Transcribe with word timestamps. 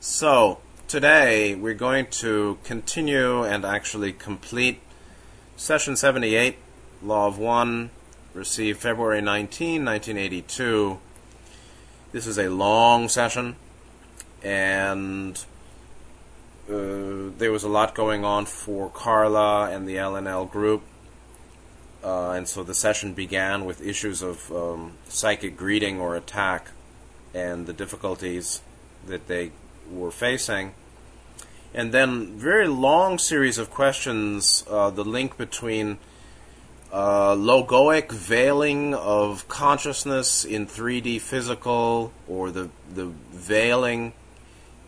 So, 0.00 0.58
today 0.86 1.56
we're 1.56 1.74
going 1.74 2.06
to 2.22 2.58
continue 2.62 3.42
and 3.42 3.64
actually 3.64 4.12
complete 4.12 4.80
session 5.56 5.96
78, 5.96 6.56
Law 7.02 7.26
of 7.26 7.36
One, 7.36 7.90
received 8.32 8.78
February 8.78 9.20
19, 9.20 9.84
1982. 9.84 11.00
This 12.12 12.28
is 12.28 12.38
a 12.38 12.48
long 12.48 13.08
session, 13.08 13.56
and 14.40 15.36
uh, 16.70 17.34
there 17.36 17.50
was 17.50 17.64
a 17.64 17.68
lot 17.68 17.96
going 17.96 18.24
on 18.24 18.46
for 18.46 18.90
Carla 18.90 19.68
and 19.68 19.88
the 19.88 19.96
LNL 19.96 20.48
group. 20.48 20.82
Uh, 22.04 22.30
and 22.30 22.46
so 22.46 22.62
the 22.62 22.72
session 22.72 23.14
began 23.14 23.64
with 23.64 23.84
issues 23.84 24.22
of 24.22 24.52
um, 24.52 24.92
psychic 25.08 25.56
greeting 25.56 25.98
or 25.98 26.14
attack 26.14 26.68
and 27.34 27.66
the 27.66 27.72
difficulties 27.72 28.62
that 29.04 29.26
they 29.26 29.50
were 29.90 30.10
facing. 30.10 30.74
And 31.74 31.92
then 31.92 32.38
very 32.38 32.66
long 32.66 33.18
series 33.18 33.58
of 33.58 33.70
questions, 33.70 34.64
uh, 34.68 34.90
the 34.90 35.04
link 35.04 35.36
between 35.36 35.98
uh, 36.92 37.34
logoic 37.34 38.10
veiling 38.10 38.94
of 38.94 39.46
consciousness 39.48 40.44
in 40.44 40.66
3D 40.66 41.20
physical, 41.20 42.12
or 42.26 42.50
the, 42.50 42.70
the 42.92 43.06
veiling 43.30 44.14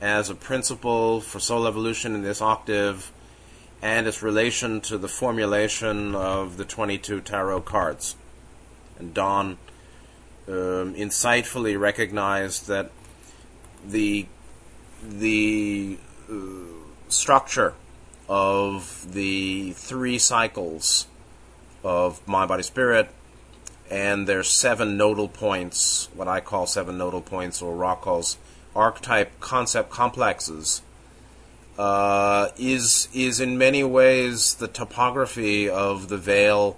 as 0.01 0.31
a 0.31 0.35
principle 0.35 1.21
for 1.21 1.39
soul 1.39 1.67
evolution 1.67 2.15
in 2.15 2.23
this 2.23 2.41
octave, 2.41 3.13
and 3.83 4.07
its 4.07 4.23
relation 4.23 4.81
to 4.81 4.97
the 4.97 5.09
formulation 5.09 6.15
of 6.15 6.57
the 6.57 6.65
22 6.65 7.21
tarot 7.21 7.61
cards. 7.63 8.17
And 8.99 9.13
Don 9.13 9.59
um, 10.49 10.95
insightfully 10.95 11.79
recognized 11.79 12.67
that 12.69 12.91
the 13.87 14.27
the 15.03 15.99
uh, 16.31 16.35
structure 17.09 17.75
of 18.29 19.13
the 19.13 19.73
three 19.73 20.19
cycles 20.19 21.07
of 21.83 22.27
mind, 22.27 22.49
body, 22.49 22.63
spirit, 22.63 23.11
and 23.91 24.27
their 24.27 24.43
seven 24.43 24.97
nodal 24.97 25.29
points, 25.29 26.09
what 26.15 26.29
I 26.29 26.41
call 26.41 26.67
seven 26.67 26.99
nodal 26.99 27.23
points, 27.23 27.61
or 27.61 27.75
Ra 27.75 27.97
calls 27.97 28.39
archetype 28.77 29.41
concept 29.41 29.91
complexes, 29.91 30.83
uh, 31.77 32.51
is 32.57 33.09
is 33.13 33.41
in 33.41 33.59
many 33.59 33.83
ways 33.83 34.55
the 34.55 34.69
topography 34.69 35.69
of 35.69 36.09
the 36.09 36.19
veil 36.19 36.77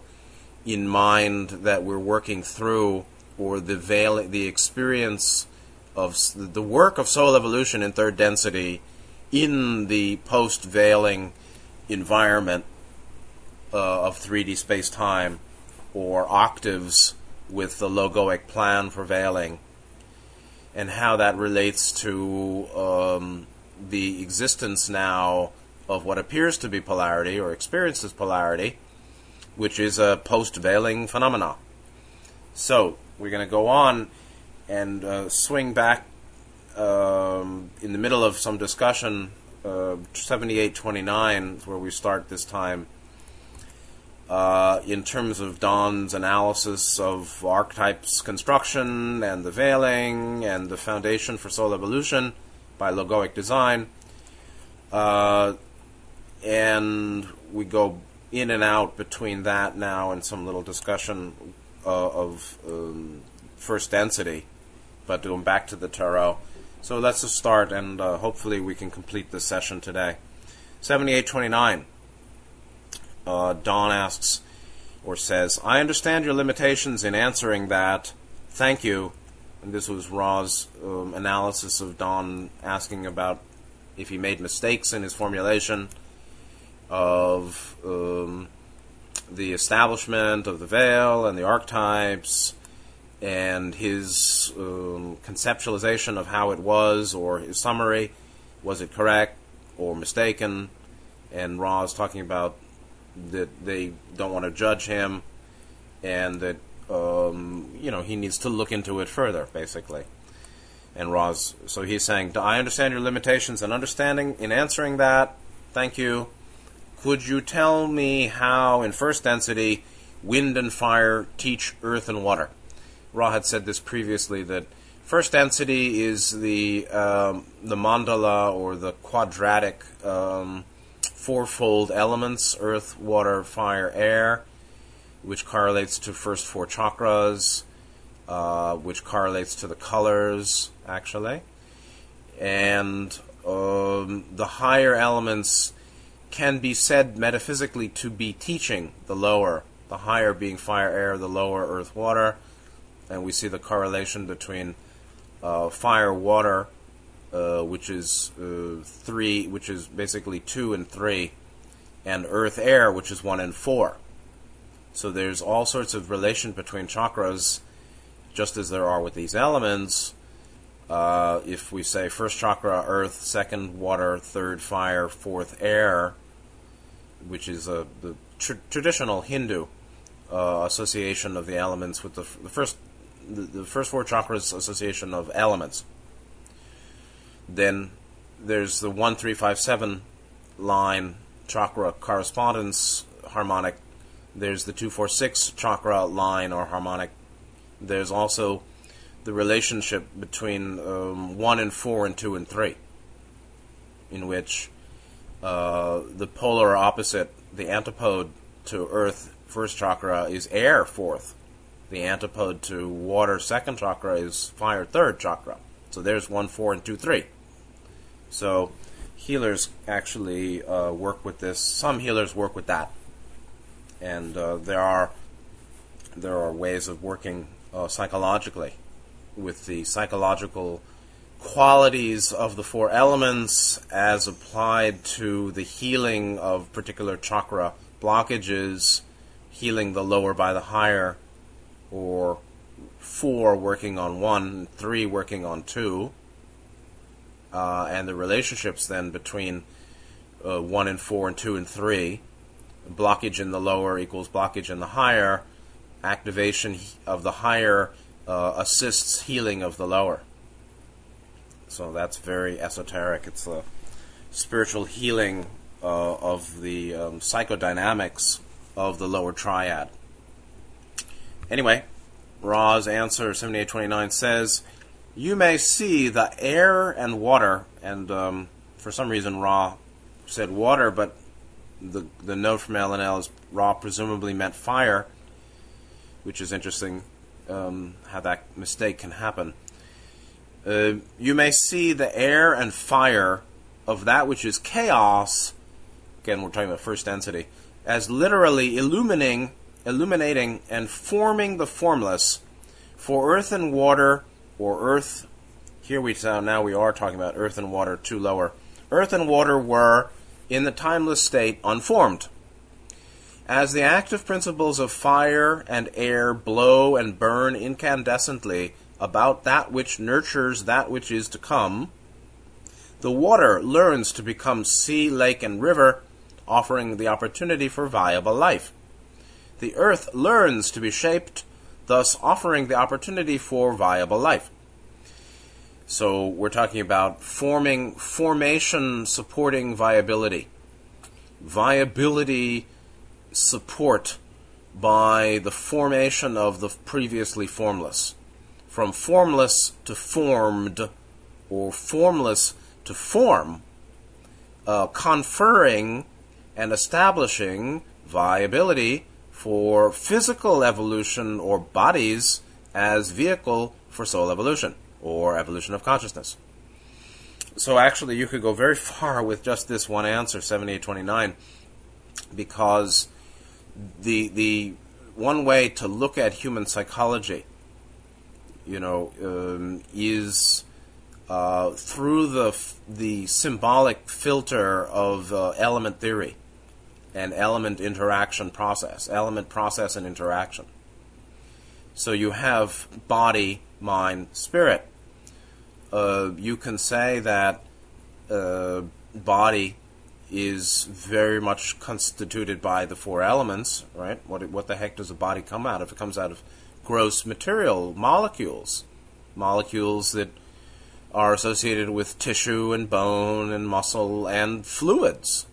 in 0.64 0.86
mind 0.86 1.50
that 1.50 1.82
we're 1.82 1.98
working 1.98 2.42
through, 2.42 3.04
or 3.36 3.60
the 3.60 3.76
veil, 3.76 4.26
the 4.26 4.46
experience 4.46 5.46
of 5.94 6.16
the 6.34 6.62
work 6.62 6.98
of 6.98 7.08
soul 7.08 7.36
evolution 7.36 7.82
in 7.82 7.92
third 7.92 8.16
density 8.16 8.80
in 9.30 9.86
the 9.86 10.16
post 10.24 10.64
veiling 10.64 11.32
environment 11.88 12.64
uh, 13.72 14.02
of 14.02 14.18
3D 14.18 14.56
space 14.56 14.90
time 14.90 15.40
or 15.94 16.30
octaves 16.30 17.14
with 17.48 17.78
the 17.78 17.88
logoic 17.88 18.46
plan 18.46 18.90
for 18.90 19.04
veiling 19.04 19.58
and 20.74 20.90
how 20.90 21.16
that 21.16 21.36
relates 21.36 21.92
to 21.92 22.66
um, 22.74 23.46
the 23.90 24.22
existence 24.22 24.88
now 24.88 25.50
of 25.88 26.04
what 26.04 26.18
appears 26.18 26.56
to 26.58 26.68
be 26.68 26.80
polarity 26.80 27.38
or 27.38 27.52
experiences 27.52 28.12
polarity, 28.12 28.78
which 29.56 29.78
is 29.78 29.98
a 29.98 30.20
post 30.24 30.56
veiling 30.56 31.06
phenomena. 31.06 31.56
So, 32.54 32.96
we're 33.18 33.30
going 33.30 33.46
to 33.46 33.50
go 33.50 33.66
on 33.68 34.10
and 34.68 35.04
uh, 35.04 35.28
swing 35.28 35.72
back 35.72 36.06
um, 36.76 37.70
in 37.80 37.92
the 37.92 37.98
middle 37.98 38.24
of 38.24 38.36
some 38.36 38.58
discussion, 38.58 39.32
uh, 39.64 39.96
7829, 40.14 41.60
where 41.64 41.78
we 41.78 41.90
start 41.90 42.28
this 42.28 42.44
time, 42.44 42.86
uh, 44.28 44.80
in 44.86 45.02
terms 45.02 45.40
of 45.40 45.60
Don's 45.60 46.14
analysis 46.14 46.98
of 46.98 47.44
archetypes 47.44 48.22
construction 48.22 49.22
and 49.22 49.44
the 49.44 49.50
veiling 49.50 50.44
and 50.44 50.70
the 50.70 50.76
foundation 50.76 51.36
for 51.36 51.50
soul 51.50 51.74
evolution 51.74 52.32
by 52.78 52.90
logoic 52.90 53.34
design. 53.34 53.88
Uh, 54.90 55.54
and 56.44 57.28
we 57.52 57.64
go 57.64 58.00
in 58.30 58.50
and 58.50 58.64
out 58.64 58.96
between 58.96 59.42
that 59.42 59.76
now 59.76 60.10
and 60.12 60.24
some 60.24 60.46
little 60.46 60.62
discussion 60.62 61.34
uh, 61.84 62.08
of 62.08 62.58
um, 62.66 63.20
first 63.56 63.90
density 63.90 64.46
but 65.06 65.22
going 65.22 65.42
back 65.42 65.66
to 65.68 65.76
the 65.76 65.88
tarot. 65.88 66.38
So 66.80 66.98
let's 66.98 67.20
just 67.20 67.36
start, 67.36 67.70
and 67.70 68.00
uh, 68.00 68.18
hopefully 68.18 68.60
we 68.60 68.74
can 68.74 68.90
complete 68.90 69.30
this 69.30 69.44
session 69.44 69.80
today. 69.80 70.16
7829. 70.80 71.84
Uh, 73.24 73.52
Don 73.52 73.92
asks, 73.92 74.40
or 75.04 75.14
says, 75.14 75.60
I 75.62 75.78
understand 75.78 76.24
your 76.24 76.34
limitations 76.34 77.04
in 77.04 77.14
answering 77.14 77.68
that. 77.68 78.12
Thank 78.50 78.82
you. 78.82 79.12
And 79.62 79.72
this 79.72 79.88
was 79.88 80.10
Ra's 80.10 80.66
um, 80.82 81.14
analysis 81.14 81.80
of 81.80 81.98
Don 81.98 82.50
asking 82.64 83.06
about 83.06 83.40
if 83.96 84.08
he 84.08 84.18
made 84.18 84.40
mistakes 84.40 84.92
in 84.92 85.04
his 85.04 85.12
formulation 85.12 85.88
of 86.90 87.76
um, 87.84 88.48
the 89.30 89.52
establishment 89.52 90.48
of 90.48 90.58
the 90.58 90.66
veil 90.66 91.26
and 91.26 91.38
the 91.38 91.44
archetypes 91.44 92.54
and 93.22 93.76
his 93.76 94.52
um, 94.58 95.16
conceptualization 95.24 96.18
of 96.18 96.26
how 96.26 96.50
it 96.50 96.58
was, 96.58 97.14
or 97.14 97.38
his 97.38 97.58
summary, 97.58 98.10
was 98.62 98.80
it 98.80 98.92
correct 98.92 99.38
or 99.78 99.94
mistaken? 99.94 100.68
And 101.32 101.60
Ra 101.60 101.84
is 101.84 101.94
talking 101.94 102.20
about 102.20 102.56
that 103.30 103.64
they 103.64 103.92
don't 104.16 104.32
want 104.32 104.44
to 104.44 104.50
judge 104.50 104.86
him, 104.86 105.22
and 106.02 106.40
that 106.40 106.56
um, 106.90 107.70
you 107.80 107.90
know 107.90 108.02
he 108.02 108.16
needs 108.16 108.38
to 108.38 108.48
look 108.48 108.72
into 108.72 109.00
it 109.00 109.08
further, 109.08 109.48
basically. 109.52 110.04
And 110.94 111.12
Ra's 111.12 111.54
so 111.66 111.82
he's 111.82 112.04
saying, 112.04 112.36
I 112.36 112.58
understand 112.58 112.92
your 112.92 113.00
limitations 113.00 113.62
and 113.62 113.72
understanding 113.72 114.36
in 114.38 114.52
answering 114.52 114.96
that. 114.98 115.36
Thank 115.72 115.96
you. 115.96 116.26
Could 117.00 117.26
you 117.26 117.40
tell 117.40 117.86
me 117.86 118.26
how, 118.26 118.82
in 118.82 118.92
first 118.92 119.24
density, 119.24 119.84
wind 120.22 120.56
and 120.58 120.72
fire 120.72 121.26
teach 121.38 121.74
earth 121.82 122.08
and 122.08 122.22
water? 122.22 122.50
Ra 123.12 123.32
had 123.32 123.44
said 123.44 123.66
this 123.66 123.78
previously 123.78 124.42
that 124.44 124.66
first 125.04 125.32
density 125.32 126.02
is 126.02 126.40
the 126.40 126.86
um, 126.88 127.46
the 127.62 127.76
mandala 127.76 128.52
or 128.52 128.74
the 128.74 128.92
quadratic 128.92 129.84
um, 130.04 130.64
fourfold 131.02 131.90
elements: 131.90 132.56
earth, 132.58 132.98
water, 132.98 133.44
fire, 133.44 133.90
air, 133.94 134.44
which 135.22 135.44
correlates 135.44 135.98
to 135.98 136.12
first 136.12 136.46
four 136.46 136.66
chakras, 136.66 137.64
uh, 138.28 138.76
which 138.76 139.04
correlates 139.04 139.54
to 139.56 139.66
the 139.66 139.74
colors 139.74 140.70
actually, 140.88 141.42
and 142.40 143.18
um, 143.46 144.24
the 144.32 144.46
higher 144.46 144.94
elements 144.94 145.74
can 146.30 146.60
be 146.60 146.72
said 146.72 147.18
metaphysically 147.18 147.88
to 147.88 148.08
be 148.08 148.32
teaching 148.32 148.92
the 149.06 149.14
lower. 149.14 149.64
The 149.90 149.98
higher 149.98 150.32
being 150.32 150.56
fire, 150.56 150.88
air, 150.88 151.18
the 151.18 151.28
lower 151.28 151.66
earth, 151.66 151.94
water 151.94 152.36
and 153.12 153.22
we 153.22 153.30
see 153.30 153.46
the 153.46 153.58
correlation 153.58 154.26
between 154.26 154.74
uh, 155.42 155.68
fire, 155.68 156.12
water, 156.14 156.66
uh, 157.32 157.62
which 157.62 157.90
is 157.90 158.32
uh, 158.40 158.82
three, 158.82 159.46
which 159.46 159.68
is 159.68 159.86
basically 159.86 160.40
two 160.40 160.72
and 160.72 160.88
three, 160.88 161.32
and 162.06 162.24
earth, 162.28 162.58
air, 162.58 162.90
which 162.90 163.12
is 163.12 163.22
one 163.22 163.38
and 163.38 163.54
four. 163.54 163.98
So 164.94 165.10
there's 165.10 165.42
all 165.42 165.66
sorts 165.66 165.92
of 165.92 166.10
relation 166.10 166.52
between 166.52 166.86
chakras, 166.86 167.60
just 168.32 168.56
as 168.56 168.70
there 168.70 168.88
are 168.88 169.02
with 169.02 169.14
these 169.14 169.34
elements. 169.34 170.14
Uh, 170.88 171.40
if 171.46 171.70
we 171.70 171.82
say 171.82 172.08
first 172.08 172.38
chakra, 172.38 172.82
earth, 172.86 173.20
second, 173.20 173.78
water, 173.78 174.18
third, 174.18 174.62
fire, 174.62 175.08
fourth, 175.08 175.62
air, 175.62 176.14
which 177.28 177.46
is 177.46 177.68
a, 177.68 177.86
the 178.00 178.14
tr- 178.38 178.54
traditional 178.70 179.20
Hindu 179.20 179.66
uh, 180.30 180.64
association 180.66 181.36
of 181.36 181.46
the 181.46 181.56
elements 181.56 182.02
with 182.02 182.14
the, 182.14 182.22
f- 182.22 182.38
the 182.42 182.48
first 182.48 182.76
the, 183.28 183.42
the 183.42 183.64
first 183.64 183.90
four 183.90 184.04
chakras 184.04 184.56
association 184.56 185.14
of 185.14 185.30
elements. 185.34 185.84
Then 187.48 187.90
there's 188.40 188.80
the 188.80 188.90
one 188.90 189.16
three 189.16 189.34
five 189.34 189.58
seven 189.58 190.02
line 190.58 191.16
chakra 191.46 191.92
correspondence 191.92 193.04
harmonic. 193.28 193.76
There's 194.34 194.64
the 194.64 194.72
two 194.72 194.90
four 194.90 195.08
six 195.08 195.50
chakra 195.50 196.04
line 196.04 196.52
or 196.52 196.66
harmonic. 196.66 197.10
There's 197.80 198.10
also 198.10 198.62
the 199.24 199.32
relationship 199.32 200.06
between 200.18 200.78
um, 200.78 201.38
one 201.38 201.60
and 201.60 201.72
four 201.72 202.06
and 202.06 202.16
two 202.16 202.34
and 202.34 202.46
three, 202.46 202.76
in 204.10 204.26
which 204.26 204.70
uh, 205.42 206.00
the 206.08 206.26
polar 206.26 206.76
opposite, 206.76 207.32
the 207.54 207.68
antipode 207.68 208.30
to 208.66 208.88
Earth 208.90 209.34
first 209.46 209.76
chakra 209.76 210.24
is 210.24 210.48
air 210.50 210.84
fourth, 210.84 211.34
the 211.92 212.02
antipode 212.02 212.62
to 212.62 212.88
water 212.88 213.38
second 213.38 213.76
chakra 213.76 214.14
is 214.14 214.48
fire 214.56 214.84
third 214.84 215.20
chakra. 215.20 215.58
So 215.90 216.00
there's 216.00 216.28
one, 216.28 216.48
four, 216.48 216.72
and 216.72 216.82
two, 216.82 216.96
three. 216.96 217.26
So 218.30 218.72
healers 219.14 219.68
actually 219.86 220.64
uh, 220.64 220.90
work 220.92 221.22
with 221.22 221.40
this. 221.40 221.58
Some 221.58 222.00
healers 222.00 222.34
work 222.34 222.56
with 222.56 222.66
that, 222.66 222.90
and 224.00 224.34
uh, 224.36 224.56
there 224.56 224.80
are 224.80 225.10
there 226.16 226.38
are 226.38 226.50
ways 226.50 226.88
of 226.88 227.02
working 227.02 227.46
uh, 227.74 227.88
psychologically 227.88 228.72
with 229.36 229.66
the 229.66 229.84
psychological 229.84 230.80
qualities 231.40 232.32
of 232.32 232.56
the 232.56 232.62
four 232.62 232.90
elements 232.90 233.84
as 233.90 234.26
applied 234.26 235.04
to 235.04 235.52
the 235.52 235.62
healing 235.62 236.38
of 236.38 236.72
particular 236.72 237.18
chakra 237.18 237.74
blockages, 238.00 239.02
healing 239.50 239.92
the 239.92 240.04
lower 240.04 240.32
by 240.32 240.52
the 240.52 240.60
higher, 240.60 241.16
or 241.92 242.38
four 242.98 243.54
working 243.54 243.98
on 243.98 244.20
one, 244.20 244.66
three 244.76 245.04
working 245.04 245.44
on 245.44 245.62
two, 245.62 246.10
uh, 247.52 247.86
and 247.90 248.08
the 248.08 248.14
relationships 248.14 248.86
then 248.86 249.10
between 249.10 249.62
uh, 250.44 250.60
one 250.60 250.88
and 250.88 250.98
four 250.98 251.28
and 251.28 251.36
two 251.36 251.54
and 251.54 251.68
three. 251.68 252.20
Blockage 252.90 253.38
in 253.38 253.52
the 253.52 253.60
lower 253.60 253.98
equals 253.98 254.28
blockage 254.28 254.70
in 254.70 254.80
the 254.80 254.86
higher. 254.86 255.42
Activation 256.02 256.78
of 257.06 257.22
the 257.22 257.30
higher 257.30 257.90
uh, 258.26 258.54
assists 258.56 259.22
healing 259.22 259.62
of 259.62 259.76
the 259.76 259.86
lower. 259.86 260.22
So 261.68 261.92
that's 261.92 262.16
very 262.16 262.60
esoteric. 262.60 263.26
It's 263.26 263.46
a 263.46 263.62
spiritual 264.32 264.84
healing 264.84 265.46
uh, 265.82 266.14
of 266.16 266.60
the 266.60 266.94
um, 266.94 267.20
psychodynamics 267.20 268.40
of 268.76 268.98
the 268.98 269.06
lower 269.06 269.32
triad. 269.32 269.88
Anyway, 271.50 271.84
Ra's 272.40 272.88
answer 272.88 273.34
7829 273.34 274.10
says, 274.10 274.62
You 275.14 275.36
may 275.36 275.58
see 275.58 276.08
the 276.08 276.34
air 276.42 276.90
and 276.90 277.20
water, 277.20 277.64
and 277.82 278.10
um, 278.10 278.48
for 278.76 278.90
some 278.90 279.08
reason 279.08 279.40
Ra 279.40 279.74
said 280.26 280.50
water, 280.50 280.90
but 280.90 281.16
the, 281.80 282.06
the 282.24 282.36
note 282.36 282.60
from 282.60 282.74
LNL 282.74 283.20
is 283.20 283.30
Ra 283.50 283.74
presumably 283.74 284.32
meant 284.32 284.54
fire, 284.54 285.06
which 286.24 286.40
is 286.40 286.52
interesting 286.52 287.02
um, 287.48 287.94
how 288.08 288.20
that 288.20 288.44
mistake 288.56 288.98
can 288.98 289.12
happen. 289.12 289.54
Uh, 290.64 290.94
you 291.18 291.34
may 291.34 291.50
see 291.50 291.92
the 291.92 292.16
air 292.16 292.52
and 292.52 292.72
fire 292.72 293.42
of 293.86 294.04
that 294.04 294.28
which 294.28 294.44
is 294.44 294.58
chaos. 294.58 295.52
Again, 296.22 296.42
we're 296.42 296.50
talking 296.50 296.68
about 296.68 296.80
first 296.80 297.06
density 297.06 297.46
as 297.84 298.08
literally 298.08 298.76
illuminating, 298.76 299.50
illuminating 299.84 300.60
and 300.70 300.88
forming 300.88 301.56
the 301.56 301.66
formless. 301.66 302.40
For 302.96 303.36
earth 303.36 303.52
and 303.52 303.72
water, 303.72 304.24
or 304.58 304.80
earth, 304.80 305.26
here 305.80 306.00
we 306.00 306.14
now 306.22 306.62
we 306.62 306.74
are 306.74 306.92
talking 306.92 307.16
about 307.16 307.36
earth 307.36 307.58
and 307.58 307.72
water, 307.72 307.96
two 307.96 308.18
lower. 308.18 308.52
Earth 308.90 309.12
and 309.12 309.28
water 309.28 309.58
were, 309.58 310.10
in 310.48 310.64
the 310.64 310.70
timeless 310.70 311.20
state, 311.22 311.58
unformed. 311.64 312.28
As 313.48 313.72
the 313.72 313.82
active 313.82 314.24
principles 314.24 314.78
of 314.78 314.92
fire 314.92 315.64
and 315.66 315.90
air 315.94 316.32
blow 316.32 316.96
and 316.96 317.18
burn 317.18 317.54
incandescently 317.54 318.72
about 319.00 319.42
that 319.44 319.72
which 319.72 319.98
nurtures 319.98 320.64
that 320.64 320.90
which 320.90 321.10
is 321.10 321.28
to 321.30 321.38
come, 321.38 321.90
the 323.00 323.10
water 323.10 323.60
learns 323.60 324.12
to 324.12 324.22
become 324.22 324.64
sea, 324.64 325.10
lake, 325.10 325.42
and 325.42 325.60
river, 325.60 326.02
offering 326.46 326.96
the 326.96 327.08
opportunity 327.08 327.68
for 327.68 327.88
viable 327.88 328.34
life. 328.34 328.72
The 329.62 329.76
earth 329.76 330.12
learns 330.12 330.72
to 330.72 330.80
be 330.80 330.90
shaped, 330.90 331.44
thus 331.86 332.18
offering 332.20 332.66
the 332.66 332.74
opportunity 332.74 333.38
for 333.38 333.72
viable 333.72 334.18
life. 334.18 334.50
So 335.86 336.26
we're 336.26 336.48
talking 336.48 336.80
about 336.80 337.22
forming 337.22 337.92
formation 337.92 339.06
supporting 339.06 339.76
viability. 339.76 340.48
Viability 341.40 342.66
support 343.30 344.18
by 344.74 345.38
the 345.38 345.52
formation 345.52 346.36
of 346.36 346.58
the 346.58 346.70
previously 346.84 347.46
formless. 347.46 348.16
From 348.66 348.90
formless 348.90 349.74
to 349.84 349.94
formed, 349.94 350.88
or 351.48 351.70
formless 351.70 352.54
to 352.84 352.94
form, 352.94 353.62
uh, 354.66 354.88
conferring 354.88 356.04
and 356.56 356.72
establishing 356.72 357.82
viability 358.04 359.04
for 359.42 359.90
physical 359.90 360.62
evolution 360.62 361.40
or 361.40 361.58
bodies 361.58 362.42
as 362.72 363.10
vehicle 363.10 363.74
for 363.90 364.04
soul 364.04 364.30
evolution 364.30 364.72
or 365.02 365.36
evolution 365.36 365.74
of 365.74 365.82
consciousness. 365.82 366.36
So 367.56 367.76
actually, 367.76 368.14
you 368.16 368.28
could 368.28 368.40
go 368.40 368.52
very 368.52 368.76
far 368.76 369.20
with 369.20 369.42
just 369.42 369.66
this 369.66 369.88
one 369.88 370.06
answer, 370.06 370.40
7829, 370.40 371.34
because 372.36 373.08
the 374.00 374.28
the 374.28 374.74
one 375.16 375.44
way 375.44 375.68
to 375.70 375.88
look 375.88 376.16
at 376.16 376.34
human 376.34 376.64
psychology, 376.64 377.44
you 378.64 378.78
know, 378.78 379.12
um, 379.20 379.82
is 379.92 380.62
uh, 381.28 381.70
through 381.72 382.28
the 382.28 382.56
the 382.88 383.26
symbolic 383.26 384.08
filter 384.08 384.84
of 384.84 385.32
uh, 385.32 385.50
element 385.58 385.98
theory 385.98 386.36
and 387.14 387.32
element 387.34 387.80
interaction 387.80 388.50
process, 388.50 389.08
element 389.08 389.48
process 389.48 389.96
and 389.96 390.06
interaction. 390.06 390.64
So 391.94 392.12
you 392.12 392.30
have 392.30 392.88
body, 393.06 393.60
mind, 393.80 394.28
spirit. 394.32 394.86
Uh, 395.92 396.30
you 396.38 396.56
can 396.56 396.78
say 396.78 397.18
that 397.20 397.62
uh, 398.30 398.82
body 399.14 399.76
is 400.30 400.84
very 400.84 401.40
much 401.40 401.78
constituted 401.78 402.62
by 402.62 402.86
the 402.86 402.96
four 402.96 403.22
elements, 403.22 403.84
right? 403.94 404.18
What 404.26 404.48
what 404.48 404.66
the 404.66 404.76
heck 404.76 404.96
does 404.96 405.10
a 405.10 405.14
body 405.14 405.42
come 405.42 405.66
out 405.66 405.82
of? 405.82 405.92
It 405.92 405.98
comes 405.98 406.16
out 406.16 406.30
of 406.30 406.42
gross 406.84 407.26
material 407.26 407.92
molecules, 407.94 408.84
molecules 409.36 410.12
that 410.12 410.30
are 411.14 411.34
associated 411.34 411.90
with 411.90 412.18
tissue 412.18 412.72
and 412.72 412.88
bone 412.88 413.52
and 413.52 413.68
muscle 413.68 414.26
and 414.26 414.64
fluids, 414.64 415.46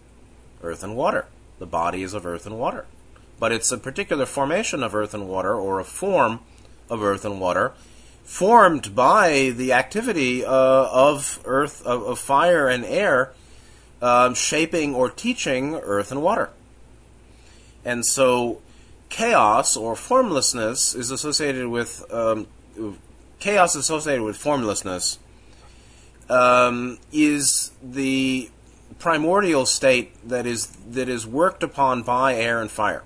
earth 0.64 0.84
and 0.84 0.96
water. 0.96 1.26
The 1.60 1.66
body 1.66 2.04
is 2.04 2.14
of 2.14 2.26
earth 2.26 2.46
and 2.46 2.58
water, 2.58 2.86
but 3.40 3.52
it's 3.52 3.72
a 3.72 3.78
particular 3.78 4.26
formation 4.26 4.82
of 4.82 4.96
earth 4.96 5.14
and 5.14 5.28
water 5.28 5.54
or 5.54 5.80
a 5.80 5.84
form 5.84 6.40
of 6.90 7.04
earth 7.04 7.26
and 7.26 7.40
water 7.40 7.74
formed 8.24 8.96
by 8.96 9.52
the 9.56 9.74
activity 9.74 10.46
uh, 10.46 10.50
of 10.52 11.40
earth 11.46 11.86
of, 11.86 12.04
of 12.04 12.20
fire 12.20 12.68
and 12.68 12.86
air 12.86 13.34
um, 14.02 14.34
shaping 14.34 14.96
or 14.96 15.10
teaching 15.10 15.76
earth 15.76 16.12
and 16.12 16.22
water. 16.22 16.50
And 17.84 18.06
so 18.06 18.62
chaos 19.10 19.76
or 19.76 19.96
formlessness 19.96 20.94
is 20.94 21.12
associated 21.12 21.68
with 21.68 22.06
um, 22.14 22.48
chaos 23.40 23.76
associated 23.76 24.24
with 24.24 24.38
formlessness 24.38 25.18
um, 26.30 27.00
is 27.12 27.72
the 27.82 28.50
primordial 29.00 29.66
state 29.66 30.12
that 30.28 30.46
is 30.46 30.68
that 30.68 31.10
is 31.10 31.26
worked 31.26 31.64
upon 31.64 32.04
by 32.04 32.36
air 32.36 32.62
and 32.62 32.70
fire. 32.70 33.04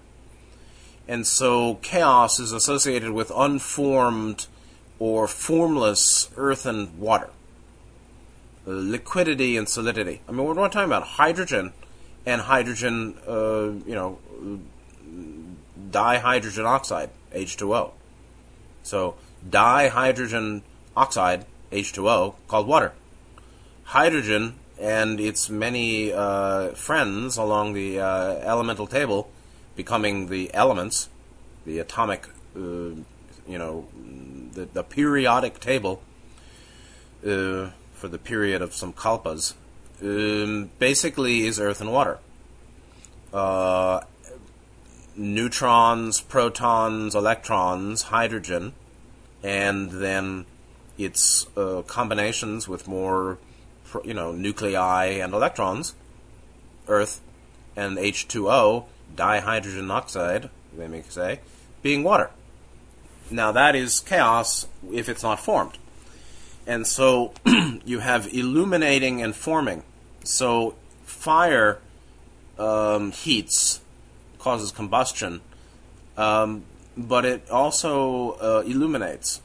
And 1.07 1.25
so 1.27 1.75
chaos 1.75 2.39
is 2.39 2.51
associated 2.51 3.11
with 3.11 3.31
unformed 3.35 4.47
or 4.99 5.27
formless 5.27 6.29
earth 6.37 6.65
and 6.65 6.97
water 6.97 7.29
liquidity 8.65 9.57
and 9.57 9.67
solidity. 9.67 10.21
I 10.27 10.31
mean, 10.31 10.45
we're 10.45 10.53
not 10.53 10.71
talking 10.71 10.89
about 10.89 11.03
hydrogen 11.03 11.73
and 12.25 12.41
hydrogen, 12.41 13.17
uh, 13.27 13.71
you 13.85 13.95
know, 13.95 14.19
dihydrogen 15.91 16.65
oxide, 16.65 17.09
H2O. 17.33 17.91
So, 18.83 19.15
dihydrogen 19.47 20.61
oxide, 20.95 21.45
H2O, 21.71 22.35
called 22.47 22.67
water. 22.67 22.93
Hydrogen 23.83 24.55
and 24.83 25.19
its 25.19 25.49
many 25.49 26.11
uh, 26.11 26.69
friends 26.71 27.37
along 27.37 27.73
the 27.73 27.99
uh, 27.99 28.33
elemental 28.43 28.87
table 28.87 29.29
becoming 29.75 30.27
the 30.27 30.53
elements, 30.53 31.09
the 31.65 31.79
atomic, 31.79 32.27
uh, 32.55 32.59
you 32.59 33.57
know, 33.57 33.87
the, 34.53 34.65
the 34.65 34.83
periodic 34.83 35.59
table. 35.59 36.01
Uh, 37.25 37.69
for 38.03 38.09
the 38.09 38.17
period 38.17 38.61
of 38.61 38.73
some 38.73 38.91
kalpas, 38.91 39.53
um, 40.01 40.69
basically 40.77 41.47
is 41.47 41.57
earth 41.57 41.79
and 41.79 41.89
water. 41.89 42.19
Uh, 43.31 44.01
neutrons, 45.15 46.19
protons, 46.19 47.15
electrons, 47.15 48.01
hydrogen, 48.01 48.73
and 49.41 49.89
then 49.89 50.45
its 50.97 51.47
uh, 51.55 51.81
combinations 51.83 52.67
with 52.67 52.89
more, 52.89 53.37
you 54.03 54.13
know, 54.13 54.31
nuclei 54.31 55.05
and 55.05 55.33
electrons, 55.33 55.95
Earth, 56.87 57.21
and 57.75 57.97
H2O, 57.97 58.85
dihydrogen 59.15 59.89
oxide, 59.89 60.49
they 60.75 60.87
may 60.87 61.03
say, 61.03 61.39
being 61.81 62.03
water. 62.03 62.31
Now 63.29 63.51
that 63.51 63.75
is 63.75 63.99
chaos 63.99 64.67
if 64.91 65.09
it's 65.09 65.23
not 65.23 65.39
formed. 65.39 65.77
And 66.65 66.87
so 66.87 67.33
you 67.85 67.99
have 67.99 68.33
illuminating 68.33 69.21
and 69.21 69.35
forming. 69.35 69.83
So 70.23 70.75
fire 71.03 71.79
um, 72.57 73.11
heats, 73.11 73.81
causes 74.39 74.71
combustion, 74.71 75.41
um, 76.17 76.63
but 76.97 77.25
it 77.25 77.49
also 77.49 78.31
uh, 78.31 78.63
illuminates. 78.65 79.41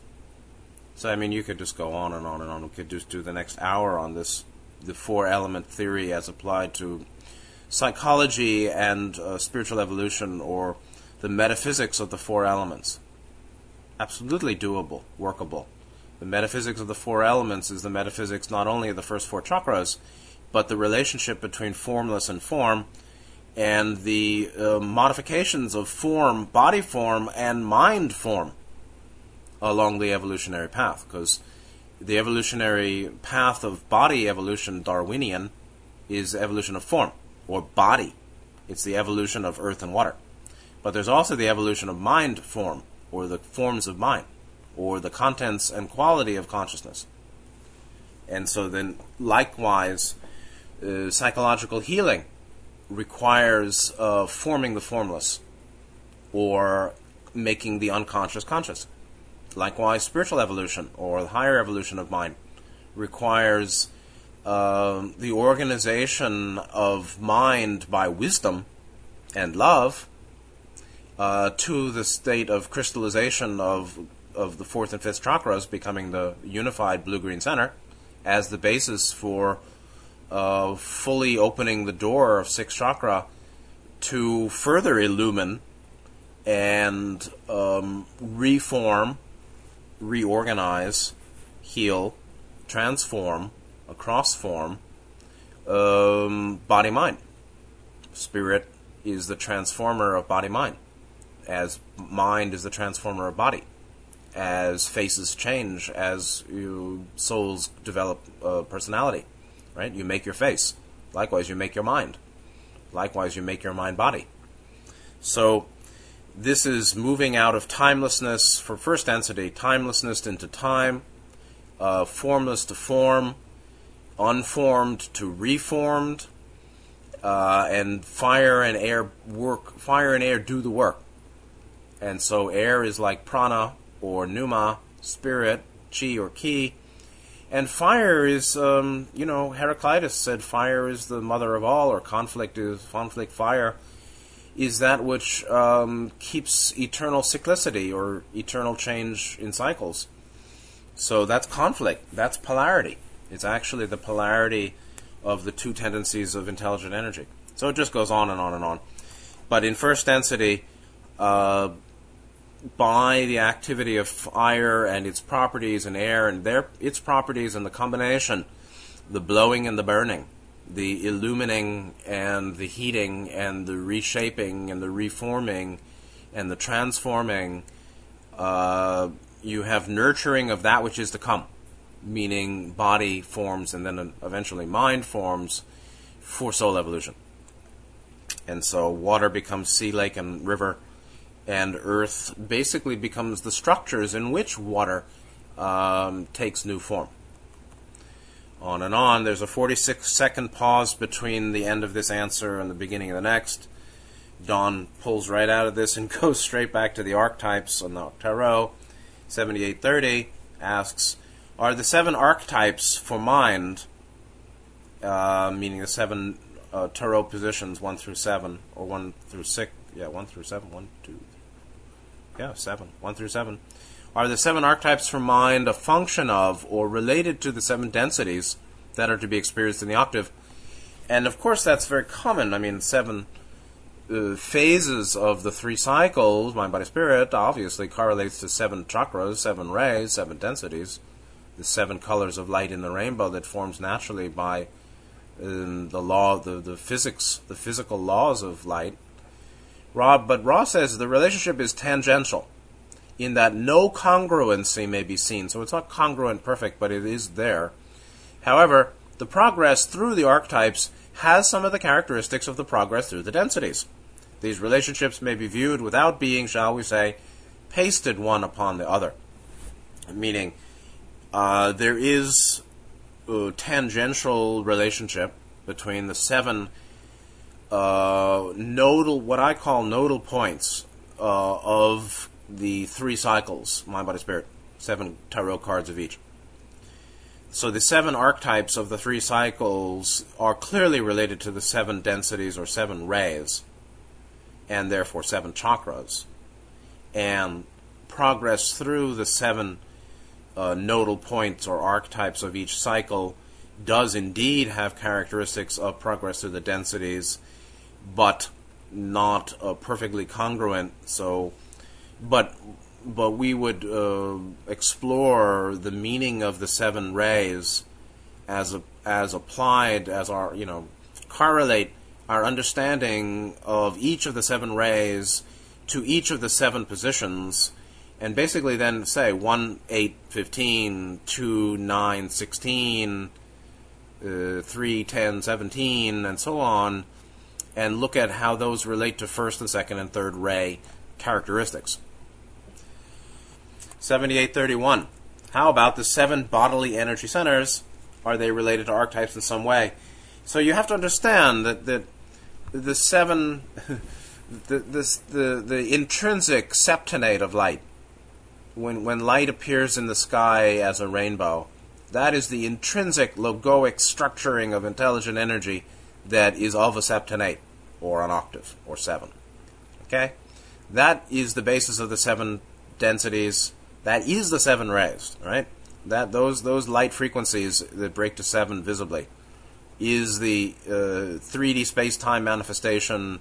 So 0.99 1.09
I 1.09 1.15
mean, 1.15 1.31
you 1.31 1.45
could 1.45 1.61
just 1.61 1.79
go 1.79 1.93
on 1.93 2.13
and 2.13 2.27
on 2.27 2.41
and 2.41 2.51
on. 2.51 2.63
We 2.63 2.71
could 2.71 2.91
just 2.91 3.09
do 3.09 3.23
the 3.23 3.33
next 3.33 3.57
hour 3.61 3.97
on 3.97 4.15
this, 4.15 4.45
the 4.85 4.95
four 4.95 5.29
element 5.29 5.67
theory 5.67 6.13
as 6.13 6.29
applied 6.29 6.75
to 6.75 7.07
psychology 7.69 8.69
and 8.69 9.17
uh, 9.17 9.39
spiritual 9.39 9.79
evolution, 9.79 10.41
or 10.41 10.77
the 11.21 11.29
metaphysics 11.29 12.01
of 12.01 12.11
the 12.11 12.19
four 12.19 12.45
elements. 12.45 12.99
Absolutely 14.01 14.57
doable, 14.57 15.03
workable. 15.19 15.69
The 16.19 16.27
metaphysics 16.27 16.81
of 16.81 16.89
the 16.89 16.97
four 16.97 17.23
elements 17.23 17.71
is 17.71 17.83
the 17.83 17.91
metaphysics 17.91 18.51
not 18.51 18.67
only 18.67 18.89
of 18.89 18.97
the 18.97 19.01
first 19.01 19.29
four 19.29 19.41
chakras, 19.41 19.99
but 20.51 20.67
the 20.67 20.77
relationship 20.77 21.41
between 21.41 21.75
formless 21.75 22.29
and 22.29 22.43
form, 22.43 22.87
and 23.55 23.99
the 23.99 24.51
uh, 24.59 24.81
modifications 24.81 25.77
of 25.77 25.89
form, 25.89 26.47
body 26.47 26.81
form, 26.81 27.31
and 27.37 27.65
mind 27.65 28.13
form 28.13 28.51
along 29.61 29.99
the 29.99 30.13
evolutionary 30.13 30.69
path. 30.69 31.05
Because 31.07 31.41
the 32.01 32.19
evolutionary 32.19 33.11
path 33.23 33.65
of 33.65 33.89
body 33.89 34.29
evolution, 34.29 34.83
Darwinian, 34.83 35.51
is 36.09 36.35
evolution 36.35 36.77
of 36.77 36.85
form, 36.85 37.13
or 37.47 37.63
body. 37.63 38.15
It's 38.69 38.85
the 38.85 38.97
evolution 38.97 39.45
of 39.45 39.61
earth 39.61 39.83
and 39.83 39.93
water. 39.93 40.15
But 40.83 40.95
there's 40.95 41.09
also 41.09 41.37
the 41.37 41.49
evolution 41.49 41.89
of 41.89 41.99
mind 41.99 42.41
form, 42.41 42.83
or 43.11 43.27
the 43.27 43.39
forms 43.39 43.87
of 43.87 43.99
mind 43.99 44.25
or 44.79 45.01
the 45.01 45.11
contents 45.11 45.71
and 45.71 45.91
quality 45.91 46.37
of 46.37 46.49
consciousness. 46.49 47.05
And 48.29 48.49
so 48.49 48.69
then, 48.69 48.97
likewise, 49.19 50.15
uh, 50.83 51.11
psychological 51.11 51.81
healing 51.81 52.25
requires 52.89 53.93
uh, 53.99 54.27
forming 54.27 54.75
the 54.75 54.81
formless 54.81 55.41
or 56.33 56.95
making 57.35 57.81
the 57.81 57.91
unconscious 57.91 58.45
conscious. 58.45 58.87
Likewise, 59.55 60.03
spiritual 60.03 60.41
evolution 60.41 60.91
or 60.97 61.23
the 61.23 61.29
higher 61.29 61.59
evolution 61.59 61.99
of 61.99 62.11
mind 62.11 62.35
requires 62.95 63.89
uh, 64.45 65.09
the 65.19 65.33
organization 65.33 66.59
of 66.73 67.21
mind 67.21 67.91
by 67.91 68.09
wisdom 68.09 68.67
and 69.35 69.57
love 69.57 70.09
uh, 71.19 71.51
to 71.57 71.91
the 71.91 72.05
state 72.05 72.49
of 72.51 72.71
crystallization 72.71 73.61
of 73.61 74.07
of 74.35 74.57
the 74.59 74.65
fourth 74.65 74.93
and 74.93 75.03
fifth 75.03 75.23
chakras 75.23 75.69
becoming 75.69 76.13
the 76.13 76.35
unified 76.45 77.05
blue 77.05 77.19
green 77.19 77.41
center 77.41 77.73
as 78.25 78.51
the 78.51 78.59
basis 78.59 79.13
for 79.13 79.59
uh, 80.31 80.77
fully 80.77 81.37
opening 81.37 81.87
the 81.87 81.93
door 81.93 82.39
of 82.39 82.47
sixth 82.47 82.77
chakra 82.77 83.25
to 84.01 84.49
further 84.49 84.99
illumine 84.99 85.61
and 86.47 87.31
um, 87.49 88.07
reform, 88.21 89.19
reorganize, 90.01 91.15
heal, 91.61 92.15
transform, 92.67 93.51
across 93.89 94.35
form, 94.35 94.79
um, 95.67 96.61
body 96.69 96.91
mind. 96.91 97.19
Spirit 98.13 98.67
is 99.05 99.27
the 99.27 99.37
transformer 99.37 100.15
of 100.15 100.29
body 100.29 100.49
mind, 100.49 100.77
as 101.47 101.81
mind 101.97 102.55
is 102.55 102.63
the 102.63 102.71
transformer 102.71 103.29
of 103.29 103.37
body 103.37 103.63
as 104.39 104.87
faces 104.87 105.35
change, 105.35 105.91
as 105.91 106.45
you 106.49 107.07
souls 107.17 107.71
develop 107.83 108.21
uh, 108.43 108.63
personality, 108.63 109.25
right? 109.75 109.93
You 109.93 110.05
make 110.05 110.25
your 110.25 110.35
face. 110.35 110.75
Likewise, 111.13 111.49
you 111.49 111.57
make 111.57 111.75
your 111.75 111.85
mind. 111.85 112.19
Likewise, 112.93 113.35
you 113.35 113.43
make 113.43 113.65
your 113.65 113.75
mind 113.75 113.97
body. 113.97 114.27
So, 115.21 115.67
this 116.41 116.65
is 116.65 116.95
moving 116.95 117.35
out 117.35 117.57
of 117.57 117.67
timelessness 117.67 118.61
for 118.61 118.77
first 118.77 119.07
density, 119.07 119.51
timelessness 119.51 120.25
into 120.25 120.47
time, 120.47 121.03
uh, 121.81 122.05
formless 122.05 122.65
to 122.67 122.75
form, 122.75 123.35
unformed 124.19 125.01
to 125.15 125.31
reformed, 125.33 126.27
uh, 127.25 127.67
and 127.71 128.05
fire 128.05 128.63
and 128.63 128.77
air 128.77 129.11
work. 129.27 129.79
Fire 129.81 130.15
and 130.15 130.23
air 130.23 130.39
do 130.39 130.61
the 130.61 130.71
work, 130.71 131.03
and 132.01 132.23
so 132.23 132.49
air 132.51 132.85
is 132.85 133.01
like 133.01 133.25
prana, 133.25 133.73
or 134.01 134.25
pneuma, 134.25 134.79
spirit, 135.01 135.63
chi 135.91 136.17
or 136.17 136.29
ki. 136.29 136.75
And 137.51 137.69
fire 137.69 138.25
is, 138.25 138.57
um, 138.57 139.09
you 139.13 139.27
know, 139.27 139.51
Heraclitus 139.51 140.15
said 140.15 140.45
fire 140.45 140.89
is 140.89 141.07
the 141.07 141.21
mother 141.21 141.57
of 141.57 141.65
all, 141.65 141.89
or 141.89 141.99
conflict 141.99 142.59
is 142.59 142.87
conflict. 142.93 143.33
Fire 143.33 143.75
is 144.59 144.81
that 144.81 145.05
which 145.05 145.45
um, 145.45 146.11
keeps 146.19 146.77
eternal 146.77 147.23
cyclicity 147.23 147.95
or 147.95 148.25
eternal 148.35 148.75
change 148.75 149.39
in 149.41 149.53
cycles. 149.53 150.09
So 150.97 151.25
that's 151.25 151.47
conflict. 151.47 152.05
That's 152.13 152.37
polarity. 152.37 152.99
It's 153.31 153.45
actually 153.45 153.87
the 153.87 153.97
polarity 153.97 154.75
of 155.23 155.45
the 155.45 155.53
two 155.53 155.73
tendencies 155.73 156.35
of 156.35 156.49
intelligent 156.49 156.93
energy. 156.93 157.27
So 157.55 157.69
it 157.69 157.77
just 157.77 157.93
goes 157.93 158.11
on 158.11 158.31
and 158.31 158.41
on 158.41 158.53
and 158.53 158.65
on. 158.65 158.81
But 159.49 159.65
in 159.65 159.77
first 159.77 160.07
density, 160.07 160.65
uh, 161.21 161.71
by 162.77 163.27
the 163.27 163.39
activity 163.39 163.97
of 163.97 164.09
fire 164.09 164.85
and 164.85 165.07
its 165.07 165.21
properties 165.21 165.87
and 165.87 165.97
air 165.97 166.29
and 166.29 166.43
their 166.43 166.67
its 166.81 166.99
properties 166.99 167.55
and 167.55 167.65
the 167.65 167.71
combination, 167.71 168.45
the 169.09 169.21
blowing 169.21 169.69
and 169.69 169.79
the 169.79 169.85
burning, 169.85 170.27
the 170.69 171.07
illumining 171.07 171.95
and 172.07 172.57
the 172.57 172.67
heating 172.67 173.31
and 173.31 173.67
the 173.67 173.77
reshaping 173.77 174.71
and 174.71 174.83
the 174.83 174.91
reforming 174.91 175.79
and 176.35 176.51
the 176.51 176.57
transforming, 176.57 177.63
uh, 178.37 179.09
you 179.43 179.63
have 179.63 179.89
nurturing 179.89 180.51
of 180.51 180.63
that 180.63 180.83
which 180.83 180.99
is 180.99 181.11
to 181.13 181.19
come, 181.19 181.45
meaning 182.03 182.71
body 182.71 183.21
forms 183.21 183.73
and 183.73 183.87
then 183.87 184.13
eventually 184.23 184.67
mind 184.67 185.05
forms 185.07 185.63
for 186.21 186.53
soul 186.53 186.77
evolution. 186.77 187.15
And 188.47 188.65
so 188.65 188.91
water 188.91 189.29
becomes 189.29 189.71
sea, 189.71 189.93
lake, 189.93 190.17
and 190.17 190.47
river 190.47 190.77
and 191.47 191.77
earth 191.83 192.35
basically 192.49 192.95
becomes 192.95 193.41
the 193.41 193.51
structures 193.51 194.15
in 194.15 194.31
which 194.31 194.59
water 194.59 195.05
um, 195.57 196.27
takes 196.35 196.65
new 196.65 196.79
form. 196.79 197.09
On 198.61 198.83
and 198.83 198.95
on. 198.95 199.25
There's 199.25 199.43
a 199.43 199.47
46 199.47 200.11
second 200.11 200.53
pause 200.53 200.95
between 200.95 201.53
the 201.53 201.65
end 201.65 201.85
of 201.85 201.95
this 201.95 202.11
answer 202.11 202.59
and 202.59 202.71
the 202.71 202.75
beginning 202.75 203.11
of 203.11 203.15
the 203.15 203.21
next. 203.21 203.69
Don 204.45 204.89
pulls 205.01 205.29
right 205.29 205.49
out 205.49 205.67
of 205.67 205.75
this 205.75 205.97
and 205.97 206.09
goes 206.21 206.41
straight 206.41 206.73
back 206.73 206.95
to 206.95 207.03
the 207.03 207.15
archetypes 207.15 207.83
on 207.83 207.95
the 207.95 208.11
tarot. 208.21 208.73
7830 209.29 210.31
asks, 210.61 211.17
Are 211.59 211.75
the 211.75 211.85
seven 211.85 212.15
archetypes 212.15 212.97
for 212.97 213.19
mind, 213.19 213.85
uh, 215.03 215.53
meaning 215.55 215.81
the 215.81 215.87
seven 215.87 216.39
uh, 216.73 216.89
tarot 216.89 217.25
positions, 217.25 217.81
1 217.81 217.97
through 217.97 218.15
7, 218.15 218.59
or 218.75 218.87
1 218.87 219.15
through 219.29 219.45
6, 219.45 219.73
yeah, 219.95 220.09
1 220.09 220.27
through 220.27 220.43
7, 220.43 220.71
1, 220.71 220.89
2, 221.03 221.19
yeah, 222.39 222.55
seven, 222.55 222.89
one 223.01 223.15
through 223.15 223.29
seven. 223.29 223.59
Are 224.19 224.27
the 224.27 224.37
seven 224.37 224.65
archetypes 224.65 225.07
for 225.07 225.21
mind 225.21 225.69
a 225.69 225.73
function 225.73 226.29
of 226.29 226.67
or 226.69 226.89
related 226.89 227.41
to 227.43 227.53
the 227.53 227.61
seven 227.61 227.89
densities 227.89 228.57
that 228.97 229.11
are 229.11 229.17
to 229.17 229.29
be 229.29 229.37
experienced 229.37 229.81
in 229.81 229.87
the 229.87 229.95
octave? 229.95 230.33
And 231.09 231.25
of 231.25 231.39
course, 231.39 231.63
that's 231.63 231.87
very 231.87 232.03
common. 232.03 232.53
I 232.53 232.59
mean, 232.59 232.81
seven 232.81 233.27
uh, 234.11 234.35
phases 234.35 235.15
of 235.15 235.45
the 235.45 235.53
three 235.53 235.77
cycles, 235.77 236.53
mind, 236.57 236.73
body, 236.73 236.85
spirit, 236.85 237.33
obviously 237.33 237.87
correlates 237.87 238.41
to 238.41 238.49
seven 238.49 238.87
chakras, 238.87 239.37
seven 239.37 239.71
rays, 239.71 240.15
seven 240.15 240.37
densities, 240.39 240.99
the 241.57 241.63
seven 241.63 242.01
colors 242.01 242.39
of 242.39 242.49
light 242.49 242.73
in 242.73 242.83
the 242.83 242.91
rainbow 242.91 243.29
that 243.29 243.47
forms 243.47 243.79
naturally 243.79 244.27
by 244.27 244.67
um, 245.41 245.91
the 245.91 246.03
law, 246.03 246.37
the, 246.41 246.59
the 246.59 246.77
physics, 246.77 247.41
the 247.47 247.55
physical 247.55 247.97
laws 247.97 248.43
of 248.43 248.67
light 248.67 248.99
Rob, 249.95 250.29
but 250.29 250.45
Ross 250.45 250.73
says 250.73 250.99
the 250.99 251.09
relationship 251.09 251.61
is 251.61 251.73
tangential 251.73 252.49
in 253.19 253.35
that 253.35 253.55
no 253.55 253.91
congruency 253.91 254.89
may 254.89 255.03
be 255.03 255.17
seen. 255.17 255.49
So 255.49 255.63
it's 255.63 255.73
not 255.73 255.89
congruent 255.89 256.45
perfect, 256.45 256.79
but 256.79 256.93
it 256.93 257.05
is 257.05 257.31
there. 257.31 257.73
However, 258.43 258.93
the 259.19 259.27
progress 259.27 259.85
through 259.85 260.15
the 260.15 260.25
archetypes 260.25 260.91
has 261.15 261.49
some 261.49 261.65
of 261.65 261.73
the 261.73 261.79
characteristics 261.79 262.47
of 262.47 262.57
the 262.57 262.65
progress 262.65 263.11
through 263.11 263.25
the 263.25 263.33
densities. 263.33 263.87
These 264.41 264.61
relationships 264.61 265.21
may 265.21 265.35
be 265.35 265.49
viewed 265.49 265.81
without 265.81 266.21
being, 266.21 266.47
shall 266.47 266.75
we 266.75 266.85
say, 266.85 267.17
pasted 267.71 268.19
one 268.19 268.45
upon 268.45 268.79
the 268.79 268.89
other. 268.89 269.13
Meaning, 270.13 270.53
uh, 271.35 271.73
there 271.73 271.99
is 271.99 272.63
a 273.29 273.53
tangential 273.57 274.65
relationship 274.65 275.33
between 275.67 276.07
the 276.07 276.15
seven 276.15 276.69
uh, 277.71 278.53
nodal, 278.57 279.21
what 279.21 279.41
I 279.41 279.55
call 279.55 279.83
nodal 279.83 280.21
points 280.21 280.87
uh, 281.19 281.59
of 281.59 282.31
the 282.49 282.87
three 282.87 283.17
cycles, 283.17 283.85
mind, 283.87 284.07
body, 284.07 284.19
spirit, 284.19 284.47
seven 284.79 285.17
tarot 285.31 285.59
cards 285.59 285.91
of 285.91 285.99
each. 285.99 286.19
so 287.51 287.71
the 287.71 287.81
seven 287.81 288.15
archetypes 288.15 288.77
of 288.77 288.89
the 288.89 288.99
three 288.99 289.21
cycles 289.21 290.25
are 290.39 290.55
clearly 290.55 291.01
related 291.01 291.41
to 291.41 291.51
the 291.51 291.61
seven 291.61 292.01
densities 292.01 292.57
or 292.59 292.67
seven 292.67 293.07
rays, 293.07 293.63
and 294.69 294.91
therefore 294.91 295.23
seven 295.23 295.53
chakras. 295.53 296.25
And 297.15 297.65
progress 298.07 298.77
through 298.77 299.15
the 299.15 299.27
seven 299.27 299.79
uh, 300.57 300.75
nodal 300.75 301.17
points 301.17 301.67
or 301.67 301.81
archetypes 301.81 302.43
of 302.43 302.57
each 302.57 302.79
cycle 302.79 303.35
does 303.85 304.15
indeed 304.15 304.69
have 304.69 304.99
characteristics 304.99 305.79
of 305.79 306.01
progress 306.01 306.41
through 306.41 306.51
the 306.51 306.61
densities, 306.61 307.39
but 308.15 308.51
not 308.91 309.55
uh, 309.63 309.75
perfectly 309.75 310.25
congruent. 310.25 310.93
So, 311.07 311.53
but 312.21 312.55
but 313.05 313.31
we 313.31 313.55
would 313.55 313.85
uh, 313.85 314.39
explore 314.67 315.77
the 315.77 315.91
meaning 315.91 316.43
of 316.43 316.59
the 316.59 316.67
seven 316.67 317.15
rays 317.15 317.85
as 318.47 318.75
a, 318.75 318.83
as 319.07 319.35
applied 319.35 320.09
as 320.09 320.29
our 320.29 320.55
you 320.55 320.67
know 320.67 320.89
correlate 321.29 321.93
our 322.29 322.45
understanding 322.45 323.55
of 323.65 323.97
each 323.99 324.27
of 324.27 324.35
the 324.35 324.43
seven 324.43 324.75
rays 324.75 325.43
to 325.87 326.05
each 326.05 326.31
of 326.31 326.41
the 326.41 326.49
seven 326.49 326.85
positions 326.85 327.73
and 328.21 328.35
basically 328.35 328.77
then 328.77 329.07
say 329.07 329.33
1 329.33 329.81
8 329.89 330.17
15 330.29 331.21
2 331.25 331.77
9 331.77 332.29
16 332.29 333.31
uh, 334.25 334.61
3 334.63 335.05
10 335.05 335.43
17 335.43 336.25
and 336.25 336.41
so 336.41 336.61
on 336.61 337.05
and 337.77 337.99
look 337.99 338.17
at 338.17 338.33
how 338.33 338.57
those 338.57 338.87
relate 338.87 339.19
to 339.19 339.27
first 339.27 339.61
and 339.61 339.71
second 339.71 339.99
and 339.99 340.13
third 340.13 340.35
ray 340.35 340.81
characteristics 341.19 341.99
7831. 344.01 345.07
How 345.53 345.71
about 345.71 345.97
the 345.97 346.05
seven 346.05 346.45
bodily 346.45 346.97
energy 346.97 347.27
centers? 347.27 347.83
Are 348.25 348.37
they 348.37 348.51
related 348.51 348.87
to 348.87 348.93
archetypes 348.93 349.35
in 349.35 349.41
some 349.41 349.65
way? 349.65 349.93
So 350.45 350.59
you 350.59 350.73
have 350.73 350.87
to 350.89 350.95
understand 350.95 351.65
that, 351.67 351.87
that 351.87 352.05
the 352.73 352.95
seven, 352.95 353.63
the, 354.67 354.79
the, 354.79 355.19
the, 355.31 355.63
the 355.65 355.95
intrinsic 355.95 356.71
septonate 356.71 357.41
of 357.41 357.55
light, 357.55 357.81
when, 358.75 359.05
when 359.05 359.21
light 359.21 359.49
appears 359.49 359.99
in 359.99 360.07
the 360.07 360.15
sky 360.15 360.77
as 360.77 361.01
a 361.01 361.09
rainbow, 361.09 361.67
that 362.13 362.35
is 362.35 362.49
the 362.49 362.65
intrinsic 362.65 363.35
logoic 363.37 363.97
structuring 363.97 364.75
of 364.75 364.85
intelligent 364.85 365.37
energy 365.37 365.85
that 366.27 366.57
is 366.57 366.75
of 366.75 366.97
a 366.97 367.01
septonate, 367.01 367.59
or 368.01 368.23
an 368.23 368.31
octave, 368.31 368.77
or 368.87 368.97
seven. 368.97 369.31
Okay? 370.05 370.33
That 370.91 371.27
is 371.31 371.55
the 371.55 371.63
basis 371.63 371.99
of 371.99 372.11
the 372.11 372.17
seven 372.17 372.61
densities 372.99 373.73
that 374.05 374.27
is 374.29 374.51
the 374.51 374.61
seven 374.61 374.91
rays, 374.91 375.37
right? 375.45 375.67
That 376.07 376.33
those 376.33 376.63
those 376.63 376.89
light 376.89 377.13
frequencies 377.13 377.81
that 377.81 378.15
break 378.15 378.37
to 378.37 378.43
seven 378.43 378.83
visibly 378.83 379.29
is 380.01 380.39
the 380.39 380.75
uh, 380.87 381.41
3D 381.43 381.85
space-time 381.85 382.45
manifestation 382.45 383.41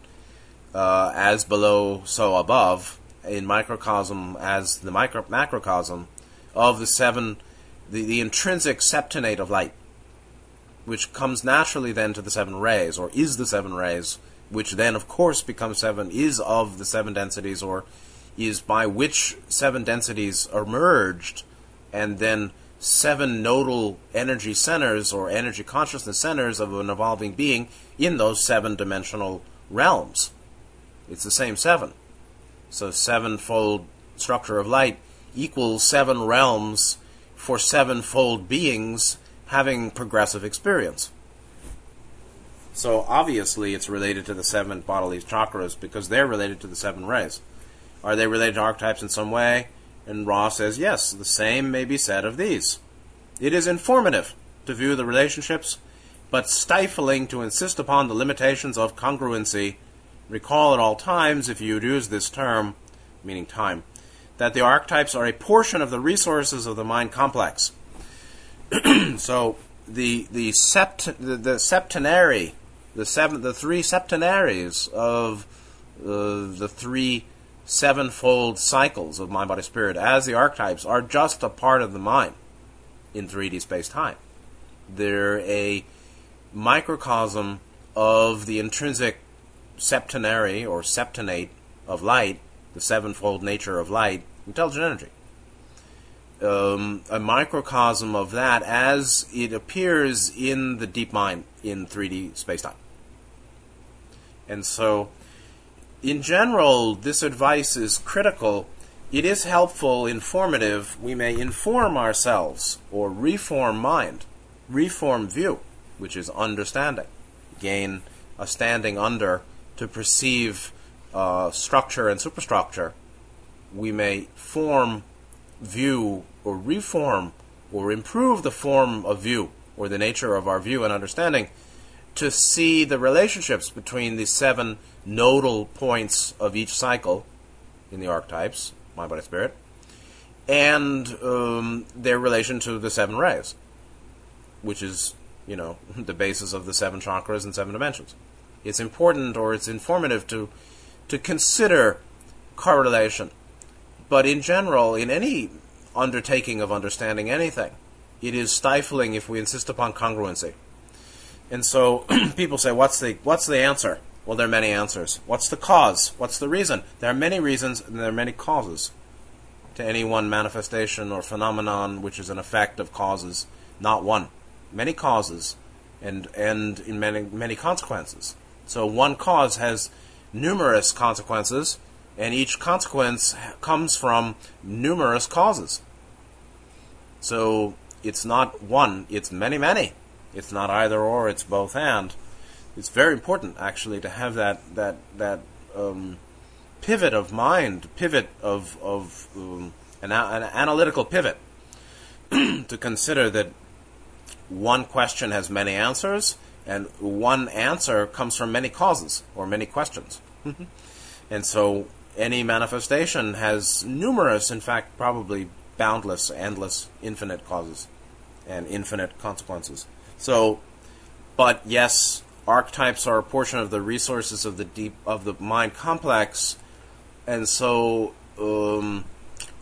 uh, 0.73 1.11
as 1.15 1.43
below, 1.45 2.01
so 2.05 2.35
above 2.35 2.99
in 3.27 3.45
microcosm 3.45 4.37
as 4.39 4.79
the 4.79 4.91
micro 4.91 5.23
macrocosm 5.29 6.07
of 6.55 6.79
the 6.79 6.87
seven, 6.87 7.37
the, 7.89 8.03
the 8.03 8.19
intrinsic 8.19 8.79
septonate 8.79 9.39
of 9.39 9.49
light, 9.49 9.73
which 10.85 11.13
comes 11.13 11.43
naturally 11.43 11.91
then 11.91 12.13
to 12.13 12.21
the 12.21 12.31
seven 12.31 12.55
rays, 12.55 12.97
or 12.97 13.11
is 13.13 13.37
the 13.37 13.45
seven 13.45 13.73
rays, 13.73 14.17
which 14.49 14.73
then 14.73 14.95
of 14.95 15.07
course 15.07 15.41
becomes 15.41 15.77
seven, 15.77 16.09
is 16.09 16.39
of 16.39 16.77
the 16.77 16.85
seven 16.85 17.13
densities, 17.13 17.61
or 17.61 17.83
is 18.37 18.61
by 18.61 18.85
which 18.85 19.35
seven 19.47 19.83
densities 19.83 20.47
are 20.47 20.65
merged, 20.65 21.43
and 21.91 22.19
then 22.19 22.51
seven 22.79 23.41
nodal 23.41 23.97
energy 24.13 24.53
centers 24.53 25.11
or 25.11 25.29
energy 25.29 25.63
consciousness 25.63 26.19
centers 26.19 26.59
of 26.59 26.73
an 26.73 26.89
evolving 26.89 27.33
being 27.33 27.67
in 27.97 28.17
those 28.17 28.43
seven 28.43 28.75
dimensional 28.75 29.41
realms. 29.69 30.31
It's 31.09 31.23
the 31.23 31.31
same 31.31 31.55
seven. 31.55 31.93
So, 32.69 32.91
sevenfold 32.91 33.85
structure 34.17 34.59
of 34.59 34.67
light 34.67 34.99
equals 35.35 35.83
seven 35.83 36.23
realms 36.23 36.97
for 37.35 37.57
sevenfold 37.57 38.49
beings 38.49 39.17
having 39.47 39.89
progressive 39.89 40.43
experience. 40.43 41.11
So, 42.73 43.05
obviously, 43.07 43.73
it's 43.73 43.89
related 43.89 44.25
to 44.27 44.33
the 44.33 44.43
seven 44.43 44.81
bodily 44.81 45.19
chakras 45.21 45.79
because 45.79 46.09
they're 46.09 46.27
related 46.27 46.59
to 46.61 46.67
the 46.67 46.75
seven 46.75 47.05
rays. 47.05 47.41
Are 48.03 48.15
they 48.15 48.27
related 48.27 48.55
to 48.55 48.61
archetypes 48.61 49.01
in 49.01 49.09
some 49.09 49.31
way? 49.31 49.67
And 50.05 50.25
Ra 50.25 50.49
says, 50.49 50.79
yes, 50.79 51.11
the 51.11 51.25
same 51.25 51.69
may 51.69 51.83
be 51.83 51.97
said 51.97 52.23
of 52.23 52.37
these. 52.37 52.79
It 53.39 53.53
is 53.53 53.67
informative 53.67 54.33
to 54.65 54.73
view 54.73 54.95
the 54.95 55.05
relationships, 55.05 55.77
but 56.31 56.49
stifling 56.49 57.27
to 57.27 57.41
insist 57.41 57.79
upon 57.79 58.07
the 58.07 58.13
limitations 58.13 58.77
of 58.77 58.95
congruency. 58.95 59.75
Recall 60.29 60.73
at 60.73 60.79
all 60.79 60.95
times, 60.95 61.49
if 61.49 61.61
you 61.61 61.79
use 61.79 62.09
this 62.09 62.29
term, 62.29 62.75
meaning 63.23 63.45
time, 63.45 63.83
that 64.37 64.53
the 64.53 64.61
archetypes 64.61 65.15
are 65.15 65.25
a 65.25 65.33
portion 65.33 65.81
of 65.81 65.89
the 65.89 65.99
resources 65.99 66.65
of 66.65 66.75
the 66.75 66.83
mind 66.83 67.11
complex. 67.11 67.71
so 69.17 69.55
the 69.87 70.27
the 70.31 70.51
sept 70.51 71.17
the, 71.17 71.37
the 71.37 71.59
septenary, 71.59 72.53
the 72.95 73.05
seven 73.05 73.41
the 73.41 73.53
three 73.53 73.81
septenaries 73.81 74.91
of 74.91 75.45
uh, 76.01 76.51
the 76.57 76.67
three 76.69 77.25
sevenfold 77.67 78.57
cycles 78.57 79.19
of 79.19 79.29
mind, 79.29 79.49
body, 79.49 79.61
spirit 79.61 79.97
as 79.97 80.25
the 80.25 80.33
archetypes 80.33 80.85
are 80.85 81.01
just 81.01 81.43
a 81.43 81.49
part 81.49 81.81
of 81.81 81.91
the 81.91 81.99
mind 81.99 82.33
in 83.13 83.27
3D 83.27 83.61
space 83.61 83.89
time. 83.89 84.15
They're 84.89 85.41
a 85.41 85.83
microcosm 86.53 87.59
of 87.93 88.45
the 88.45 88.57
intrinsic 88.57 89.17
septenary 89.77 90.65
or 90.65 90.81
septonate 90.81 91.49
of 91.87 92.01
light, 92.01 92.39
the 92.73 92.81
sevenfold 92.81 93.43
nature 93.43 93.79
of 93.79 93.89
light, 93.89 94.23
intelligent 94.47 94.85
energy. 94.85 95.09
Um, 96.41 97.01
a 97.09 97.19
microcosm 97.19 98.15
of 98.15 98.31
that 98.31 98.63
as 98.63 99.27
it 99.33 99.51
appears 99.51 100.31
in 100.37 100.77
the 100.77 100.87
deep 100.87 101.11
mind 101.11 101.43
in 101.63 101.85
3D 101.85 102.37
space 102.37 102.61
time. 102.61 102.75
And 104.47 104.65
so 104.65 105.09
in 106.03 106.21
general, 106.21 106.95
this 106.95 107.23
advice 107.23 107.75
is 107.75 107.97
critical. 107.99 108.67
It 109.11 109.25
is 109.25 109.45
helpful, 109.45 110.05
informative. 110.05 111.01
We 111.01 111.15
may 111.15 111.39
inform 111.39 111.97
ourselves 111.97 112.77
or 112.91 113.09
reform 113.09 113.77
mind, 113.77 114.25
reform 114.69 115.27
view, 115.27 115.59
which 115.97 116.15
is 116.15 116.29
understanding, 116.31 117.07
gain 117.59 118.01
a 118.37 118.45
standing 118.45 118.97
under 118.97 119.41
to 119.77 119.87
perceive 119.87 120.71
uh, 121.13 121.51
structure 121.51 122.09
and 122.09 122.21
superstructure. 122.21 122.93
We 123.73 123.91
may 123.91 124.27
form 124.35 125.03
view 125.61 126.23
or 126.43 126.57
reform 126.57 127.33
or 127.73 127.91
improve 127.91 128.43
the 128.43 128.51
form 128.51 129.05
of 129.05 129.21
view 129.21 129.51
or 129.75 129.89
the 129.89 129.97
nature 129.97 130.35
of 130.35 130.47
our 130.47 130.59
view 130.59 130.83
and 130.83 130.93
understanding 130.93 131.49
to 132.17 132.31
see 132.31 132.83
the 132.83 132.97
relationships 132.97 133.69
between 133.69 134.17
the 134.17 134.25
seven 134.25 134.77
nodal 135.05 135.65
points 135.65 136.33
of 136.39 136.55
each 136.55 136.73
cycle 136.73 137.25
in 137.91 137.99
the 137.99 138.07
archetypes, 138.07 138.73
mind, 138.95 139.09
body, 139.09 139.21
spirit, 139.21 139.55
and 140.47 141.15
um, 141.21 141.85
their 141.95 142.17
relation 142.17 142.59
to 142.59 142.79
the 142.79 142.89
seven 142.89 143.17
rays, 143.17 143.53
which 144.63 144.81
is, 144.81 145.13
you 145.45 145.55
know, 145.55 145.77
the 145.95 146.13
basis 146.13 146.53
of 146.53 146.65
the 146.65 146.73
seven 146.73 146.99
chakras 146.99 147.43
and 147.43 147.53
seven 147.53 147.73
dimensions. 147.73 148.15
It's 148.63 148.79
important 148.79 149.37
or 149.37 149.53
it's 149.53 149.67
informative 149.67 150.27
to 150.27 150.49
to 151.09 151.17
consider 151.17 152.01
correlation, 152.57 153.31
but 154.09 154.25
in 154.25 154.41
general, 154.41 154.93
in 154.93 155.09
any 155.09 155.49
undertaking 155.95 156.59
of 156.59 156.69
understanding 156.69 157.29
anything, 157.29 157.71
it 158.21 158.33
is 158.33 158.51
stifling 158.51 159.13
if 159.13 159.29
we 159.29 159.39
insist 159.39 159.69
upon 159.69 159.93
congruency. 159.93 160.53
And 161.49 161.65
so 161.65 161.99
people 162.35 162.57
say, 162.57 162.71
what's 162.71 162.99
the, 162.99 163.17
what's 163.23 163.45
the 163.45 163.59
answer? 163.59 163.99
Well, 164.25 164.35
there 164.35 164.47
are 164.47 164.49
many 164.49 164.69
answers. 164.69 165.19
What's 165.25 165.47
the 165.47 165.57
cause? 165.57 166.13
What's 166.17 166.37
the 166.37 166.49
reason? 166.49 166.83
There 166.99 167.09
are 167.09 167.13
many 167.13 167.39
reasons 167.39 167.81
and 167.81 167.97
there 167.97 168.09
are 168.09 168.13
many 168.13 168.33
causes 168.33 168.91
to 169.75 169.83
any 169.85 170.03
one 170.03 170.29
manifestation 170.29 171.11
or 171.11 171.21
phenomenon 171.21 172.01
which 172.01 172.19
is 172.19 172.29
an 172.29 172.37
effect 172.37 172.79
of 172.79 172.91
causes, 172.91 173.47
not 173.79 174.03
one. 174.03 174.27
Many 174.73 174.91
causes 174.91 175.55
and, 176.01 176.27
and 176.35 176.79
in 176.81 176.99
many, 176.99 177.21
many 177.21 177.55
consequences. 177.55 178.35
So 178.65 178.85
one 178.85 179.15
cause 179.15 179.57
has 179.57 179.89
numerous 180.33 180.91
consequences, 180.91 181.79
and 182.17 182.33
each 182.33 182.59
consequence 182.59 183.35
comes 183.61 183.95
from 183.95 184.35
numerous 184.63 185.25
causes. 185.25 185.81
So 187.21 187.75
it's 188.03 188.25
not 188.25 188.61
one, 188.61 189.07
it's 189.09 189.31
many, 189.31 189.57
many. 189.57 189.93
It's 190.37 190.51
not 190.51 190.69
either 190.69 190.99
or, 191.01 191.27
it's 191.27 191.43
both 191.43 191.75
and. 191.75 192.13
It's 192.77 192.89
very 192.89 193.13
important, 193.13 193.57
actually, 193.59 193.99
to 194.01 194.09
have 194.09 194.35
that 194.35 194.75
that 194.75 194.97
that 195.17 195.39
um, 195.75 196.17
pivot 196.81 197.13
of 197.13 197.33
mind, 197.33 197.87
pivot 197.95 198.29
of 198.41 198.77
of 198.81 199.27
um, 199.35 199.73
an, 200.01 200.11
an 200.11 200.43
analytical 200.43 201.05
pivot, 201.05 201.37
to 202.29 202.77
consider 202.79 203.31
that 203.31 203.51
one 204.49 204.85
question 204.85 205.31
has 205.31 205.49
many 205.49 205.73
answers, 205.73 206.37
and 206.67 206.85
one 206.99 207.49
answer 207.49 208.05
comes 208.05 208.35
from 208.35 208.51
many 208.51 208.69
causes 208.69 209.23
or 209.35 209.47
many 209.47 209.65
questions. 209.65 210.21
and 211.31 211.45
so 211.45 211.87
any 212.15 212.43
manifestation 212.43 213.33
has 213.33 213.83
numerous, 213.83 214.51
in 214.51 214.61
fact, 214.61 214.97
probably 214.97 215.49
boundless, 215.77 216.29
endless, 216.29 216.89
infinite 217.01 217.43
causes 217.45 217.87
and 218.47 218.67
infinite 218.67 219.17
consequences. 219.19 219.85
So, 220.17 220.59
but 221.35 221.61
yes, 221.65 222.23
archetypes 222.47 223.05
are 223.05 223.17
a 223.17 223.23
portion 223.23 223.59
of 223.59 223.69
the 223.69 223.81
resources 223.81 224.45
of 224.45 224.57
the 224.57 224.65
deep 224.65 224.95
of 225.05 225.25
the 225.25 225.35
mind 225.39 225.73
complex, 225.73 226.57
and 227.25 227.47
so 227.47 228.13
um, 228.39 229.05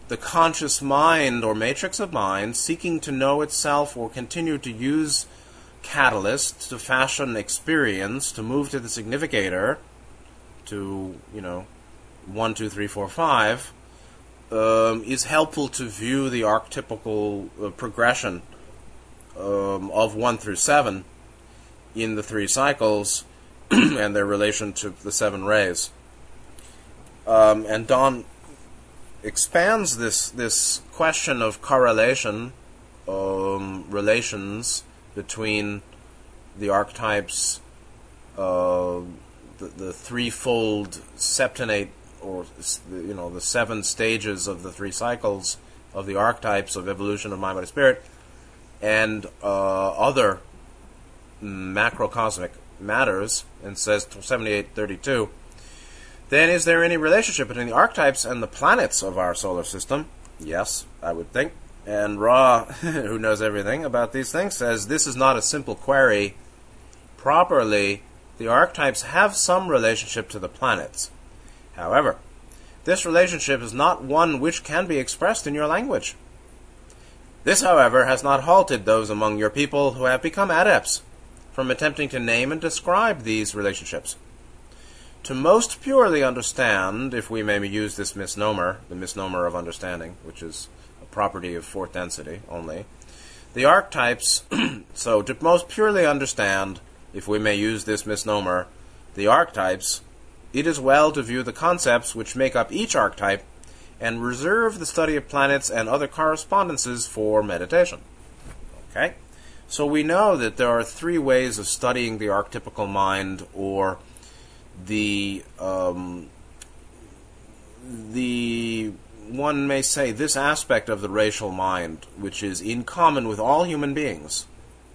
the 0.08 0.18
conscious 0.18 0.82
mind 0.82 1.44
or 1.44 1.56
matrix 1.56 2.00
of 2.00 2.14
mind, 2.14 2.56
seeking 2.56 3.00
to 3.02 3.12
know 3.12 3.42
itself 3.42 3.98
or 3.98 4.10
continue 4.10 4.58
to 4.60 4.72
use 4.72 5.26
catalysts 5.84 6.70
to 6.70 6.80
fashion 6.80 7.36
experience, 7.36 8.32
to 8.32 8.44
move 8.44 8.70
to 8.70 8.80
the 8.80 8.90
significator, 8.90 9.78
to 10.66 11.20
you 11.34 11.42
know, 11.42 11.66
one, 12.26 12.54
two, 12.54 12.70
three, 12.70 12.88
four, 12.88 13.08
five, 13.08 13.72
um, 14.52 15.04
is 15.04 15.26
helpful 15.26 15.68
to 15.68 15.86
view 15.86 16.30
the 16.30 16.42
archetypical 16.42 17.50
uh, 17.62 17.70
progression 17.72 18.42
um, 19.40 19.92
of 19.92 20.16
one 20.16 20.38
through 20.38 20.56
seven 20.56 21.06
in 21.94 22.16
the 22.16 22.24
three 22.24 22.48
cycles 22.48 23.24
and 23.72 24.16
their 24.16 24.26
relation 24.26 24.74
to 24.74 24.90
the 24.90 25.12
seven 25.12 25.46
rays. 25.46 25.92
Um, 27.26 27.66
and 27.68 27.88
Don 27.88 28.26
expands 29.24 29.98
this 29.98 30.30
this 30.30 30.82
question 30.94 31.42
of 31.42 31.62
correlation, 31.62 32.54
um, 33.08 33.86
relations 33.90 34.84
between 35.16 35.82
the 36.58 36.70
archetypes, 36.70 37.60
uh, 38.38 39.02
the, 39.58 39.66
the 39.66 39.92
threefold 39.92 41.02
septenate, 41.16 41.90
or 42.22 42.46
you 42.92 43.14
know 43.14 43.30
the 43.30 43.42
seven 43.42 43.84
stages 43.84 44.48
of 44.48 44.62
the 44.62 44.72
three 44.72 44.92
cycles 44.92 45.58
of 45.94 46.06
the 46.06 46.16
archetypes 46.16 46.76
of 46.76 46.88
evolution 46.88 47.34
of 47.34 47.40
mind, 47.40 47.56
body, 47.56 47.68
spirit, 47.68 48.04
and 48.82 49.26
uh, 49.44 49.92
other 49.92 50.40
macrocosmic 51.42 52.52
matters, 52.80 53.46
and 53.64 53.78
says 53.78 54.08
7832. 54.10 55.30
Then, 56.30 56.50
is 56.50 56.66
there 56.66 56.84
any 56.84 56.98
relationship 56.98 57.48
between 57.48 57.68
the 57.68 57.74
archetypes 57.74 58.26
and 58.26 58.42
the 58.42 58.48
planets 58.48 59.04
of 59.04 59.18
our 59.18 59.36
solar 59.36 59.64
system? 59.64 60.08
Yes, 60.40 60.86
I 61.02 61.14
would 61.14 61.32
think. 61.32 61.54
And 61.86 62.20
Ra, 62.20 62.66
who 62.82 63.20
knows 63.20 63.42
everything 63.42 63.86
about 63.86 64.12
these 64.12 64.32
things, 64.32 64.56
says 64.56 64.88
this 64.88 65.06
is 65.06 65.16
not 65.16 65.38
a 65.38 65.42
simple 65.42 65.76
query. 65.76 66.36
Properly, 67.18 68.02
the 68.38 68.48
archetypes 68.48 69.04
have 69.04 69.36
some 69.36 69.68
relationship 69.68 70.30
to 70.30 70.40
the 70.40 70.50
planets. 70.50 71.12
However, 71.76 72.18
this 72.86 73.06
relationship 73.06 73.62
is 73.62 73.74
not 73.74 74.04
one 74.04 74.40
which 74.40 74.64
can 74.64 74.88
be 74.88 74.98
expressed 74.98 75.48
in 75.48 75.54
your 75.54 75.68
language. 75.68 76.16
This, 77.46 77.62
however, 77.62 78.06
has 78.06 78.24
not 78.24 78.44
halted 78.44 78.86
those 78.86 79.12
among 79.12 79.38
your 79.38 79.52
people 79.52 79.92
who 79.92 80.06
have 80.06 80.24
become 80.24 80.50
adepts 80.50 81.04
from 81.54 81.70
attempting 81.70 82.10
to 82.10 82.20
name 82.20 82.52
and 82.52 82.60
describe 82.60 83.22
these 83.22 83.54
relationships. 83.54 84.16
To 85.26 85.36
most 85.36 85.80
purely 85.80 86.24
understand, 86.24 87.14
if 87.14 87.30
we 87.30 87.44
may 87.44 87.64
use 87.68 87.96
this 87.96 88.16
misnomer, 88.16 88.80
the 88.90 88.96
misnomer 88.96 89.46
of 89.46 89.56
understanding, 89.56 90.18
which 90.24 90.42
is 90.42 90.70
a 91.04 91.06
property 91.06 91.54
of 91.54 91.64
fourth 91.64 91.94
density 91.94 92.42
only, 92.50 92.86
the 93.54 93.64
archetypes, 93.64 94.44
so 94.96 95.22
to 95.22 95.38
most 95.40 95.70
purely 95.70 96.04
understand, 96.04 96.80
if 97.14 97.28
we 97.28 97.38
may 97.38 97.54
use 97.54 97.84
this 97.84 98.08
misnomer, 98.08 98.66
the 99.14 99.28
archetypes, 99.28 100.02
it 100.52 100.66
is 100.66 100.80
well 100.80 101.12
to 101.12 101.22
view 101.22 101.44
the 101.44 101.54
concepts 101.54 102.16
which 102.16 102.36
make 102.36 102.56
up 102.56 102.72
each 102.72 102.96
archetype 102.96 103.44
and 104.00 104.24
reserve 104.24 104.80
the 104.80 104.86
study 104.86 105.16
of 105.16 105.28
planets 105.28 105.70
and 105.70 105.88
other 105.88 106.08
correspondences 106.08 107.08
for 107.08 107.42
meditation. 107.42 108.00
Okay? 108.92 109.16
So 109.68 109.86
we 109.86 110.04
know 110.04 110.38
that 110.38 110.58
there 110.58 110.70
are 110.70 110.84
three 110.84 111.18
ways 111.18 111.58
of 111.58 111.68
studying 111.68 112.18
the 112.18 112.28
archetypical 112.28 112.90
mind 112.90 113.46
or 113.54 113.98
the 114.86 115.44
um, 115.60 116.30
the 118.12 118.92
one 119.28 119.68
may 119.68 119.82
say 119.82 120.12
this 120.12 120.36
aspect 120.36 120.90
of 120.90 121.02
the 121.02 121.10
racial 121.10 121.52
mind, 121.52 122.06
which 122.18 122.44
is 122.44 122.62
in 122.62 122.84
common 122.84 123.28
with 123.28 123.40
all 123.40 123.64
human 123.64 123.94
beings 123.94 124.46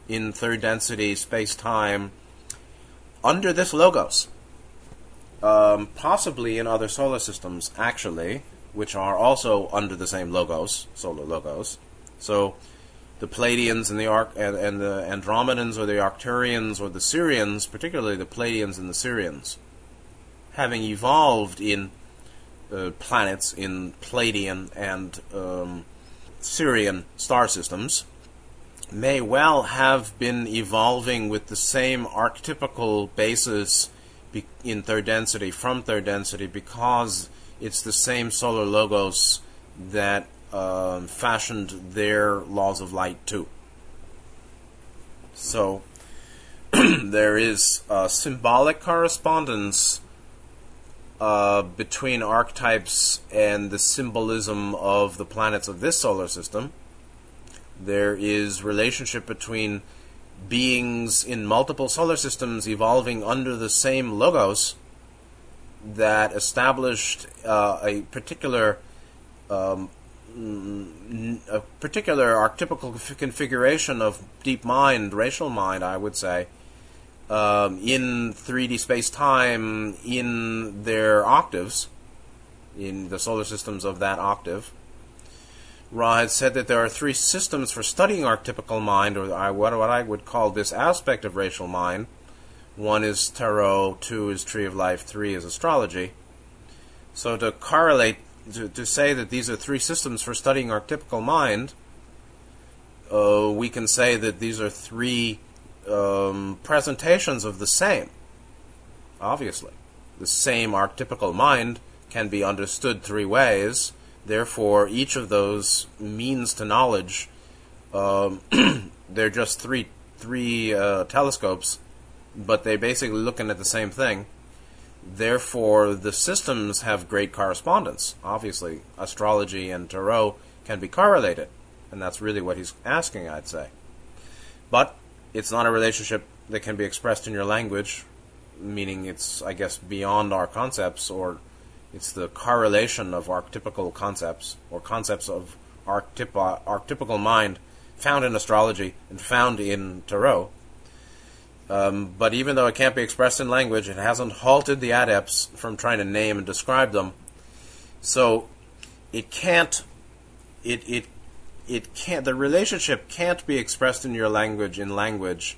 in 0.08 0.32
third 0.32 0.60
density 0.60 1.14
space 1.14 1.54
time, 1.54 2.12
under 3.22 3.52
this 3.52 3.72
logos, 3.72 4.28
um, 5.42 5.88
possibly 5.94 6.58
in 6.58 6.66
other 6.66 6.88
solar 6.88 7.18
systems, 7.18 7.70
actually, 7.76 8.42
which 8.72 8.94
are 8.94 9.16
also 9.16 9.68
under 9.72 9.96
the 9.96 10.06
same 10.06 10.30
logos, 10.30 10.86
solar 10.94 11.24
logos. 11.24 11.78
So 12.18 12.54
the 13.18 13.28
Pleiadians 13.28 13.90
and 13.90 14.00
the 14.00 14.06
Arc 14.06 14.32
and, 14.36 14.56
and 14.56 14.80
the 14.80 15.06
Andromedans 15.08 15.76
or 15.78 15.86
the 15.86 15.94
Arcturians 15.94 16.80
or 16.80 16.88
the 16.88 16.98
Sirians, 16.98 17.70
particularly 17.70 18.16
the 18.16 18.26
Pleiadians 18.26 18.78
and 18.78 18.88
the 18.88 18.94
Sirians, 18.94 19.56
having 20.52 20.82
evolved 20.82 21.60
in 21.60 21.90
uh, 22.72 22.90
planets 22.98 23.52
in 23.52 23.92
Pleiadian 24.00 24.70
and 24.74 25.20
um, 25.34 25.84
Sirian 26.40 27.04
star 27.16 27.48
systems, 27.48 28.04
may 28.92 29.20
well 29.20 29.64
have 29.64 30.18
been 30.18 30.46
evolving 30.46 31.28
with 31.28 31.46
the 31.46 31.56
same 31.56 32.06
archetypical 32.06 33.08
basis 33.14 33.90
be- 34.32 34.46
in 34.64 34.82
third 34.82 35.04
density 35.04 35.50
from 35.50 35.82
third 35.82 36.04
density 36.04 36.46
because 36.46 37.28
it's 37.60 37.82
the 37.82 37.92
same 37.92 38.30
solar 38.30 38.64
logos 38.64 39.40
that 39.78 40.26
um, 40.52 41.06
fashioned 41.06 41.70
their 41.92 42.36
laws 42.36 42.80
of 42.80 42.92
light 42.92 43.24
too. 43.26 43.46
So 45.34 45.82
there 46.72 47.36
is 47.36 47.82
a 47.88 48.08
symbolic 48.08 48.80
correspondence 48.80 50.00
uh, 51.20 51.62
between 51.62 52.22
archetypes 52.22 53.20
and 53.30 53.70
the 53.70 53.78
symbolism 53.78 54.74
of 54.74 55.18
the 55.18 55.24
planets 55.24 55.68
of 55.68 55.80
this 55.80 56.00
solar 56.00 56.28
system. 56.28 56.72
There 57.78 58.14
is 58.14 58.62
relationship 58.62 59.26
between 59.26 59.82
beings 60.48 61.22
in 61.22 61.44
multiple 61.44 61.88
solar 61.88 62.16
systems 62.16 62.68
evolving 62.68 63.22
under 63.22 63.54
the 63.56 63.68
same 63.68 64.12
logos 64.12 64.74
that 65.84 66.32
established 66.32 67.26
uh, 67.44 67.78
a 67.82 68.02
particular 68.02 68.78
um, 69.48 69.90
a 70.36 71.60
particular 71.80 72.34
archetypical 72.34 73.18
configuration 73.18 74.00
of 74.00 74.22
deep 74.44 74.64
mind, 74.64 75.12
racial 75.12 75.50
mind, 75.50 75.82
I 75.82 75.96
would 75.96 76.14
say, 76.14 76.46
um, 77.28 77.80
in 77.82 78.32
3D 78.32 78.78
space 78.78 79.10
time 79.10 79.96
in 80.04 80.84
their 80.84 81.26
octaves, 81.26 81.88
in 82.78 83.08
the 83.08 83.18
solar 83.18 83.44
systems 83.44 83.84
of 83.84 83.98
that 83.98 84.18
octave. 84.18 84.72
Ra 85.90 86.18
had 86.18 86.30
said 86.30 86.54
that 86.54 86.68
there 86.68 86.78
are 86.78 86.88
three 86.88 87.12
systems 87.12 87.72
for 87.72 87.82
studying 87.82 88.22
archetypical 88.22 88.80
mind, 88.80 89.16
or 89.16 89.52
what, 89.52 89.72
I 89.72 90.02
would 90.02 90.24
call 90.24 90.50
this 90.50 90.72
aspect 90.72 91.24
of 91.24 91.34
racial 91.34 91.66
mind. 91.66 92.06
One 92.76 93.04
is 93.04 93.28
tarot, 93.28 93.98
two 94.00 94.30
is 94.30 94.44
tree 94.44 94.64
of 94.64 94.74
life, 94.74 95.02
three 95.02 95.34
is 95.34 95.44
astrology. 95.44 96.12
So 97.14 97.36
to 97.36 97.52
correlate, 97.52 98.16
to, 98.52 98.68
to 98.68 98.86
say 98.86 99.12
that 99.12 99.30
these 99.30 99.50
are 99.50 99.56
three 99.56 99.78
systems 99.78 100.22
for 100.22 100.34
studying 100.34 100.68
archetypical 100.68 101.22
mind, 101.22 101.74
uh, 103.12 103.50
we 103.50 103.68
can 103.68 103.86
say 103.86 104.16
that 104.16 104.38
these 104.38 104.60
are 104.60 104.70
three 104.70 105.40
um, 105.88 106.58
presentations 106.62 107.44
of 107.44 107.58
the 107.58 107.66
same. 107.66 108.10
Obviously, 109.20 109.72
the 110.18 110.26
same 110.26 110.72
archetypical 110.72 111.34
mind 111.34 111.80
can 112.08 112.28
be 112.28 112.42
understood 112.42 113.02
three 113.02 113.24
ways 113.24 113.92
Therefore, 114.24 114.86
each 114.88 115.16
of 115.16 115.28
those 115.28 115.86
means 115.98 116.52
to 116.54 116.64
knowledge, 116.64 117.28
um, 117.94 118.40
they're 119.08 119.30
just 119.30 119.60
three 119.60 119.88
three 120.18 120.74
uh, 120.74 121.04
telescopes, 121.04 121.78
but 122.36 122.64
they're 122.64 122.78
basically 122.78 123.18
looking 123.18 123.50
at 123.50 123.58
the 123.58 123.64
same 123.64 123.90
thing. 123.90 124.26
Therefore, 125.04 125.94
the 125.94 126.12
systems 126.12 126.82
have 126.82 127.08
great 127.08 127.32
correspondence. 127.32 128.14
Obviously, 128.22 128.82
astrology 128.98 129.70
and 129.70 129.88
tarot 129.88 130.36
can 130.64 130.78
be 130.78 130.88
correlated, 130.88 131.48
and 131.90 132.00
that's 132.00 132.20
really 132.20 132.40
what 132.40 132.56
he's 132.56 132.74
asking, 132.84 133.28
I'd 133.28 133.48
say. 133.48 133.68
But 134.70 134.94
it's 135.32 135.50
not 135.50 135.66
a 135.66 135.70
relationship 135.70 136.24
that 136.48 136.60
can 136.60 136.76
be 136.76 136.84
expressed 136.84 137.26
in 137.26 137.32
your 137.32 137.44
language, 137.44 138.04
meaning 138.60 139.06
it's, 139.06 139.42
I 139.42 139.52
guess, 139.52 139.78
beyond 139.78 140.32
our 140.32 140.46
concepts 140.46 141.10
or 141.10 141.38
it's 141.92 142.12
the 142.12 142.28
correlation 142.28 143.14
of 143.14 143.26
archetypical 143.26 143.92
concepts 143.92 144.56
or 144.70 144.80
concepts 144.80 145.28
of 145.28 145.56
archetyp- 145.86 146.62
archetypical 146.64 147.18
mind 147.18 147.58
found 147.96 148.24
in 148.24 148.36
astrology 148.36 148.94
and 149.08 149.20
found 149.20 149.60
in 149.60 150.02
tarot. 150.06 150.50
Um, 151.70 152.12
but 152.18 152.34
even 152.34 152.56
though 152.56 152.66
it 152.66 152.74
can't 152.74 152.96
be 152.96 153.02
expressed 153.02 153.40
in 153.40 153.48
language, 153.48 153.88
it 153.88 153.96
hasn't 153.96 154.32
halted 154.32 154.80
the 154.80 154.90
adepts 154.90 155.46
from 155.54 155.76
trying 155.76 155.98
to 155.98 156.04
name 156.04 156.36
and 156.36 156.44
describe 156.44 156.90
them. 156.90 157.12
So 158.00 158.48
it 159.12 159.30
can't, 159.30 159.84
it, 160.64 160.82
it, 160.88 161.06
it 161.68 161.94
can't, 161.94 162.24
the 162.24 162.34
relationship 162.34 163.08
can't 163.08 163.46
be 163.46 163.56
expressed 163.56 164.04
in 164.04 164.16
your 164.16 164.28
language 164.28 164.80
in 164.80 164.96
language, 164.96 165.56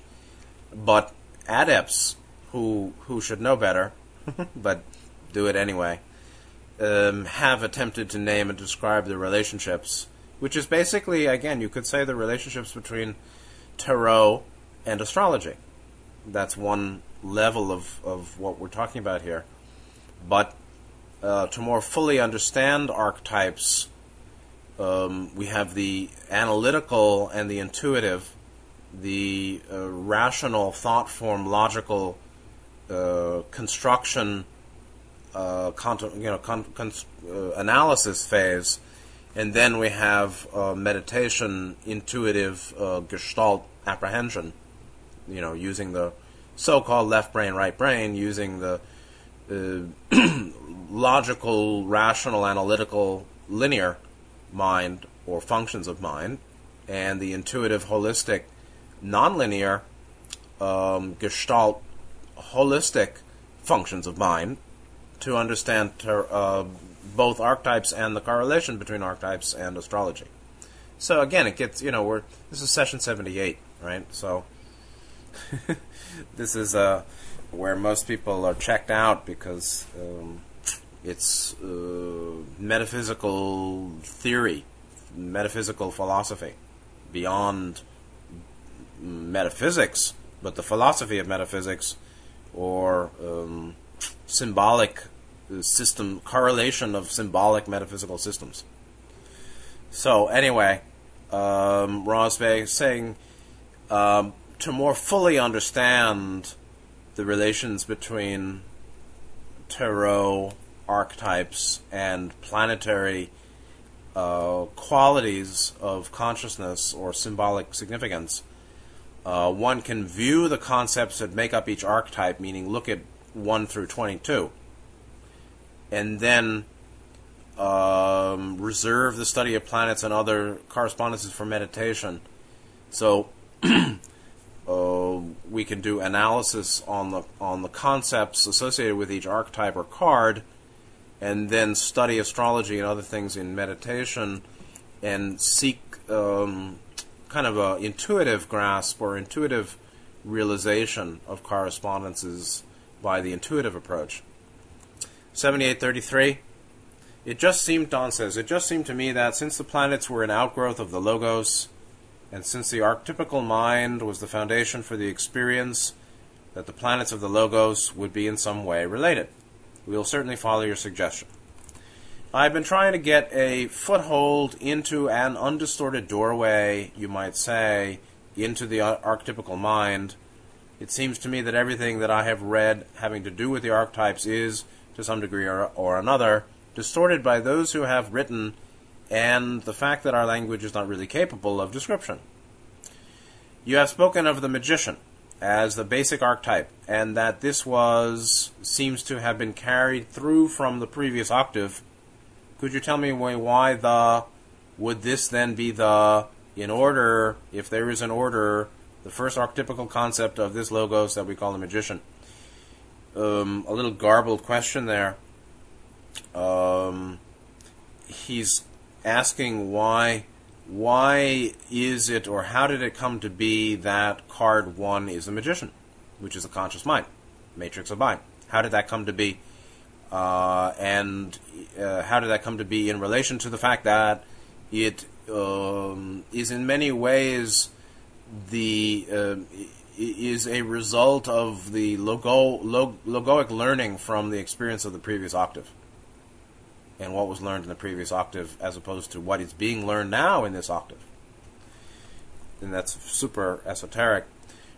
but 0.71 1.11
adepts 1.49 2.15
who, 2.51 2.93
who 3.07 3.19
should 3.19 3.41
know 3.41 3.55
better, 3.55 3.91
but 4.55 4.83
do 5.31 5.47
it 5.47 5.55
anyway, 5.55 5.99
um, 6.79 7.25
have 7.25 7.63
attempted 7.63 8.11
to 8.11 8.19
name 8.19 8.51
and 8.51 8.59
describe 8.59 9.05
the 9.05 9.17
relationships, 9.17 10.05
which 10.39 10.55
is 10.55 10.67
basically, 10.67 11.25
again, 11.25 11.59
you 11.59 11.69
could 11.69 11.87
say 11.87 12.05
the 12.05 12.15
relationships 12.15 12.71
between 12.71 13.15
tarot 13.79 14.43
and 14.85 15.01
astrology 15.01 15.55
that's 16.27 16.55
one 16.57 17.01
level 17.23 17.71
of, 17.71 17.99
of 18.03 18.39
what 18.39 18.59
we're 18.59 18.67
talking 18.67 18.99
about 18.99 19.21
here. 19.21 19.45
But 20.27 20.55
uh, 21.21 21.47
to 21.47 21.61
more 21.61 21.81
fully 21.81 22.19
understand 22.19 22.89
archetypes, 22.89 23.87
um, 24.79 25.33
we 25.35 25.47
have 25.47 25.73
the 25.73 26.09
analytical 26.29 27.29
and 27.29 27.49
the 27.49 27.59
intuitive, 27.59 28.33
the 28.93 29.61
uh, 29.71 29.87
rational, 29.89 30.71
thought 30.71 31.09
form, 31.09 31.45
logical 31.45 32.17
uh, 32.89 33.43
construction, 33.51 34.45
uh, 35.35 35.71
you 36.15 36.23
know, 36.23 36.37
con- 36.37 36.65
con- 36.73 36.91
uh, 37.29 37.51
analysis 37.51 38.25
phase, 38.25 38.79
and 39.35 39.53
then 39.53 39.79
we 39.79 39.89
have 39.89 40.47
uh, 40.53 40.75
meditation, 40.75 41.75
intuitive, 41.85 42.73
gestalt 43.07 43.67
apprehension 43.87 44.53
you 45.27 45.41
know, 45.41 45.53
using 45.53 45.93
the 45.93 46.13
so-called 46.55 47.09
left 47.09 47.33
brain, 47.33 47.53
right 47.53 47.77
brain, 47.77 48.15
using 48.15 48.59
the 48.59 48.79
uh, 49.51 49.79
logical, 50.89 51.85
rational, 51.85 52.45
analytical, 52.45 53.25
linear 53.49 53.97
mind 54.51 55.05
or 55.25 55.41
functions 55.41 55.87
of 55.87 56.01
mind, 56.01 56.37
and 56.87 57.19
the 57.19 57.33
intuitive, 57.33 57.85
holistic, 57.85 58.43
nonlinear, 59.03 59.81
um, 60.61 61.15
gestalt, 61.19 61.81
holistic 62.37 63.17
functions 63.63 64.05
of 64.05 64.17
mind 64.17 64.57
to 65.19 65.37
understand 65.37 65.97
ter- 65.97 66.27
uh, 66.29 66.65
both 67.15 67.39
archetypes 67.39 67.91
and 67.91 68.15
the 68.15 68.21
correlation 68.21 68.77
between 68.77 69.01
archetypes 69.01 69.53
and 69.53 69.77
astrology. 69.77 70.25
So 70.97 71.21
again, 71.21 71.47
it 71.47 71.55
gets 71.55 71.81
you 71.81 71.91
know 71.91 72.03
we're 72.03 72.23
this 72.49 72.61
is 72.61 72.69
session 72.69 72.99
seventy 72.99 73.39
eight, 73.39 73.57
right? 73.81 74.05
So 74.13 74.43
this 76.35 76.55
is 76.55 76.75
uh, 76.75 77.03
where 77.51 77.75
most 77.75 78.07
people 78.07 78.45
are 78.45 78.53
checked 78.53 78.91
out 78.91 79.25
because 79.25 79.85
um, 79.99 80.41
it's 81.03 81.55
uh, 81.61 81.67
metaphysical 82.57 83.91
theory, 84.01 84.63
metaphysical 85.15 85.91
philosophy, 85.91 86.53
beyond 87.11 87.81
metaphysics, 88.99 90.13
but 90.41 90.55
the 90.55 90.63
philosophy 90.63 91.19
of 91.19 91.27
metaphysics 91.27 91.97
or 92.53 93.09
um, 93.21 93.75
symbolic 94.25 95.03
system 95.61 96.19
correlation 96.21 96.95
of 96.95 97.11
symbolic 97.11 97.67
metaphysical 97.67 98.17
systems. 98.17 98.63
So 99.91 100.27
anyway, 100.27 100.81
um, 101.31 102.05
saying 102.65 103.15
um, 103.89 104.33
to 104.59 104.71
more 104.71 104.95
fully 104.95 105.37
understand 105.37 106.55
the 107.15 107.25
relations 107.25 107.85
between 107.85 108.61
tarot 109.69 110.53
archetypes 110.87 111.81
and 111.91 112.39
planetary 112.41 113.29
uh, 114.15 114.65
qualities 114.75 115.73
of 115.81 116.11
consciousness 116.11 116.93
or 116.93 117.13
symbolic 117.13 117.73
significance, 117.73 118.43
uh, 119.25 119.51
one 119.51 119.81
can 119.81 120.05
view 120.05 120.47
the 120.47 120.57
concepts 120.57 121.19
that 121.19 121.33
make 121.33 121.53
up 121.53 121.69
each 121.69 121.83
archetype, 121.83 122.39
meaning 122.39 122.69
look 122.69 122.89
at 122.89 122.99
1 123.33 123.65
through 123.67 123.87
22, 123.87 124.51
and 125.91 126.19
then 126.19 126.65
um, 127.57 128.59
reserve 128.59 129.15
the 129.15 129.25
study 129.25 129.55
of 129.55 129.65
planets 129.65 130.03
and 130.03 130.13
other 130.13 130.59
correspondences 130.69 131.31
for 131.31 131.45
meditation. 131.45 132.21
So, 132.89 133.29
uh, 134.67 135.19
we 135.49 135.65
can 135.65 135.81
do 135.81 135.99
analysis 135.99 136.83
on 136.87 137.11
the 137.11 137.23
on 137.39 137.61
the 137.61 137.69
concepts 137.69 138.47
associated 138.47 138.95
with 138.95 139.11
each 139.11 139.27
archetype 139.27 139.75
or 139.75 139.83
card, 139.83 140.43
and 141.19 141.49
then 141.49 141.75
study 141.75 142.19
astrology 142.19 142.79
and 142.79 142.87
other 142.87 143.01
things 143.01 143.37
in 143.37 143.55
meditation, 143.55 144.41
and 145.01 145.39
seek 145.41 145.79
um, 146.09 146.79
kind 147.29 147.47
of 147.47 147.57
a 147.57 147.77
intuitive 147.83 148.47
grasp 148.47 149.01
or 149.01 149.17
intuitive 149.17 149.77
realization 150.23 151.19
of 151.27 151.43
correspondences 151.43 152.63
by 153.01 153.19
the 153.19 153.33
intuitive 153.33 153.75
approach. 153.75 154.23
Seventy-eight 155.33 155.79
thirty-three. 155.79 156.39
It 157.25 157.39
just 157.39 157.63
seemed, 157.63 157.89
Don 157.89 158.11
says, 158.11 158.35
it 158.35 158.47
just 158.47 158.67
seemed 158.67 158.85
to 158.87 158.93
me 158.93 159.13
that 159.13 159.33
since 159.33 159.57
the 159.57 159.63
planets 159.63 160.09
were 160.09 160.23
an 160.23 160.29
outgrowth 160.29 160.77
of 160.77 160.91
the 160.91 160.99
Logos, 160.99 161.69
and 162.33 162.43
since 162.43 162.71
the 162.71 162.79
archetypical 162.79 163.45
mind 163.45 164.01
was 164.01 164.19
the 164.19 164.25
foundation 164.25 164.81
for 164.81 164.97
the 164.97 165.05
experience, 165.05 165.93
that 166.55 166.65
the 166.65 166.73
planets 166.73 167.11
of 167.11 167.21
the 167.21 167.29
Logos 167.29 167.95
would 167.95 168.11
be 168.11 168.25
in 168.25 168.37
some 168.37 168.65
way 168.65 168.87
related. 168.87 169.27
We 169.85 169.95
will 169.95 170.03
certainly 170.03 170.35
follow 170.35 170.63
your 170.63 170.75
suggestion. 170.75 171.27
I've 172.33 172.51
been 172.51 172.63
trying 172.63 172.93
to 172.93 172.97
get 172.97 173.31
a 173.31 173.67
foothold 173.67 174.55
into 174.59 175.11
an 175.11 175.37
undistorted 175.37 176.07
doorway, 176.07 176.91
you 176.95 177.07
might 177.07 177.37
say, 177.37 177.99
into 178.35 178.65
the 178.65 178.79
archetypical 178.79 179.55
mind. 179.55 180.15
It 180.79 180.89
seems 180.89 181.19
to 181.19 181.29
me 181.29 181.41
that 181.41 181.53
everything 181.53 181.99
that 181.99 182.09
I 182.09 182.23
have 182.23 182.41
read 182.41 182.87
having 182.95 183.23
to 183.25 183.31
do 183.31 183.51
with 183.51 183.61
the 183.61 183.69
archetypes 183.69 184.25
is, 184.25 184.63
to 184.95 185.03
some 185.03 185.21
degree 185.21 185.45
or, 185.45 185.65
or 185.75 185.99
another, 185.99 186.45
distorted 186.73 187.21
by 187.21 187.39
those 187.39 187.73
who 187.73 187.83
have 187.83 188.11
written 188.11 188.55
and 189.13 189.61
the 189.61 189.73
fact 189.73 190.01
that 190.03 190.15
our 190.15 190.25
language 190.25 190.63
is 190.63 190.73
not 190.73 190.87
really 190.87 191.05
capable 191.05 191.61
of 191.61 191.71
description. 191.71 192.19
You 193.63 193.75
have 193.75 193.89
spoken 193.89 194.25
of 194.25 194.41
the 194.41 194.49
magician 194.49 194.97
as 195.39 195.75
the 195.75 195.83
basic 195.83 196.23
archetype, 196.23 196.67
and 196.87 197.15
that 197.15 197.39
this 197.39 197.63
was 197.63 198.49
seems 198.63 199.03
to 199.03 199.21
have 199.21 199.37
been 199.37 199.53
carried 199.53 200.09
through 200.09 200.47
from 200.47 200.79
the 200.79 200.87
previous 200.87 201.29
octave. 201.29 201.83
Could 202.59 202.73
you 202.73 202.79
tell 202.79 202.97
me 202.97 203.11
why 203.11 203.75
the 203.75 204.25
would 204.79 205.03
this 205.03 205.27
then 205.27 205.53
be 205.53 205.69
the 205.69 206.25
in 206.55 206.71
order 206.71 207.35
if 207.51 207.69
there 207.69 207.91
is 207.91 208.01
an 208.01 208.09
order 208.09 208.67
the 209.03 209.11
first 209.11 209.37
archetypical 209.37 209.87
concept 209.87 210.39
of 210.39 210.55
this 210.55 210.71
logos 210.71 211.13
that 211.13 211.27
we 211.27 211.35
call 211.35 211.51
the 211.51 211.59
magician? 211.59 212.01
Um, 213.15 213.63
a 213.67 213.73
little 213.73 213.91
garbled 213.91 214.41
question 214.41 214.87
there. 214.87 215.17
Um, 216.33 217.19
he's 218.07 218.63
asking 219.03 219.71
why 219.71 220.25
why 220.67 221.53
is 221.69 222.09
it 222.09 222.27
or 222.27 222.43
how 222.43 222.67
did 222.67 222.81
it 222.81 222.95
come 222.95 223.19
to 223.19 223.29
be 223.29 223.75
that 223.75 224.27
card 224.29 224.77
one 224.77 225.09
is 225.09 225.27
a 225.27 225.31
magician, 225.31 225.71
which 226.19 226.35
is 226.35 226.45
a 226.45 226.47
conscious 226.47 226.85
mind, 226.85 227.05
matrix 227.55 227.91
of 227.91 227.97
mind? 227.97 228.21
How 228.47 228.61
did 228.61 228.71
that 228.71 228.87
come 228.87 229.05
to 229.05 229.13
be? 229.13 229.39
Uh, 230.11 230.73
and 230.79 231.37
uh, 231.77 232.03
how 232.03 232.19
did 232.19 232.29
that 232.29 232.43
come 232.43 232.59
to 232.59 232.65
be 232.65 232.89
in 232.89 232.99
relation 232.99 233.39
to 233.39 233.49
the 233.49 233.57
fact 233.57 233.83
that 233.83 234.23
it 234.71 235.05
um, 235.29 236.23
is 236.31 236.51
in 236.51 236.65
many 236.65 236.91
ways 236.91 237.69
the 238.49 239.07
uh, 239.11 239.35
is 239.97 240.47
a 240.47 240.61
result 240.61 241.27
of 241.27 241.71
the 241.71 241.97
logo, 241.97 242.57
log, 242.63 242.95
logoic 243.05 243.49
learning 243.49 243.97
from 243.97 244.29
the 244.29 244.39
experience 244.39 244.85
of 244.85 244.93
the 244.93 244.99
previous 244.99 245.33
octave? 245.33 245.69
And 246.99 247.13
what 247.13 247.27
was 247.27 247.41
learned 247.41 247.63
in 247.63 247.69
the 247.69 247.75
previous 247.75 248.11
octave 248.11 248.57
as 248.61 248.77
opposed 248.77 249.11
to 249.11 249.19
what 249.19 249.41
is 249.41 249.53
being 249.53 249.85
learned 249.85 250.11
now 250.11 250.45
in 250.45 250.53
this 250.53 250.69
octave. 250.69 251.03
And 252.61 252.73
that's 252.73 253.01
super 253.11 253.61
esoteric. 253.65 254.25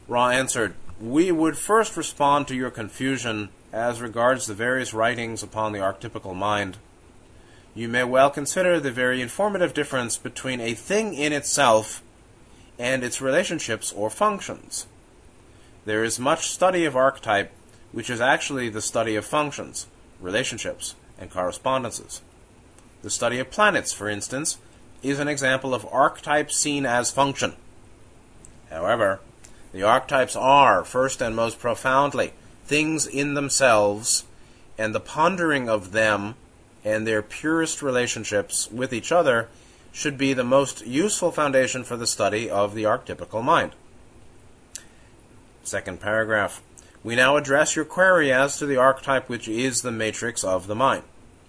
Ra 0.08 0.30
answered, 0.30 0.73
We 0.99 1.32
would 1.32 1.58
first 1.58 1.97
respond 1.97 2.47
to 2.47 2.56
your 2.56 2.71
confusion 2.71 3.49
as 3.71 4.01
regards 4.01 4.47
the 4.47 4.54
various 4.54 4.93
writings 4.93 5.43
upon 5.43 5.71
the 5.71 5.80
archetypical 5.80 6.36
mind. 6.36 6.78
You 7.73 7.89
may 7.89 8.06
well 8.06 8.30
consider 8.30 8.80
the 8.80 8.91
very 8.91 9.21
informative 9.21 9.73
difference 9.73 10.17
between 10.17 10.62
a 10.62 10.73
thing 10.73 11.13
in 11.13 11.34
itself 11.34 12.01
and 12.80 13.04
its 13.04 13.21
relationships 13.21 13.91
or 13.91 14.10
functions. 14.10 14.88
There 15.86 16.04
is 16.04 16.19
much 16.19 16.47
study 16.47 16.86
of 16.86 16.95
archetype, 16.95 17.51
which 17.91 18.10
is 18.10 18.21
actually 18.21 18.69
the 18.69 18.82
study 18.82 19.15
of 19.15 19.25
functions, 19.25 19.88
relationships, 20.21 20.95
and 21.19 21.32
correspondences. 21.32 22.21
The 23.01 23.10
study 23.10 23.39
of 23.39 23.51
planets, 23.51 23.93
for 23.93 24.10
instance, 24.10 24.58
is 25.04 25.19
an 25.19 25.28
example 25.28 25.73
of 25.73 25.88
archetype 25.91 26.51
seen 26.51 26.86
as 26.86 27.12
function. 27.12 27.54
However, 28.69 29.19
the 29.71 29.84
archetypes 29.84 30.36
are, 30.36 30.84
first 30.84 31.21
and 31.21 31.36
most 31.36 31.60
profoundly, 31.60 32.34
things 32.65 33.06
in 33.06 33.34
themselves, 33.34 34.25
and 34.78 34.95
the 34.95 34.99
pondering 34.99 35.69
of 35.69 35.91
them 35.91 36.36
and 36.84 37.06
their 37.06 37.21
purest 37.21 37.82
relationships 37.82 38.69
with 38.71 38.93
each 38.93 39.12
other 39.12 39.49
should 39.91 40.17
be 40.17 40.34
the 40.34 40.43
most 40.43 40.86
useful 40.86 41.32
foundation 41.32 41.84
for 41.84 41.95
the 41.97 42.08
study 42.08 42.49
of 42.49 42.75
the 42.75 42.84
archetypical 42.84 43.43
mind. 43.43 43.71
Second 45.63 45.99
paragraph. 45.99 46.62
We 47.05 47.15
now 47.15 47.37
address 47.37 47.75
your 47.75 47.85
query 47.85 48.33
as 48.33 48.57
to 48.57 48.65
the 48.65 48.77
archetype 48.77 49.29
which 49.29 49.47
is 49.47 49.83
the 49.83 49.91
matrix 49.91 50.43
of 50.43 50.65
the 50.65 50.73
mind. 50.73 51.03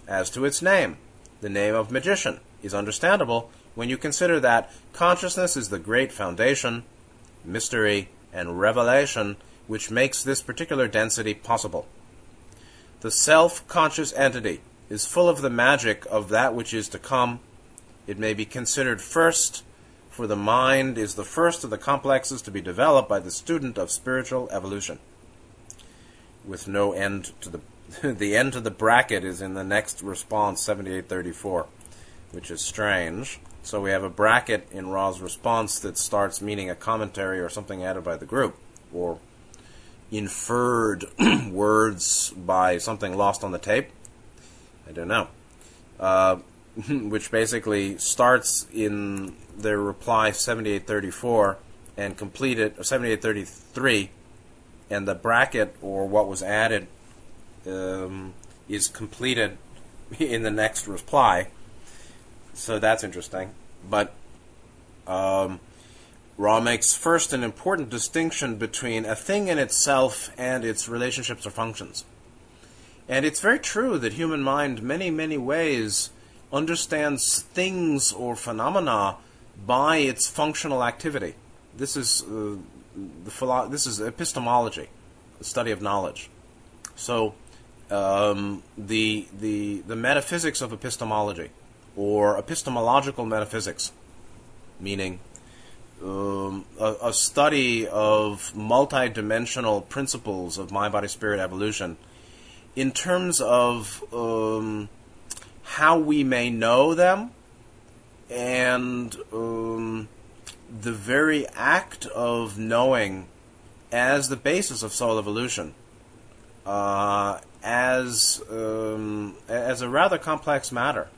As 0.07 0.29
to 0.33 0.45
its 0.45 0.61
name, 0.61 0.99
the 1.41 1.49
name 1.49 1.75
of 1.75 1.91
magician 1.91 2.41
is 2.63 2.75
understandable 2.75 3.51
when 3.75 3.89
you 3.89 3.97
consider 3.97 4.39
that 4.39 4.71
consciousness 4.93 5.57
is 5.57 5.71
the 5.71 5.79
great 5.79 6.13
foundation, 6.13 6.85
mystery, 7.43 8.11
and 8.35 8.61
revelation 8.61 9.39
which 9.67 9.91
makes 9.91 10.23
this 10.23 10.43
particular 10.43 10.89
density 10.89 11.33
possible. 11.33 11.87
The 13.01 13.11
self 13.11 13.67
conscious 13.67 14.13
entity 14.13 14.61
is 14.91 15.07
full 15.07 15.27
of 15.27 15.41
the 15.41 15.49
magic 15.49 16.05
of 16.11 16.29
that 16.29 16.55
which 16.55 16.75
is 16.75 16.87
to 16.91 16.99
come. 16.99 17.41
It 18.07 18.19
may 18.19 18.35
be 18.35 18.45
considered 18.45 19.01
first, 19.01 19.65
for 20.11 20.27
the 20.27 20.37
mind 20.37 20.99
is 20.99 21.15
the 21.15 21.25
first 21.25 21.65
of 21.65 21.71
the 21.71 21.79
complexes 21.79 22.43
to 22.43 22.51
be 22.51 22.61
developed 22.61 23.09
by 23.09 23.21
the 23.21 23.31
student 23.31 23.79
of 23.79 23.91
spiritual 23.91 24.51
evolution. 24.51 24.99
With 26.47 26.69
no 26.69 26.93
end 26.93 27.33
to 27.41 27.49
the 27.51 27.61
the 28.03 28.37
end 28.37 28.53
to 28.55 28.61
the 28.61 28.71
bracket 28.71 29.25
is 29.25 29.41
in 29.41 29.55
the 29.55 29.65
next 29.65 30.03
response 30.03 30.63
7834, 30.63 31.67
which 32.33 32.51
is 32.51 32.61
strange. 32.61 33.41
So 33.63 33.81
we 33.81 33.91
have 33.91 34.05
a 34.05 34.11
bracket 34.11 34.69
in 34.71 34.91
Ra's 34.91 35.21
response 35.21 35.81
that 35.81 35.99
starts 35.99 36.41
meaning 36.41 36.71
a 36.71 36.77
commentary 36.77 37.41
or 37.41 37.49
something 37.49 37.85
added 37.85 38.05
by 38.05 38.17
the 38.17 38.27
group, 38.27 38.57
or 38.93 39.19
inferred 40.11 41.05
words 41.51 42.31
by 42.31 42.79
something 42.79 43.17
lost 43.17 43.43
on 43.43 43.51
the 43.51 43.59
tape. 43.59 43.89
I 44.89 44.93
don't 44.93 45.09
know. 45.09 45.29
Uh, 45.99 46.37
which 46.89 47.31
basically 47.31 47.97
starts 47.99 48.67
in 48.73 49.35
their 49.57 49.79
reply 49.79 50.31
7834 50.31 51.57
and 51.97 52.17
completed 52.17 52.75
7833, 52.85 54.11
and 54.91 55.07
the 55.07 55.15
bracket 55.15 55.75
or 55.83 56.07
what 56.07 56.29
was 56.29 56.43
added 56.43 56.87
um, 57.67 58.35
is 58.69 58.89
completed 58.89 59.59
in 60.19 60.43
the 60.43 60.51
next 60.51 60.87
reply. 60.87 61.49
So 62.55 62.79
that's 62.79 63.05
interesting. 63.05 63.51
But 63.89 64.15
um, 65.07 65.61
Ra 66.39 66.61
makes 66.61 66.95
first 66.95 67.33
an 67.33 67.43
important 67.43 67.91
distinction 67.91 68.57
between 68.57 69.05
a 69.05 69.15
thing 69.17 69.49
in 69.49 69.59
itself 69.59 70.31
and 70.39 70.65
its 70.65 70.89
relationships 70.89 71.47
or 71.47 71.51
functions. 71.51 72.05
And 73.09 73.25
it's 73.25 73.41
very 73.41 73.59
true 73.59 73.99
that 73.99 74.15
human 74.15 74.43
mind, 74.43 74.83
many, 74.83 75.11
many 75.11 75.39
ways, 75.39 76.11
understands 76.53 77.43
things 77.43 78.13
or 78.13 78.35
phenomena 78.35 79.17
by 79.65 79.99
its 79.99 80.29
functional 80.29 80.83
activity. 80.83 81.35
This 81.77 81.97
is 81.97 82.23
uh, 82.23 82.57
the 83.25 83.31
philo- 83.31 83.69
this 83.69 83.87
is 83.87 84.01
epistemology, 84.01 84.89
the 85.39 85.45
study 85.45 85.71
of 85.71 85.83
knowledge. 85.83 86.31
So, 86.95 87.35
um, 87.91 88.63
the 88.77 89.27
the 89.39 89.83
the 89.87 89.97
metaphysics 89.97 90.61
of 90.61 90.73
epistemology, 90.73 91.51
or 91.97 92.39
epistemological 92.39 93.27
metaphysics, 93.27 93.93
meaning 94.81 95.21
um, 96.03 96.65
a, 96.79 96.95
a, 97.05 97.13
study 97.13 97.87
of 97.89 98.53
multidimensional 98.55 99.89
principles 99.89 100.59
of 100.59 100.71
mind, 100.71 100.93
body, 100.93 101.09
spirit 101.09 101.41
evolution 101.41 101.97
in 102.75 102.93
terms 102.93 103.41
of 103.41 104.05
um, 104.13 104.89
how 105.63 105.99
we 105.99 106.23
may 106.23 106.51
know 106.51 106.95
them 106.95 107.31
and 108.31 109.17
um, 109.33 110.09
the 110.69 110.93
very 110.93 111.47
act 111.49 112.07
of 112.07 112.59
knowing 112.59 113.27
as 113.93 114.29
the 114.29 114.37
basis 114.37 114.83
of 114.83 114.93
soul 114.93 115.19
evolution 115.19 115.75
uh, 116.65 117.39
as 117.63 118.43
um, 118.51 119.37
as 119.49 119.81
a 119.81 119.89
rather 119.89 120.19
complex 120.19 120.73
matter 120.73 121.09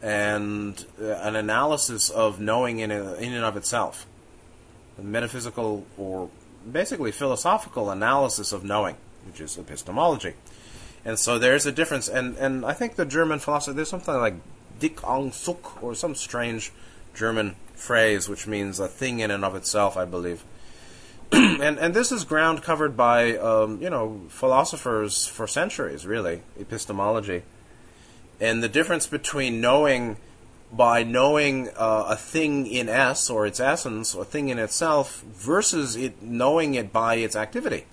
and 0.00 0.86
uh, 1.00 1.06
an 1.06 1.34
analysis 1.34 2.08
of 2.08 2.38
knowing 2.38 2.78
in, 2.78 2.90
a, 2.90 3.14
in 3.14 3.32
and 3.32 3.44
of 3.44 3.56
itself 3.56 4.06
a 4.98 5.02
metaphysical 5.02 5.84
or 5.96 6.30
basically 6.70 7.10
philosophical 7.10 7.90
analysis 7.90 8.52
of 8.52 8.62
knowing 8.62 8.96
which 9.26 9.40
is 9.40 9.58
epistemology 9.58 10.34
and 11.04 11.18
so 11.18 11.38
there's 11.38 11.66
a 11.66 11.72
difference. 11.72 12.08
And, 12.08 12.36
and 12.36 12.64
I 12.64 12.72
think 12.72 12.96
the 12.96 13.06
German 13.06 13.38
philosopher, 13.38 13.74
there's 13.74 13.88
something 13.88 14.14
like 14.14 14.34
Ding 14.78 14.96
an 15.04 15.32
sich, 15.32 15.82
or 15.82 15.94
some 15.94 16.14
strange 16.14 16.70
German 17.14 17.56
phrase 17.78 18.28
which 18.28 18.46
means 18.46 18.78
a 18.80 18.88
thing 18.88 19.20
in 19.20 19.30
and 19.30 19.44
of 19.44 19.54
itself, 19.54 19.96
I 19.96 20.04
believe. 20.04 20.44
and 21.32 21.78
and 21.78 21.94
this 21.94 22.10
is 22.12 22.24
ground 22.24 22.62
covered 22.62 22.96
by 22.96 23.36
um, 23.36 23.80
you 23.80 23.90
know 23.90 24.22
philosophers 24.28 25.26
for 25.26 25.46
centuries, 25.46 26.06
really 26.06 26.42
epistemology, 26.58 27.42
and 28.40 28.62
the 28.62 28.68
difference 28.68 29.06
between 29.06 29.60
knowing 29.60 30.16
by 30.70 31.02
knowing 31.02 31.68
uh, 31.76 32.04
a 32.08 32.16
thing 32.16 32.66
in 32.66 32.88
s 32.88 33.30
or 33.30 33.46
its 33.46 33.60
essence, 33.60 34.14
or 34.14 34.22
a 34.22 34.26
thing 34.26 34.48
in 34.48 34.58
itself, 34.58 35.22
versus 35.22 35.96
it 35.96 36.22
knowing 36.22 36.74
it 36.74 36.92
by 36.92 37.14
its 37.16 37.36
activity 37.36 37.84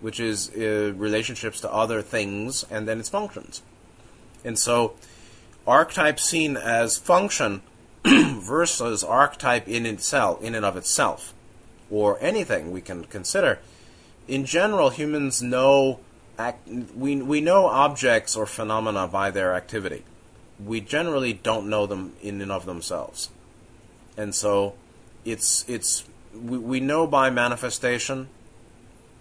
which 0.00 0.18
is 0.18 0.50
uh, 0.56 0.92
relationships 0.96 1.60
to 1.60 1.72
other 1.72 2.02
things 2.02 2.64
and 2.70 2.88
then 2.88 2.98
its 2.98 3.08
functions. 3.08 3.62
And 4.44 4.58
so, 4.58 4.94
archetype 5.66 6.18
seen 6.18 6.56
as 6.56 6.96
function 6.96 7.62
versus 8.04 9.04
archetype 9.04 9.68
in 9.68 9.86
itself, 9.86 10.42
in 10.42 10.54
and 10.54 10.64
of 10.64 10.76
itself, 10.76 11.34
or 11.90 12.18
anything 12.20 12.70
we 12.70 12.80
can 12.80 13.04
consider. 13.04 13.58
In 14.28 14.44
general, 14.44 14.90
humans 14.90 15.42
know 15.42 16.00
act, 16.38 16.66
we 16.96 17.20
we 17.22 17.40
know 17.40 17.66
objects 17.66 18.36
or 18.36 18.46
phenomena 18.46 19.06
by 19.06 19.30
their 19.30 19.54
activity. 19.54 20.04
We 20.64 20.80
generally 20.80 21.32
don't 21.32 21.68
know 21.68 21.86
them 21.86 22.14
in 22.22 22.40
and 22.40 22.52
of 22.52 22.66
themselves, 22.66 23.30
and 24.16 24.34
so 24.34 24.74
it's 25.24 25.64
it's 25.68 26.04
we, 26.34 26.58
we 26.58 26.80
know 26.80 27.06
by 27.06 27.30
manifestation 27.30 28.28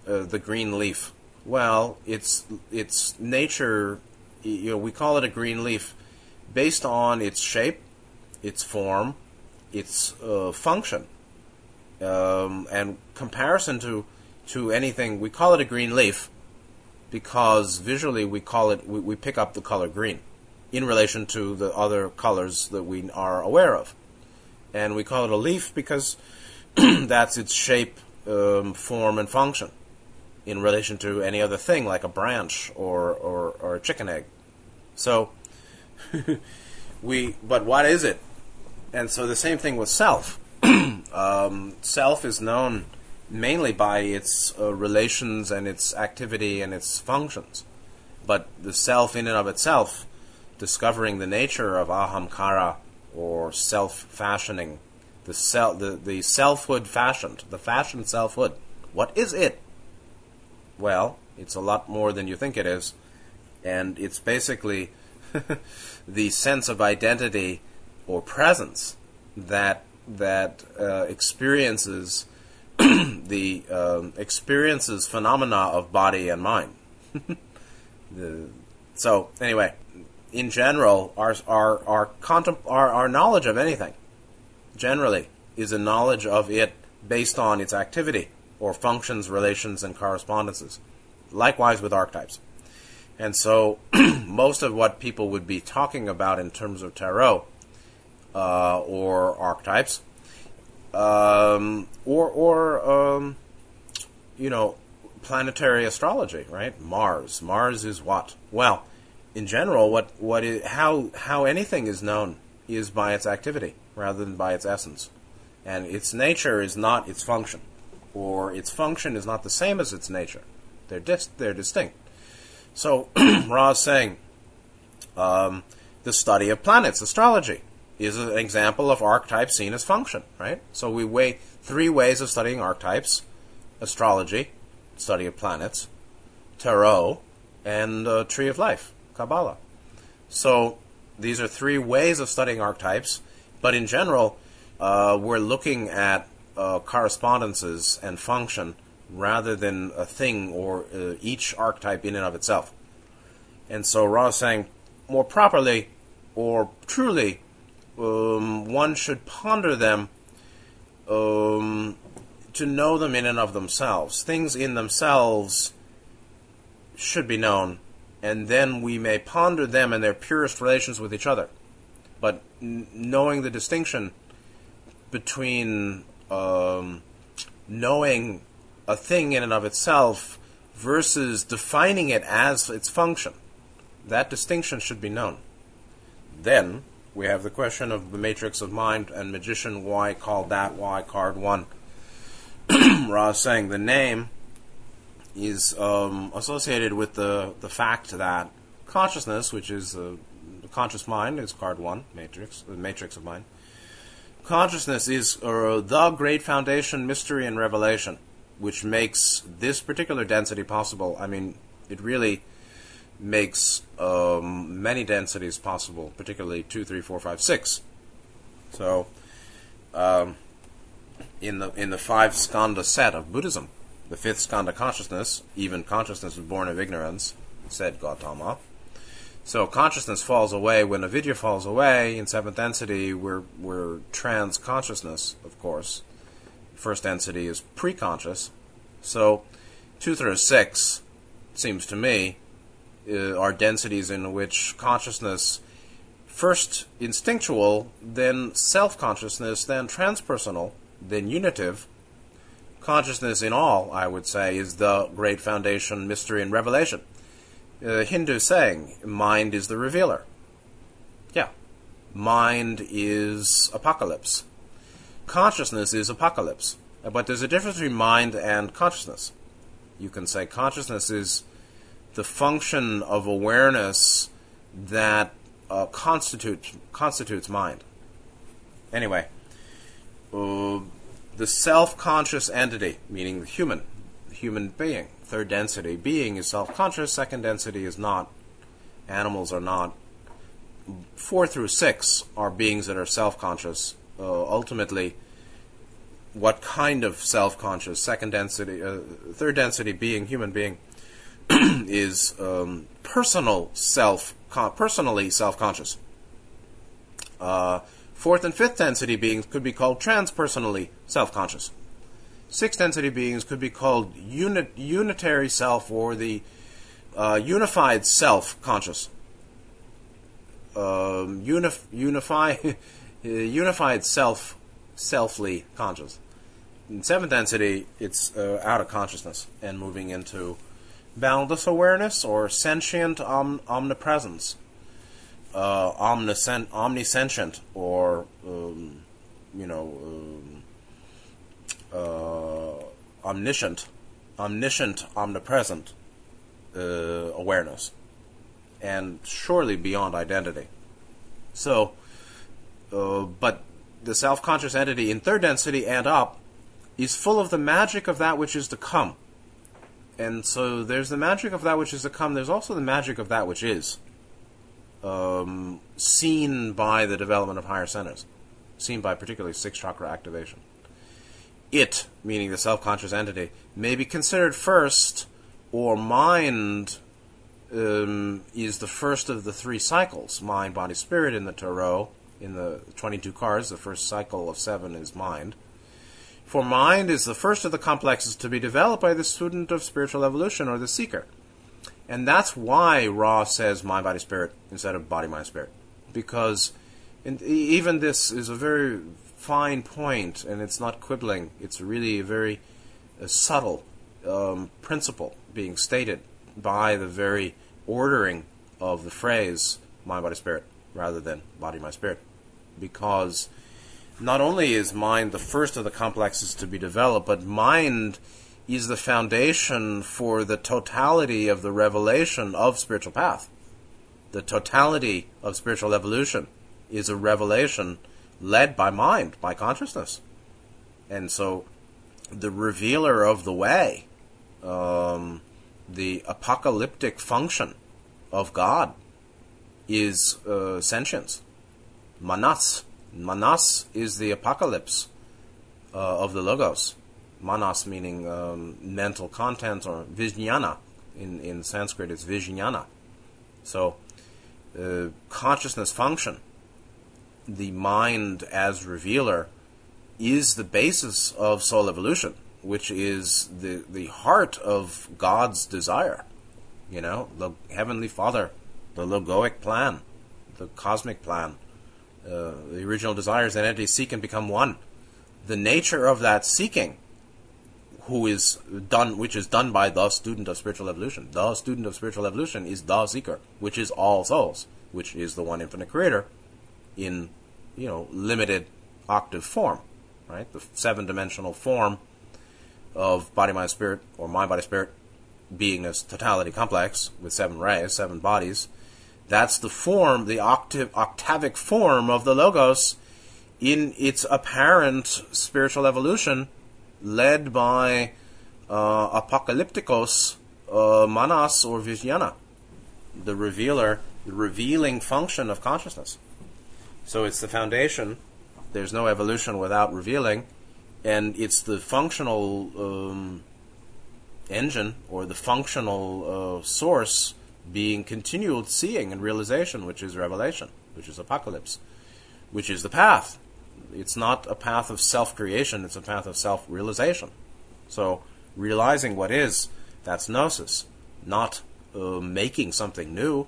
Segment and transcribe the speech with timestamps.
[0.09, 1.13] uh, the green leaf?
[1.45, 3.99] Well, it's it's nature.
[4.43, 5.95] You know, we call it a green leaf
[6.53, 7.79] based on its shape,
[8.41, 9.15] its form,
[9.71, 11.07] its uh, function,
[12.01, 14.05] um, and comparison to
[14.47, 15.19] to anything.
[15.19, 16.29] We call it a green leaf
[17.11, 20.19] because visually we call it we, we pick up the color green
[20.71, 23.95] in relation to the other colors that we are aware of,
[24.73, 26.17] and we call it a leaf because
[26.75, 29.71] that's its shape, um, form, and function
[30.45, 34.25] in relation to any other thing like a branch or, or, or a chicken egg.
[34.95, 35.29] So
[37.01, 38.19] we but what is it?
[38.91, 40.39] And so the same thing with self.
[40.63, 42.85] um, self is known
[43.29, 47.63] mainly by its uh, relations and its activity and its functions.
[48.25, 50.05] But the self in and of itself,
[50.57, 52.77] discovering the nature of ahamkara
[53.15, 54.79] or self fashioning,
[55.25, 58.53] the, self, the, the selfhood fashioned, the fashioned selfhood.
[58.93, 59.59] What is it?
[60.79, 62.93] Well, it's a lot more than you think it is.
[63.63, 64.89] And it's basically
[66.07, 67.61] the sense of identity
[68.09, 68.97] or presence
[69.37, 72.25] that that uh, experiences
[72.77, 76.73] the um, experiences phenomena of body and mind.
[78.11, 78.49] the,
[78.95, 79.73] so anyway,
[80.33, 83.93] in general, our our our, contem- our our knowledge of anything,
[84.75, 86.73] generally, is a knowledge of it
[87.07, 88.29] based on its activity
[88.59, 90.79] or functions, relations, and correspondences.
[91.31, 92.39] Likewise with archetypes.
[93.19, 93.77] And so,
[94.25, 97.45] most of what people would be talking about in terms of tarot
[98.35, 100.01] uh, or archetypes,
[100.93, 103.35] um, or or um,
[104.37, 104.75] you know,
[105.21, 106.79] planetary astrology, right?
[106.81, 107.41] Mars.
[107.41, 108.35] Mars is what?
[108.51, 108.83] Well,
[109.35, 114.23] in general, what what is, how how anything is known is by its activity rather
[114.23, 115.09] than by its essence,
[115.65, 117.61] and its nature is not its function,
[118.13, 120.41] or its function is not the same as its nature.
[120.87, 121.95] They're dis- they're distinct.
[122.73, 123.09] So
[123.47, 124.17] Ra is saying
[125.17, 125.63] um,
[126.03, 127.61] the study of planets, astrology,
[127.99, 130.61] is an example of archetype seen as function, right?
[130.71, 133.23] So we weigh three ways of studying archetypes:
[133.81, 134.51] astrology,
[134.97, 135.87] study of planets,
[136.57, 137.19] tarot,
[137.65, 139.57] and uh, tree of life, Kabbalah.
[140.29, 140.77] So
[141.17, 143.21] these are three ways of studying archetypes,
[143.61, 144.37] but in general,
[144.79, 148.75] uh, we're looking at uh, correspondences and function
[149.11, 152.71] rather than a thing or uh, each archetype in and of itself.
[153.69, 154.67] And so Ra is saying,
[155.07, 155.89] more properly
[156.35, 157.41] or truly,
[157.99, 160.09] um, one should ponder them
[161.09, 161.97] um,
[162.53, 164.23] to know them in and of themselves.
[164.23, 165.73] Things in themselves
[166.95, 167.79] should be known,
[168.21, 171.49] and then we may ponder them in their purest relations with each other.
[172.21, 174.11] But n- knowing the distinction
[175.11, 177.01] between um,
[177.67, 178.41] knowing
[178.87, 180.39] a thing in and of itself
[180.75, 183.33] versus defining it as its function,
[184.07, 185.37] that distinction should be known.
[186.41, 186.83] Then
[187.15, 189.83] we have the question of the matrix of mind and magician.
[189.83, 190.75] Why called that?
[190.75, 191.65] Why card one?
[193.09, 194.29] Ra is saying the name
[195.35, 198.51] is um, associated with the, the fact that
[198.85, 200.15] consciousness, which is uh,
[200.61, 203.45] the conscious mind, is card one, matrix, the matrix of mind.
[204.43, 208.17] Consciousness is uh, the great foundation, mystery, and revelation,
[208.57, 211.15] which makes this particular density possible.
[211.19, 211.55] I mean,
[211.89, 212.41] it really
[213.19, 217.81] makes um, many densities possible, particularly two, three, four, five, six.
[218.71, 219.07] So,
[219.93, 220.35] um,
[221.41, 223.67] in the in the five skandha set of Buddhism,
[224.09, 227.33] the fifth skandha consciousness, even consciousness is born of ignorance,
[227.67, 228.57] said Gautama.
[229.43, 232.17] So consciousness falls away when avidya falls away.
[232.17, 236.03] In seventh density, we're we're trans consciousness, of course.
[236.75, 238.51] First density is pre-conscious.
[239.01, 239.43] So
[239.99, 241.01] two through six
[241.55, 242.37] seems to me
[243.09, 245.61] uh, are densities in which consciousness
[246.27, 251.85] first instinctual, then self-consciousness, then transpersonal, then unitive.
[252.79, 257.01] Consciousness in all, I would say, is the great foundation, mystery, and revelation.
[257.85, 260.23] Uh, Hindu saying, mind is the revealer.
[261.33, 261.49] Yeah.
[262.13, 264.43] Mind is apocalypse.
[265.27, 266.77] Consciousness is apocalypse.
[267.03, 269.31] But there's a difference between mind and consciousness.
[269.99, 271.43] You can say consciousness is
[272.15, 274.29] the function of awareness
[274.73, 275.33] that
[275.69, 277.83] uh, constitutes constitutes mind.
[278.91, 279.27] Anyway,
[280.33, 280.79] uh,
[281.37, 283.83] the self-conscious entity, meaning the human,
[284.31, 287.13] human being, third density being is self-conscious.
[287.13, 288.31] Second density is not.
[289.07, 289.95] Animals are not.
[291.15, 293.95] Four through six are beings that are self-conscious.
[294.19, 295.15] Uh, ultimately,
[296.33, 297.99] what kind of self-conscious?
[297.99, 298.99] Second density, uh,
[299.33, 300.77] third density being, human being
[301.87, 305.97] is um, personal self, con- personally self-conscious.
[307.39, 307.79] Uh,
[308.13, 311.71] fourth and fifth density beings could be called transpersonally self-conscious.
[312.49, 316.41] Sixth density beings could be called unit, unitary self or the
[317.15, 319.09] uh, unified self-conscious.
[320.75, 322.55] Um, unif- unify,
[323.23, 324.55] unified self,
[324.95, 326.19] selfly conscious.
[326.89, 330.57] In seventh density, it's uh, out of consciousness and moving into
[331.15, 334.55] boundless awareness or sentient om- omnipresence,
[335.53, 339.01] uh, omniscient, omniscient, or um,
[339.53, 340.63] you know, um,
[341.93, 343.87] uh, omniscient,
[344.37, 345.93] omniscient, omnipresent
[346.75, 347.91] uh, awareness,
[348.81, 350.67] and surely beyond identity.
[351.53, 351.93] So,
[352.93, 353.63] uh, but
[354.03, 356.39] the self-conscious entity in third density and up
[356.97, 359.15] is full of the magic of that which is to come
[360.19, 362.33] and so there's the magic of that which is to come.
[362.33, 363.97] There's also the magic of that which is
[365.01, 368.25] um, seen by the development of higher centers,
[368.77, 370.59] seen by particularly six chakra activation.
[371.71, 375.25] It, meaning the self conscious entity, may be considered first
[375.71, 376.97] or mind
[377.71, 382.09] um, is the first of the three cycles mind, body, spirit in the Tarot.
[382.41, 385.55] In the 22 cards, the first cycle of seven is mind.
[386.49, 389.83] For mind is the first of the complexes to be developed by the student of
[389.83, 391.27] spiritual evolution or the seeker.
[392.07, 395.69] And that's why Ra says mind, body, spirit instead of body, mind, spirit.
[396.11, 396.73] Because
[397.23, 398.99] even this is a very
[399.37, 401.51] fine point, and it's not quibbling.
[401.61, 402.61] It's really a very
[403.27, 403.83] subtle
[404.27, 406.19] um, principle being stated
[406.57, 407.53] by the very
[407.85, 408.45] ordering
[408.81, 410.63] of the phrase mind, body, spirit,
[410.95, 412.17] rather than body, mind, spirit.
[412.79, 413.49] Because
[414.19, 418.19] not only is mind the first of the complexes to be developed, but mind
[418.67, 423.49] is the foundation for the totality of the revelation of spiritual path.
[424.31, 426.47] The totality of spiritual evolution
[426.91, 427.97] is a revelation
[428.41, 430.21] led by mind, by consciousness.
[431.09, 431.65] And so
[432.31, 434.05] the revealer of the way,
[434.63, 435.41] um,
[435.87, 437.73] the apocalyptic function
[438.31, 438.93] of God
[439.87, 441.41] is uh, sentience,
[442.19, 442.83] manas.
[443.13, 445.07] Manas is the apocalypse
[445.93, 446.95] uh, of the logos.
[447.41, 450.77] Manas meaning um, mental content or vijnana.
[451.17, 452.85] In, in Sanskrit, it's vijnana.
[453.63, 453.95] So,
[454.79, 456.39] uh, consciousness function,
[457.47, 459.47] the mind as revealer,
[460.19, 466.25] is the basis of soul evolution, which is the, the heart of God's desire.
[466.91, 468.51] You know, the Heavenly Father,
[468.95, 470.01] the logoic plan,
[470.57, 471.55] the cosmic plan.
[472.29, 474.77] Uh, the original desires and entities seek and become one.
[475.47, 476.97] The nature of that seeking
[478.01, 478.57] who is
[478.89, 481.29] done, which is done by the student of spiritual evolution.
[481.31, 485.43] The student of spiritual evolution is the seeker, which is all souls, which is the
[485.43, 486.25] one infinite creator,
[486.97, 487.29] in
[487.77, 488.65] you know limited
[489.07, 489.79] octave form,
[490.27, 490.51] right?
[490.51, 491.99] The seven dimensional form
[492.95, 494.89] of body, mind, spirit, or mind, body, spirit,
[495.55, 498.67] being a totality complex with seven rays, seven bodies.
[499.29, 502.95] That's the form, the octave, octavic form of the logos
[503.61, 506.47] in its apparent spiritual evolution
[507.03, 508.11] led by
[508.69, 510.35] uh, apocalypticos,
[510.71, 512.33] uh, manas, or vijnana,
[513.23, 516.17] the revealer, the revealing function of consciousness.
[517.05, 518.17] So it's the foundation.
[518.73, 520.45] There's no evolution without revealing,
[521.03, 523.43] and it's the functional um,
[524.49, 527.35] engine or the functional uh, source
[527.71, 531.79] being continual seeing and realization, which is revelation, which is apocalypse,
[532.51, 533.37] which is the path
[533.93, 537.31] it's not a path of self creation, it's a path of self realization.
[537.87, 538.21] So,
[538.55, 539.69] realizing what is,
[540.03, 540.85] that's gnosis,
[541.25, 541.61] not
[541.95, 543.47] uh, making something new.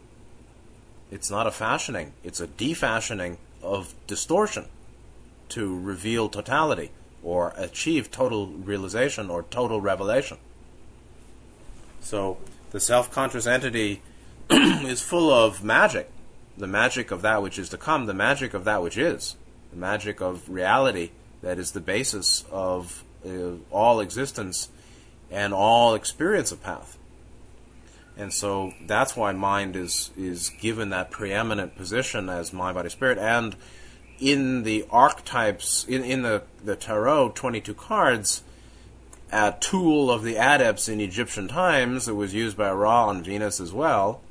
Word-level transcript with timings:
It's 1.12 1.30
not 1.30 1.46
a 1.46 1.52
fashioning, 1.52 2.14
it's 2.24 2.40
a 2.40 2.48
defashioning 2.48 3.38
of 3.62 3.94
distortion 4.08 4.66
to 5.50 5.80
reveal 5.80 6.30
totality 6.30 6.92
or 7.22 7.54
achieve 7.58 8.10
total 8.10 8.48
realization 8.48 9.30
or 9.30 9.44
total 9.44 9.82
revelation. 9.82 10.38
So, 12.00 12.38
the 12.72 12.80
self 12.80 13.12
conscious 13.12 13.46
entity 13.46 14.02
is 14.88 15.02
full 15.02 15.32
of 15.32 15.64
magic 15.64 16.12
the 16.58 16.68
magic 16.68 17.12
of 17.12 17.22
that 17.24 17.42
which 17.42 17.58
is 17.58 17.70
to 17.70 17.78
come, 17.78 18.06
the 18.06 18.14
magic 18.14 18.54
of 18.54 18.64
that 18.66 18.82
which 18.82 18.98
is 18.98 19.36
the 19.72 19.78
magic 19.78 20.22
of 20.22 20.48
reality 20.50 21.12
that 21.42 21.58
is 21.58 21.72
the 21.72 21.82
basis 21.82 22.46
of 22.52 23.04
uh, 23.26 23.54
all 23.72 24.00
existence 24.00 24.70
and 25.32 25.54
all 25.54 25.96
experience 25.96 26.52
of 26.52 26.62
path. 26.62 26.98
And 28.18 28.34
so 28.34 28.74
that's 28.86 29.16
why 29.16 29.32
mind 29.32 29.76
is 29.76 30.12
is 30.18 30.50
given 30.50 30.90
that 30.90 31.10
preeminent 31.10 31.76
position 31.76 32.30
as 32.30 32.54
mind, 32.54 32.76
body, 32.76 32.90
spirit. 32.90 33.18
And 33.18 33.56
in 34.20 34.64
the 34.64 34.86
archetypes, 34.92 35.86
in, 35.86 36.04
in 36.04 36.22
the, 36.22 36.44
the 36.64 36.76
tarot, 36.76 37.30
22 37.30 37.74
cards, 37.74 38.44
a 39.32 39.56
tool 39.60 40.12
of 40.12 40.22
the 40.22 40.38
adepts 40.38 40.88
in 40.90 41.00
Egyptian 41.00 41.48
times, 41.48 42.08
it 42.08 42.16
was 42.16 42.34
used 42.34 42.58
by 42.58 42.72
Ra 42.72 43.10
and 43.10 43.26
Venus 43.26 43.60
as 43.60 43.74
well 43.74 44.22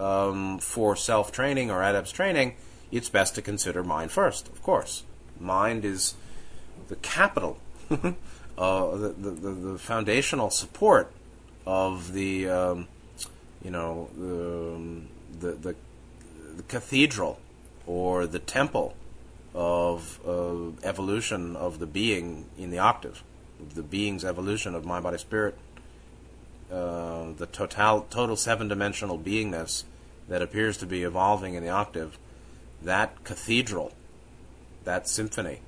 um, 0.00 0.58
for 0.58 0.96
self 0.96 1.30
training 1.30 1.70
or 1.70 1.82
adepts 1.82 2.10
training 2.12 2.56
it's 2.90 3.08
best 3.08 3.34
to 3.36 3.42
consider 3.42 3.82
mind 3.82 4.10
first, 4.10 4.48
of 4.48 4.62
course. 4.62 5.04
Mind 5.38 5.84
is 5.84 6.14
the 6.88 6.96
capital, 6.96 7.58
uh, 7.90 7.96
the, 8.96 9.14
the, 9.16 9.30
the, 9.30 9.78
foundational 9.78 10.50
support 10.50 11.12
of 11.66 12.12
the, 12.12 12.48
um, 12.48 12.88
you 13.62 13.70
know, 13.70 14.10
the, 14.16 15.46
the, 15.46 15.52
the, 15.52 15.76
the, 16.56 16.62
cathedral 16.64 17.38
or 17.86 18.26
the 18.26 18.38
temple 18.38 18.96
of 19.54 20.20
uh, 20.26 20.70
evolution 20.86 21.56
of 21.56 21.78
the 21.78 21.86
being 21.86 22.46
in 22.58 22.70
the 22.70 22.78
octave, 22.78 23.22
the 23.74 23.82
being's 23.82 24.24
evolution 24.24 24.74
of 24.74 24.84
mind, 24.84 25.04
body, 25.04 25.18
spirit, 25.18 25.56
uh, 26.72 27.32
the 27.36 27.46
total, 27.46 28.06
total 28.10 28.36
seven 28.36 28.68
dimensional 28.68 29.18
beingness 29.18 29.84
that 30.30 30.40
appears 30.40 30.78
to 30.78 30.86
be 30.86 31.02
evolving 31.02 31.54
in 31.54 31.62
the 31.62 31.68
octave 31.68 32.16
that 32.82 33.24
cathedral, 33.24 33.92
that 34.84 35.06
symphony, 35.06 35.60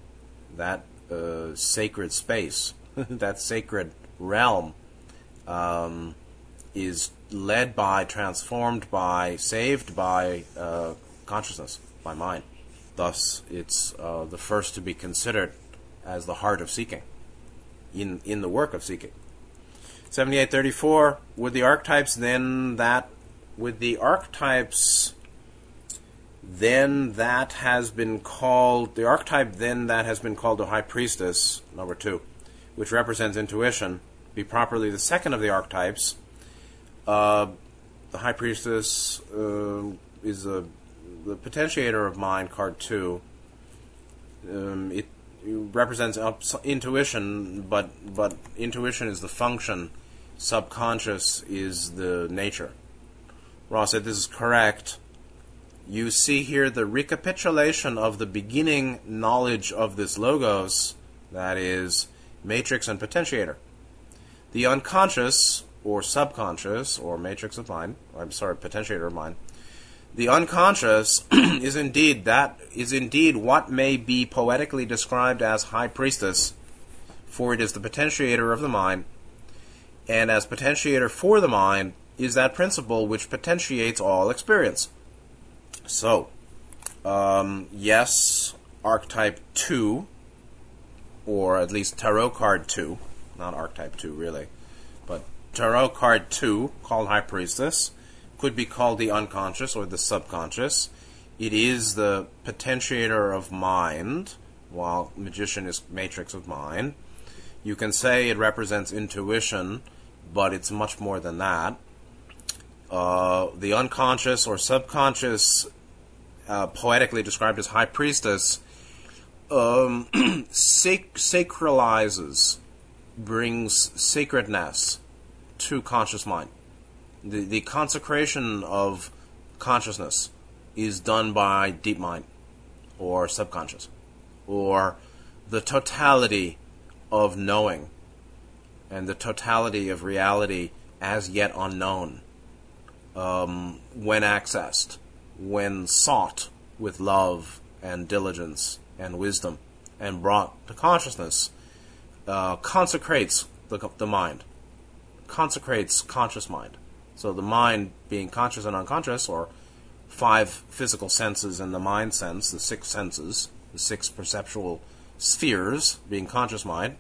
that 0.57 0.85
uh, 1.11 1.55
sacred 1.55 2.13
space, 2.13 2.73
that 2.97 3.39
sacred 3.39 3.93
realm 4.19 4.73
um, 5.47 6.15
is 6.75 7.11
led 7.31 7.75
by, 7.77 8.05
transformed 8.05 8.91
by, 8.91 9.37
saved 9.37 9.95
by 9.95 10.45
uh, 10.57 10.95
consciousness, 11.27 11.79
by 12.03 12.15
mind. 12.15 12.45
Thus, 12.97 13.43
it's 13.51 13.95
uh, 13.99 14.25
the 14.25 14.39
first 14.39 14.75
to 14.77 14.81
be 14.81 14.95
considered 14.95 15.53
as 16.05 16.27
the 16.27 16.35
heart 16.35 16.61
of 16.61 16.71
seeking, 16.71 17.03
in, 17.95 18.21
in 18.25 18.41
the 18.41 18.49
work 18.49 18.75
of 18.75 18.83
seeking. 18.83 19.13
7834, 20.11 21.19
with 21.37 21.53
the 21.53 21.63
archetypes, 21.63 22.15
then 22.15 22.77
that, 22.77 23.09
with 23.57 23.79
the 23.79 23.97
archetypes 23.97 25.15
then 26.43 27.13
that 27.13 27.53
has 27.55 27.91
been 27.91 28.19
called 28.19 28.95
the 28.97 29.07
archetype 29.07 29.55
then 29.57 29.87
that 29.87 30.05
has 30.05 30.19
been 30.19 30.35
called 30.35 30.59
the 30.59 30.67
high 30.67 30.81
priestess 30.81 31.63
number 31.77 31.95
two 31.95 32.21
which 32.75 32.91
represents 32.91 33.37
intuition 33.37 34.01
be 34.35 34.45
properly 34.45 34.91
the 34.91 34.99
second 34.99 35.35
of 35.35 35.41
the 35.41 35.51
archetypes. 35.51 36.17
Uh, 37.07 37.49
the 38.11 38.19
high 38.19 38.33
priestess 38.33 39.21
uh, 39.33 39.83
is 40.23 40.47
a, 40.47 40.65
the 41.27 41.37
potentiator 41.37 42.07
of 42.07 42.17
mind 42.17 42.51
card 42.51 42.79
two. 42.79 43.21
Um, 44.49 44.93
it, 44.93 45.07
represents 45.45 46.17
intuition 46.63 47.63
but 47.63 47.91
but 48.15 48.37
intuition 48.57 49.09
is 49.09 49.21
the 49.21 49.29
function. 49.29 49.91
Subconscious 50.39 51.43
is 51.49 51.93
the 51.93 52.29
nature 52.31 52.71
Ra 53.73 53.87
said 53.87 54.05
this 54.05 54.19
is 54.19 54.27
correct. 54.27 54.99
You 55.89 56.11
see 56.11 56.43
here 56.43 56.69
the 56.69 56.85
recapitulation 56.85 57.97
of 57.97 58.19
the 58.19 58.27
beginning 58.27 59.01
knowledge 59.07 59.73
of 59.73 59.97
this 59.97 60.19
logos, 60.19 60.95
that 61.33 61.57
is, 61.57 62.09
matrix 62.45 62.87
and 62.87 63.01
potentiator. 63.01 63.57
The 64.53 64.67
unconscious, 64.67 65.65
or 65.85 66.03
subconscious, 66.03 66.99
or 66.99 67.17
matrix 67.17 67.57
of 67.57 67.71
mind, 67.71 67.97
I'm 68.15 68.31
sorry, 68.31 68.57
potentiator 68.57 69.07
of 69.07 69.15
mind, 69.15 69.37
the 70.15 70.29
unconscious 70.29 71.25
is 71.33 71.75
indeed 71.75 72.27
that 72.27 72.61
is 72.77 72.93
indeed 72.93 73.39
what 73.39 73.73
may 73.73 73.97
be 73.97 74.27
poetically 74.27 74.85
described 74.85 75.41
as 75.41 75.63
high 75.65 75.89
priestess, 75.89 76.53
for 77.25 77.55
it 77.55 77.61
is 77.63 77.73
the 77.73 77.81
potentiator 77.81 78.53
of 78.53 78.61
the 78.61 78.69
mind, 78.69 79.07
and 80.07 80.31
as 80.31 80.47
potentiator 80.47 81.11
for 81.11 81.41
the 81.41 81.49
mind 81.49 81.95
is 82.19 82.35
that 82.35 82.55
principle 82.55 83.07
which 83.07 83.31
potentiates 83.31 84.01
all 84.01 84.31
experience. 84.31 84.89
So, 85.87 86.29
um, 87.05 87.69
yes, 87.73 88.55
archetype 88.85 89.41
two, 89.55 90.07
or 91.27 91.59
at 91.59 91.71
least 91.71 91.99
tarot 91.99 92.31
card 92.31 92.69
two, 92.69 92.99
not 93.39 93.55
archetype 93.55 93.97
two 93.97 94.13
really, 94.13 94.47
but 95.07 95.25
tarot 95.53 95.91
card 95.91 96.31
two, 96.31 96.73
called 96.83 97.09
High 97.09 97.21
Priestess 97.21 97.93
could 98.43 98.57
be 98.57 98.65
called 98.65 98.99
the 98.99 99.09
unconscious 99.09 99.77
or 99.77 99.87
the 99.87 99.97
subconscious. 99.97 100.91
It 101.39 101.53
is 101.53 101.95
the 101.95 102.27
potentiator 102.45 103.33
of 103.33 103.53
mind, 103.53 104.35
while 104.69 105.13
magician 105.17 105.69
is 105.69 105.83
matrix 105.89 106.35
of 106.35 106.49
mind. 106.49 106.95
You 107.63 107.77
can 107.77 107.93
say 107.93 108.29
it 108.29 108.37
represents 108.37 108.93
intuition, 108.93 109.83
but 110.35 110.53
it's 110.53 110.73
much 110.73 110.99
more 110.99 111.21
than 111.21 111.39
that. 111.39 111.77
Uh, 112.93 113.49
the 113.57 113.73
unconscious 113.73 114.47
or 114.47 114.59
subconscious, 114.59 115.67
uh, 116.47 116.67
poetically 116.67 117.23
described 117.23 117.59
as 117.59 117.69
high 117.69 117.87
priestess, 117.87 118.61
um, 119.51 120.07
sac- 120.51 121.15
sacralizes, 121.15 122.59
brings 123.17 123.91
sacredness 123.99 125.01
to 125.57 125.81
conscious 125.81 126.27
mind. 126.27 126.51
The, 127.25 127.41
the 127.45 127.63
consecration 127.63 128.63
of 128.63 129.11
consciousness 129.59 130.29
is 130.77 131.01
done 131.01 131.33
by 131.33 131.71
deep 131.71 131.99
mind 131.99 132.25
or 132.99 133.27
subconscious 133.27 133.89
or 134.47 134.97
the 135.49 135.63
totality 135.63 136.59
of 137.11 137.39
knowing 137.39 137.89
and 138.91 139.09
the 139.09 139.15
totality 139.15 139.89
of 139.89 140.03
reality 140.03 140.73
as 141.01 141.31
yet 141.31 141.53
unknown 141.57 142.21
um, 143.15 143.81
when 143.95 144.23
accessed, 144.23 144.99
when 145.39 145.87
sought 145.87 146.49
with 146.79 147.01
love 147.01 147.61
and 147.83 148.09
diligence 148.09 148.79
and 148.99 149.19
wisdom 149.19 149.59
and 150.01 150.23
brought 150.23 150.67
to 150.67 150.75
consciousness, 150.75 151.51
uh, 152.27 152.57
consecrates 152.57 153.47
the, 153.69 153.89
the 153.99 154.07
mind, 154.07 154.45
consecrates 155.27 156.03
conscious 156.03 156.49
mind. 156.49 156.77
So 157.17 157.33
the 157.33 157.43
mind 157.43 157.93
being 158.09 158.29
conscious 158.29 158.65
and 158.65 158.75
unconscious, 158.75 159.29
or 159.29 159.49
five 160.09 160.49
physical 160.51 161.09
senses 161.09 161.61
in 161.61 161.73
the 161.73 161.79
mind 161.79 162.15
sense, 162.15 162.51
the 162.51 162.59
six 162.59 162.89
senses, 162.89 163.51
the 163.73 163.79
six 163.79 164.09
perceptual 164.09 164.81
spheres 165.19 165.99
being 166.09 166.27
conscious 166.27 166.65
mind, 166.65 166.97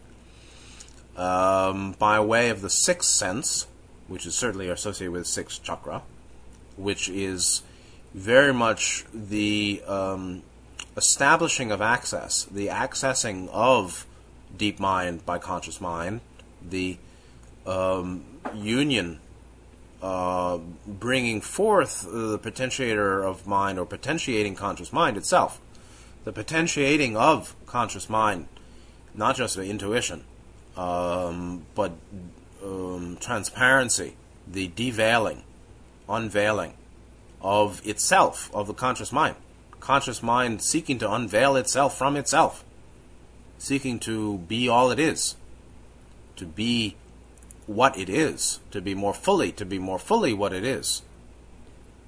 um, 1.16 1.92
by 1.98 2.20
way 2.20 2.50
of 2.50 2.62
the 2.62 2.70
sixth 2.70 3.10
sense, 3.10 3.66
which 4.08 4.26
is 4.26 4.34
certainly 4.34 4.68
associated 4.68 5.12
with 5.12 5.26
sixth 5.26 5.62
chakra, 5.62 6.02
which 6.76 7.08
is 7.08 7.62
very 8.14 8.52
much 8.52 9.04
the 9.12 9.82
um, 9.86 10.42
establishing 10.96 11.72
of 11.72 11.80
access, 11.80 12.44
the 12.44 12.68
accessing 12.68 13.48
of 13.50 14.06
deep 14.56 14.78
mind 14.78 15.24
by 15.24 15.38
conscious 15.38 15.80
mind, 15.80 16.20
the 16.62 16.98
um, 17.66 18.24
union 18.54 19.18
uh, 20.02 20.58
bringing 20.86 21.40
forth 21.40 22.02
the 22.02 22.38
potentiator 22.38 23.24
of 23.24 23.46
mind 23.46 23.78
or 23.78 23.86
potentiating 23.86 24.54
conscious 24.54 24.92
mind 24.92 25.16
itself. 25.16 25.60
The 26.24 26.32
potentiating 26.32 27.16
of 27.16 27.54
conscious 27.66 28.08
mind, 28.08 28.48
not 29.14 29.36
just 29.36 29.56
the 29.56 29.64
intuition, 29.64 30.24
um, 30.76 31.66
but 31.74 31.92
um, 32.64 33.16
transparency, 33.20 34.14
the 34.46 34.68
deveiling, 34.68 35.42
unveiling 36.08 36.74
of 37.40 37.86
itself, 37.86 38.50
of 38.54 38.66
the 38.66 38.74
conscious 38.74 39.12
mind. 39.12 39.36
Conscious 39.80 40.22
mind 40.22 40.62
seeking 40.62 40.98
to 40.98 41.12
unveil 41.12 41.56
itself 41.56 41.98
from 41.98 42.16
itself, 42.16 42.64
seeking 43.58 43.98
to 43.98 44.38
be 44.38 44.68
all 44.68 44.90
it 44.90 44.98
is, 45.00 45.34
to 46.36 46.46
be 46.46 46.96
what 47.66 47.98
it 47.98 48.08
is, 48.08 48.60
to 48.70 48.80
be 48.80 48.94
more 48.94 49.14
fully, 49.14 49.50
to 49.52 49.64
be 49.64 49.78
more 49.78 49.98
fully 49.98 50.32
what 50.32 50.52
it 50.52 50.64
is, 50.64 51.02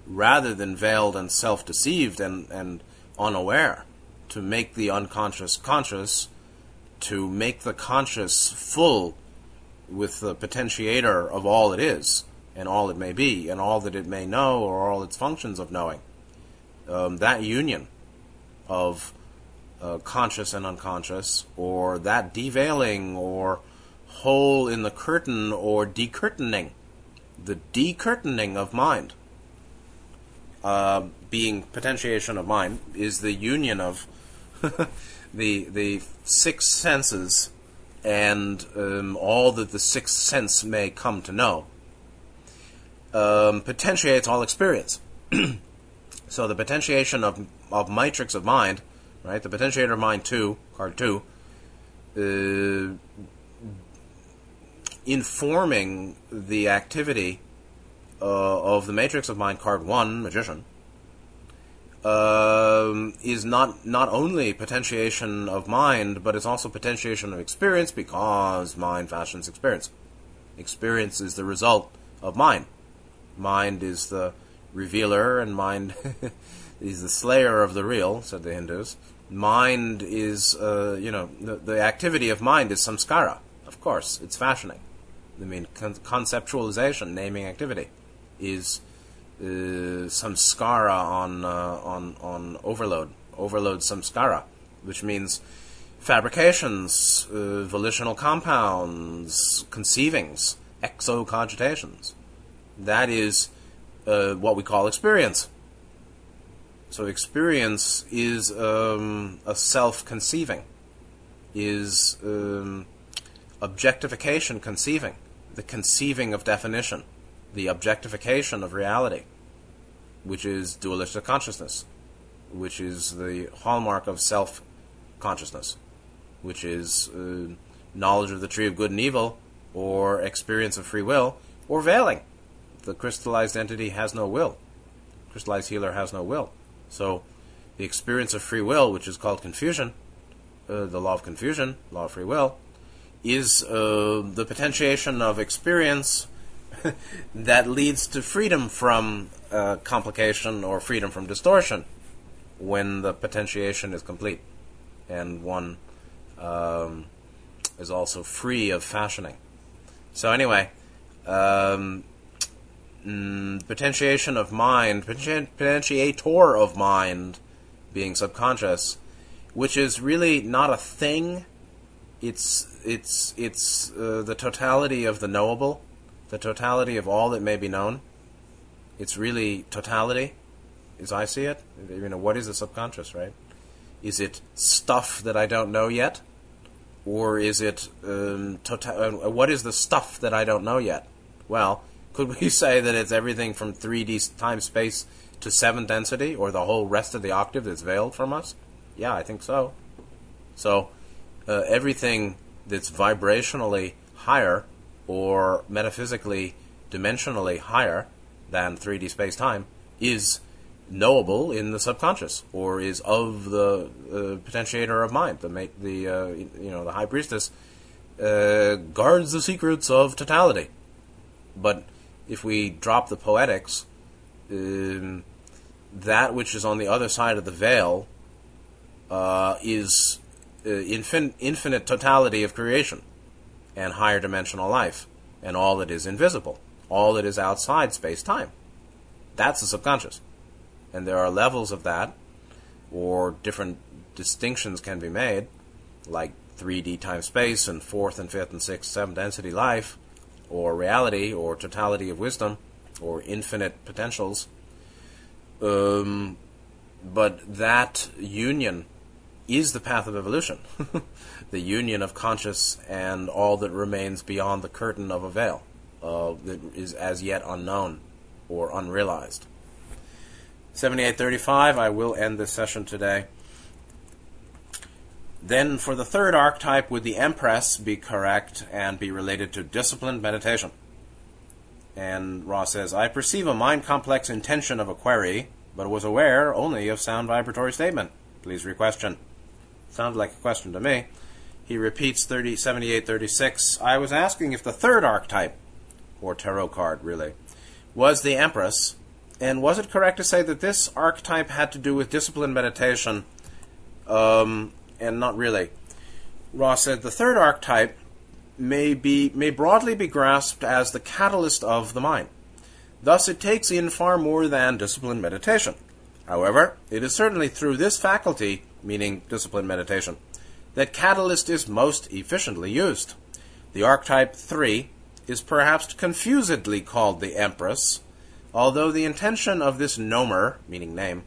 rather 0.06 0.54
than 0.54 0.76
veiled 0.76 1.16
and 1.16 1.32
self 1.32 1.64
deceived 1.64 2.20
and, 2.20 2.48
and 2.50 2.80
unaware, 3.18 3.84
to 4.28 4.40
make 4.40 4.74
the 4.74 4.90
unconscious 4.90 5.56
conscious, 5.56 6.28
to 7.00 7.28
make 7.28 7.60
the 7.60 7.74
conscious 7.74 8.52
full 8.52 9.16
with 9.88 10.20
the 10.20 10.34
potentiator 10.34 11.28
of 11.28 11.44
all 11.46 11.72
it 11.72 11.80
is, 11.80 12.24
and 12.56 12.68
all 12.68 12.90
it 12.90 12.96
may 12.96 13.12
be, 13.12 13.48
and 13.48 13.60
all 13.60 13.80
that 13.80 13.94
it 13.94 14.06
may 14.06 14.26
know, 14.26 14.62
or 14.62 14.90
all 14.90 15.02
its 15.02 15.16
functions 15.16 15.58
of 15.58 15.70
knowing. 15.70 16.00
Um, 16.88 17.18
that 17.18 17.42
union 17.42 17.88
of 18.68 19.12
uh, 19.80 19.98
conscious 19.98 20.54
and 20.54 20.64
unconscious, 20.64 21.46
or 21.56 21.98
that 21.98 22.32
deveiling, 22.32 23.16
or 23.16 23.60
hole 24.06 24.68
in 24.68 24.82
the 24.82 24.90
curtain 24.90 25.52
or 25.52 25.84
decurtaining, 25.84 26.70
the 27.42 27.56
decurtaining 27.72 28.56
of 28.56 28.72
mind, 28.72 29.12
uh, 30.62 31.02
being 31.30 31.62
potentiation 31.62 32.38
of 32.38 32.46
mind, 32.46 32.78
is 32.94 33.20
the 33.20 33.32
union 33.32 33.80
of 33.80 34.06
the 35.34 35.64
the 35.64 36.00
six 36.24 36.68
senses 36.68 37.50
and 38.04 38.66
um, 38.76 39.16
all 39.16 39.50
that 39.52 39.70
the 39.70 39.78
sixth 39.78 40.14
sense 40.14 40.62
may 40.62 40.90
come 40.90 41.22
to 41.22 41.32
know. 41.32 41.66
Um, 43.12 43.62
potentiates 43.62 44.28
all 44.28 44.42
experience. 44.42 45.00
so 46.28 46.46
the 46.46 46.54
potentiation 46.54 47.24
of 47.24 47.46
of 47.72 47.88
matrix 47.88 48.34
of 48.34 48.44
mind, 48.44 48.82
right? 49.22 49.42
The 49.42 49.48
potentiator 49.48 49.92
of 49.92 49.98
mind 49.98 50.24
two, 50.24 50.58
card 50.76 50.96
two, 50.96 51.22
uh, 52.16 52.94
informing 55.06 56.16
the 56.30 56.68
activity 56.68 57.40
uh, 58.20 58.76
of 58.76 58.86
the 58.86 58.92
matrix 58.92 59.28
of 59.28 59.36
mind 59.36 59.58
card 59.58 59.84
1 59.84 60.22
magician 60.22 60.64
um, 62.04 63.14
is 63.22 63.44
not 63.44 63.86
not 63.86 64.08
only 64.10 64.52
potentiation 64.52 65.48
of 65.48 65.66
mind 65.66 66.22
but 66.22 66.36
it's 66.36 66.44
also 66.44 66.68
potentiation 66.68 67.32
of 67.32 67.40
experience 67.40 67.90
because 67.90 68.76
mind 68.76 69.08
fashions 69.10 69.48
experience. 69.48 69.90
Experience 70.58 71.20
is 71.20 71.34
the 71.34 71.44
result 71.44 71.90
of 72.22 72.36
mind. 72.36 72.66
Mind 73.36 73.82
is 73.82 74.08
the 74.08 74.32
revealer 74.72 75.40
and 75.40 75.54
mind 75.54 75.94
is 76.80 77.02
the 77.02 77.08
slayer 77.08 77.62
of 77.62 77.74
the 77.74 77.84
real 77.84 78.22
said 78.22 78.42
the 78.42 78.54
hindus. 78.54 78.96
Mind 79.30 80.02
is 80.02 80.54
uh, 80.56 80.98
you 81.00 81.10
know 81.10 81.30
the, 81.40 81.56
the 81.56 81.80
activity 81.80 82.28
of 82.28 82.42
mind 82.42 82.70
is 82.70 82.80
samskara. 82.80 83.38
Of 83.66 83.80
course 83.80 84.20
it's 84.22 84.36
fashioning. 84.36 84.80
I 85.40 85.44
mean, 85.44 85.66
con- 85.74 85.94
conceptualization, 85.94 87.12
naming 87.12 87.46
activity, 87.46 87.88
is 88.38 88.80
uh, 89.44 90.08
samskara 90.08 90.98
on 91.22 91.44
uh, 91.44 91.80
on 91.84 92.16
on 92.20 92.56
overload. 92.64 93.10
Overload 93.36 93.80
samskara, 93.80 94.44
which 94.84 95.02
means 95.02 95.40
fabrications, 95.98 97.26
uh, 97.32 97.64
volitional 97.64 98.14
compounds, 98.14 99.64
conceivings, 99.70 100.56
exocogitations. 100.82 102.12
That 102.78 103.08
is 103.08 103.48
uh, 104.06 104.34
what 104.34 104.56
we 104.56 104.62
call 104.62 104.86
experience. 104.86 105.48
So 106.90 107.06
experience 107.06 108.04
is 108.12 108.52
um, 108.52 109.40
a 109.44 109.56
self-conceiving, 109.56 110.62
is 111.54 112.16
um, 112.22 112.86
objectification 113.60 114.60
conceiving 114.60 115.16
the 115.54 115.62
conceiving 115.62 116.34
of 116.34 116.44
definition, 116.44 117.04
the 117.54 117.66
objectification 117.66 118.62
of 118.62 118.72
reality, 118.72 119.22
which 120.24 120.44
is 120.44 120.74
dualistic 120.74 121.24
consciousness, 121.24 121.84
which 122.52 122.80
is 122.80 123.16
the 123.16 123.48
hallmark 123.62 124.06
of 124.06 124.20
self 124.20 124.62
consciousness, 125.20 125.76
which 126.42 126.64
is 126.64 127.08
uh, 127.10 127.54
knowledge 127.94 128.30
of 128.30 128.40
the 128.40 128.48
tree 128.48 128.66
of 128.66 128.76
good 128.76 128.90
and 128.90 129.00
evil, 129.00 129.38
or 129.72 130.20
experience 130.20 130.76
of 130.76 130.86
free 130.86 131.02
will, 131.02 131.36
or 131.68 131.80
veiling. 131.80 132.20
the 132.82 132.94
crystallized 132.94 133.56
entity 133.56 133.90
has 133.90 134.14
no 134.14 134.26
will. 134.26 134.56
Crystallized 135.30 135.70
healer 135.70 135.92
has 135.92 136.12
no 136.12 136.22
will. 136.22 136.50
So 136.88 137.22
the 137.76 137.84
experience 137.84 138.34
of 138.34 138.42
free 138.42 138.60
will, 138.60 138.92
which 138.92 139.08
is 139.08 139.16
called 139.16 139.42
confusion, 139.42 139.94
uh, 140.68 140.84
the 140.86 141.00
law 141.00 141.14
of 141.14 141.22
confusion, 141.22 141.76
law 141.90 142.04
of 142.04 142.12
free 142.12 142.24
will, 142.24 142.56
is 143.22 143.64
uh, 143.64 144.22
the 144.24 144.44
potentiation 144.44 145.22
of 145.22 145.38
experience 145.38 146.26
that 147.34 147.68
leads 147.68 148.06
to 148.08 148.22
freedom 148.22 148.68
from 148.68 149.30
uh, 149.50 149.76
complication 149.76 150.64
or 150.64 150.80
freedom 150.80 151.10
from 151.10 151.26
distortion 151.26 151.84
when 152.58 153.02
the 153.02 153.12
potentiation 153.12 153.92
is 153.92 154.02
complete 154.02 154.40
and 155.08 155.42
one 155.42 155.76
um, 156.38 157.06
is 157.78 157.90
also 157.90 158.22
free 158.22 158.70
of 158.70 158.82
fashioning. 158.82 159.36
So, 160.12 160.32
anyway, 160.32 160.70
um, 161.26 162.04
mm, 163.06 163.66
potentiation 163.66 164.36
of 164.36 164.52
mind, 164.52 165.06
potentiator 165.06 166.62
of 166.62 166.76
mind 166.76 167.38
being 167.92 168.14
subconscious, 168.14 168.98
which 169.54 169.76
is 169.76 170.00
really 170.00 170.40
not 170.40 170.70
a 170.70 170.76
thing. 170.76 171.44
It's 172.20 172.78
it's 172.84 173.34
it's 173.36 173.92
uh, 173.92 174.22
the 174.22 174.34
totality 174.34 175.04
of 175.04 175.20
the 175.20 175.28
knowable, 175.28 175.80
the 176.34 176.38
totality 176.38 176.96
of 176.96 177.06
all 177.06 177.30
that 177.30 177.40
may 177.40 177.56
be 177.56 177.68
known. 177.68 178.00
It's 178.98 179.16
really 179.16 179.64
totality, 179.70 180.32
as 181.00 181.12
I 181.12 181.26
see 181.26 181.44
it. 181.44 181.62
You 181.88 182.08
know, 182.08 182.16
what 182.16 182.36
is 182.36 182.48
the 182.48 182.54
subconscious, 182.54 183.14
right? 183.14 183.32
Is 184.02 184.18
it 184.18 184.40
stuff 184.56 185.22
that 185.22 185.36
I 185.36 185.46
don't 185.46 185.70
know 185.70 185.86
yet, 185.86 186.22
or 187.06 187.38
is 187.38 187.60
it 187.60 187.88
um, 188.04 188.58
tota- 188.64 189.26
uh, 189.26 189.30
what 189.30 189.48
is 189.48 189.62
the 189.62 189.72
stuff 189.72 190.18
that 190.18 190.34
I 190.34 190.42
don't 190.42 190.64
know 190.64 190.78
yet? 190.78 191.06
Well, 191.46 191.84
could 192.12 192.40
we 192.40 192.48
say 192.62 192.80
that 192.80 192.96
it's 192.96 193.12
everything 193.12 193.54
from 193.54 193.72
3D 193.72 194.36
time 194.36 194.60
space 194.60 195.06
to 195.38 195.52
seventh 195.52 195.86
density, 195.86 196.34
or 196.34 196.50
the 196.50 196.64
whole 196.64 196.88
rest 196.88 197.14
of 197.14 197.22
the 197.22 197.30
octave 197.30 197.62
that's 197.62 197.82
veiled 197.82 198.16
from 198.16 198.32
us? 198.32 198.56
Yeah, 198.96 199.14
I 199.14 199.22
think 199.22 199.44
so. 199.44 199.72
So, 200.56 200.88
uh, 201.46 201.62
everything 201.68 202.34
that's 202.66 202.90
vibrationally 202.90 203.92
higher 204.16 204.64
or 205.06 205.64
metaphysically 205.68 206.54
dimensionally 206.90 207.58
higher 207.58 208.06
than 208.50 208.76
3D 208.76 209.10
space 209.10 209.36
time 209.36 209.66
is 210.00 210.40
knowable 210.90 211.50
in 211.50 211.70
the 211.72 211.80
subconscious 211.80 212.44
or 212.52 212.80
is 212.80 213.00
of 213.00 213.50
the 213.50 213.88
uh, 214.10 214.14
potentiator 214.48 215.04
of 215.04 215.12
mind. 215.12 215.40
The 215.40 215.70
the 215.80 216.08
uh, 216.08 216.26
you 216.28 216.70
know 216.70 216.84
the 216.84 216.92
high 216.92 217.06
priestess 217.06 217.50
uh, 218.22 218.76
guards 218.76 219.32
the 219.32 219.40
secrets 219.40 219.90
of 219.90 220.16
totality. 220.16 220.68
But 221.56 221.84
if 222.28 222.44
we 222.44 222.70
drop 222.70 223.08
the 223.08 223.16
poetics 223.16 223.86
um, 224.50 225.24
that 225.92 226.34
which 226.34 226.54
is 226.54 226.64
on 226.64 226.78
the 226.78 226.88
other 226.88 227.08
side 227.08 227.38
of 227.38 227.44
the 227.44 227.50
veil 227.50 228.06
uh, 229.10 229.56
is 229.62 230.18
uh, 230.66 230.68
infin- 230.68 231.34
infinite 231.38 231.86
totality 231.86 232.42
of 232.42 232.54
creation 232.54 233.02
and 233.76 233.94
higher 233.94 234.20
dimensional 234.20 234.68
life 234.68 235.06
and 235.42 235.56
all 235.56 235.76
that 235.76 235.90
is 235.90 236.06
invisible, 236.06 236.58
all 236.88 237.12
that 237.12 237.24
is 237.24 237.38
outside 237.38 237.92
space 237.92 238.22
time. 238.22 238.50
That's 239.36 239.60
the 239.60 239.66
subconscious. 239.66 240.20
And 240.92 241.06
there 241.06 241.18
are 241.18 241.30
levels 241.30 241.72
of 241.72 241.82
that, 241.82 242.14
or 242.92 243.34
different 243.42 243.78
distinctions 244.14 244.80
can 244.80 244.98
be 244.98 245.08
made, 245.08 245.48
like 246.06 246.32
3D 246.58 247.00
time 247.00 247.22
space 247.22 247.68
and 247.68 247.82
fourth 247.82 248.18
and 248.18 248.30
fifth 248.30 248.52
and 248.52 248.62
sixth, 248.62 248.90
seventh 248.90 249.16
density 249.16 249.50
life, 249.50 249.98
or 250.48 250.74
reality, 250.74 251.32
or 251.32 251.56
totality 251.56 252.10
of 252.10 252.18
wisdom, 252.18 252.58
or 253.00 253.22
infinite 253.22 253.84
potentials. 253.84 254.46
Um, 255.60 256.36
but 257.04 257.40
that 257.56 258.08
union 258.18 258.86
is 259.48 259.72
the 259.72 259.80
path 259.80 260.06
of 260.06 260.16
evolution. 260.16 260.58
the 261.50 261.60
union 261.60 262.02
of 262.02 262.14
conscious 262.14 262.78
and 262.88 263.28
all 263.28 263.56
that 263.58 263.70
remains 263.70 264.22
beyond 264.22 264.62
the 264.62 264.68
curtain 264.68 265.10
of 265.10 265.22
a 265.22 265.30
veil 265.30 265.62
uh, 266.02 266.34
that 266.44 266.60
is 266.74 266.92
as 266.94 267.22
yet 267.22 267.42
unknown 267.46 268.00
or 268.48 268.70
unrealized. 268.76 269.46
7835, 270.72 271.78
I 271.78 271.88
will 271.90 272.14
end 272.14 272.38
this 272.38 272.50
session 272.50 272.84
today. 272.84 273.26
Then, 275.42 275.76
for 275.76 275.94
the 275.94 276.04
third 276.04 276.34
archetype, 276.34 276.90
would 276.90 277.04
the 277.04 277.16
Empress 277.16 277.76
be 277.76 277.96
correct 277.96 278.66
and 278.72 278.98
be 278.98 279.10
related 279.10 279.52
to 279.52 279.62
disciplined 279.62 280.22
meditation? 280.22 280.72
And 281.94 282.44
Ra 282.44 282.64
says, 282.64 282.92
I 282.92 283.08
perceive 283.08 283.46
a 283.46 283.54
mind 283.54 283.84
complex 283.84 284.28
intention 284.28 284.80
of 284.80 284.88
a 284.88 284.94
query, 284.94 285.48
but 285.76 285.90
was 285.90 286.02
aware 286.02 286.54
only 286.54 286.88
of 286.88 286.98
sound 286.98 287.28
vibratory 287.28 287.72
statement. 287.72 288.10
Please 288.42 288.64
requestion. 288.64 289.16
Sounds 289.94 290.16
like 290.16 290.32
a 290.32 290.42
question 290.42 290.72
to 290.72 290.80
me. 290.80 291.04
He 291.64 291.78
repeats 291.78 292.24
30, 292.24 292.56
78, 292.56 293.06
36. 293.06 293.80
I 293.80 293.96
was 293.96 294.12
asking 294.12 294.52
if 294.52 294.60
the 294.60 294.72
third 294.72 295.04
archetype, 295.04 295.56
or 296.20 296.34
tarot 296.34 296.70
card 296.70 297.04
really, 297.04 297.34
was 297.94 298.22
the 298.22 298.34
Empress, 298.34 298.96
and 299.40 299.62
was 299.62 299.78
it 299.78 299.92
correct 299.92 300.16
to 300.16 300.24
say 300.24 300.42
that 300.42 300.58
this 300.58 300.90
archetype 300.96 301.48
had 301.48 301.70
to 301.70 301.78
do 301.78 301.94
with 301.94 302.10
discipline 302.10 302.52
meditation, 302.52 303.24
um, 304.08 304.72
and 304.98 305.20
not 305.20 305.36
really? 305.36 305.70
Ra 306.52 306.74
said 306.74 307.02
the 307.02 307.10
third 307.12 307.36
archetype 307.36 307.96
may 308.58 308.94
be 308.94 309.30
may 309.32 309.50
broadly 309.50 309.94
be 309.94 310.08
grasped 310.08 310.64
as 310.64 310.90
the 310.90 310.98
catalyst 310.98 311.62
of 311.62 311.94
the 311.94 312.00
mind. 312.00 312.26
Thus, 313.00 313.28
it 313.28 313.38
takes 313.38 313.70
in 313.70 313.90
far 313.90 314.18
more 314.18 314.48
than 314.48 314.76
discipline 314.76 315.20
meditation. 315.20 315.76
However, 316.26 316.78
it 316.90 317.04
is 317.04 317.14
certainly 317.14 317.46
through 317.46 317.76
this 317.76 317.96
faculty 317.96 318.64
meaning 318.84 319.22
discipline 319.28 319.66
meditation, 319.66 320.16
that 320.74 320.92
catalyst 320.92 321.48
is 321.48 321.68
most 321.68 322.12
efficiently 322.12 322.70
used. 322.70 323.14
The 323.72 323.82
archetype 323.82 324.36
3 324.36 324.90
is 325.26 325.40
perhaps 325.40 325.94
confusedly 325.94 326.80
called 326.80 327.20
the 327.20 327.36
Empress, 327.36 328.00
although 328.52 328.92
the 328.92 329.04
intention 329.04 329.62
of 329.62 329.78
this 329.78 329.98
nomer, 329.98 330.56
meaning 330.68 330.94
name, 330.94 331.24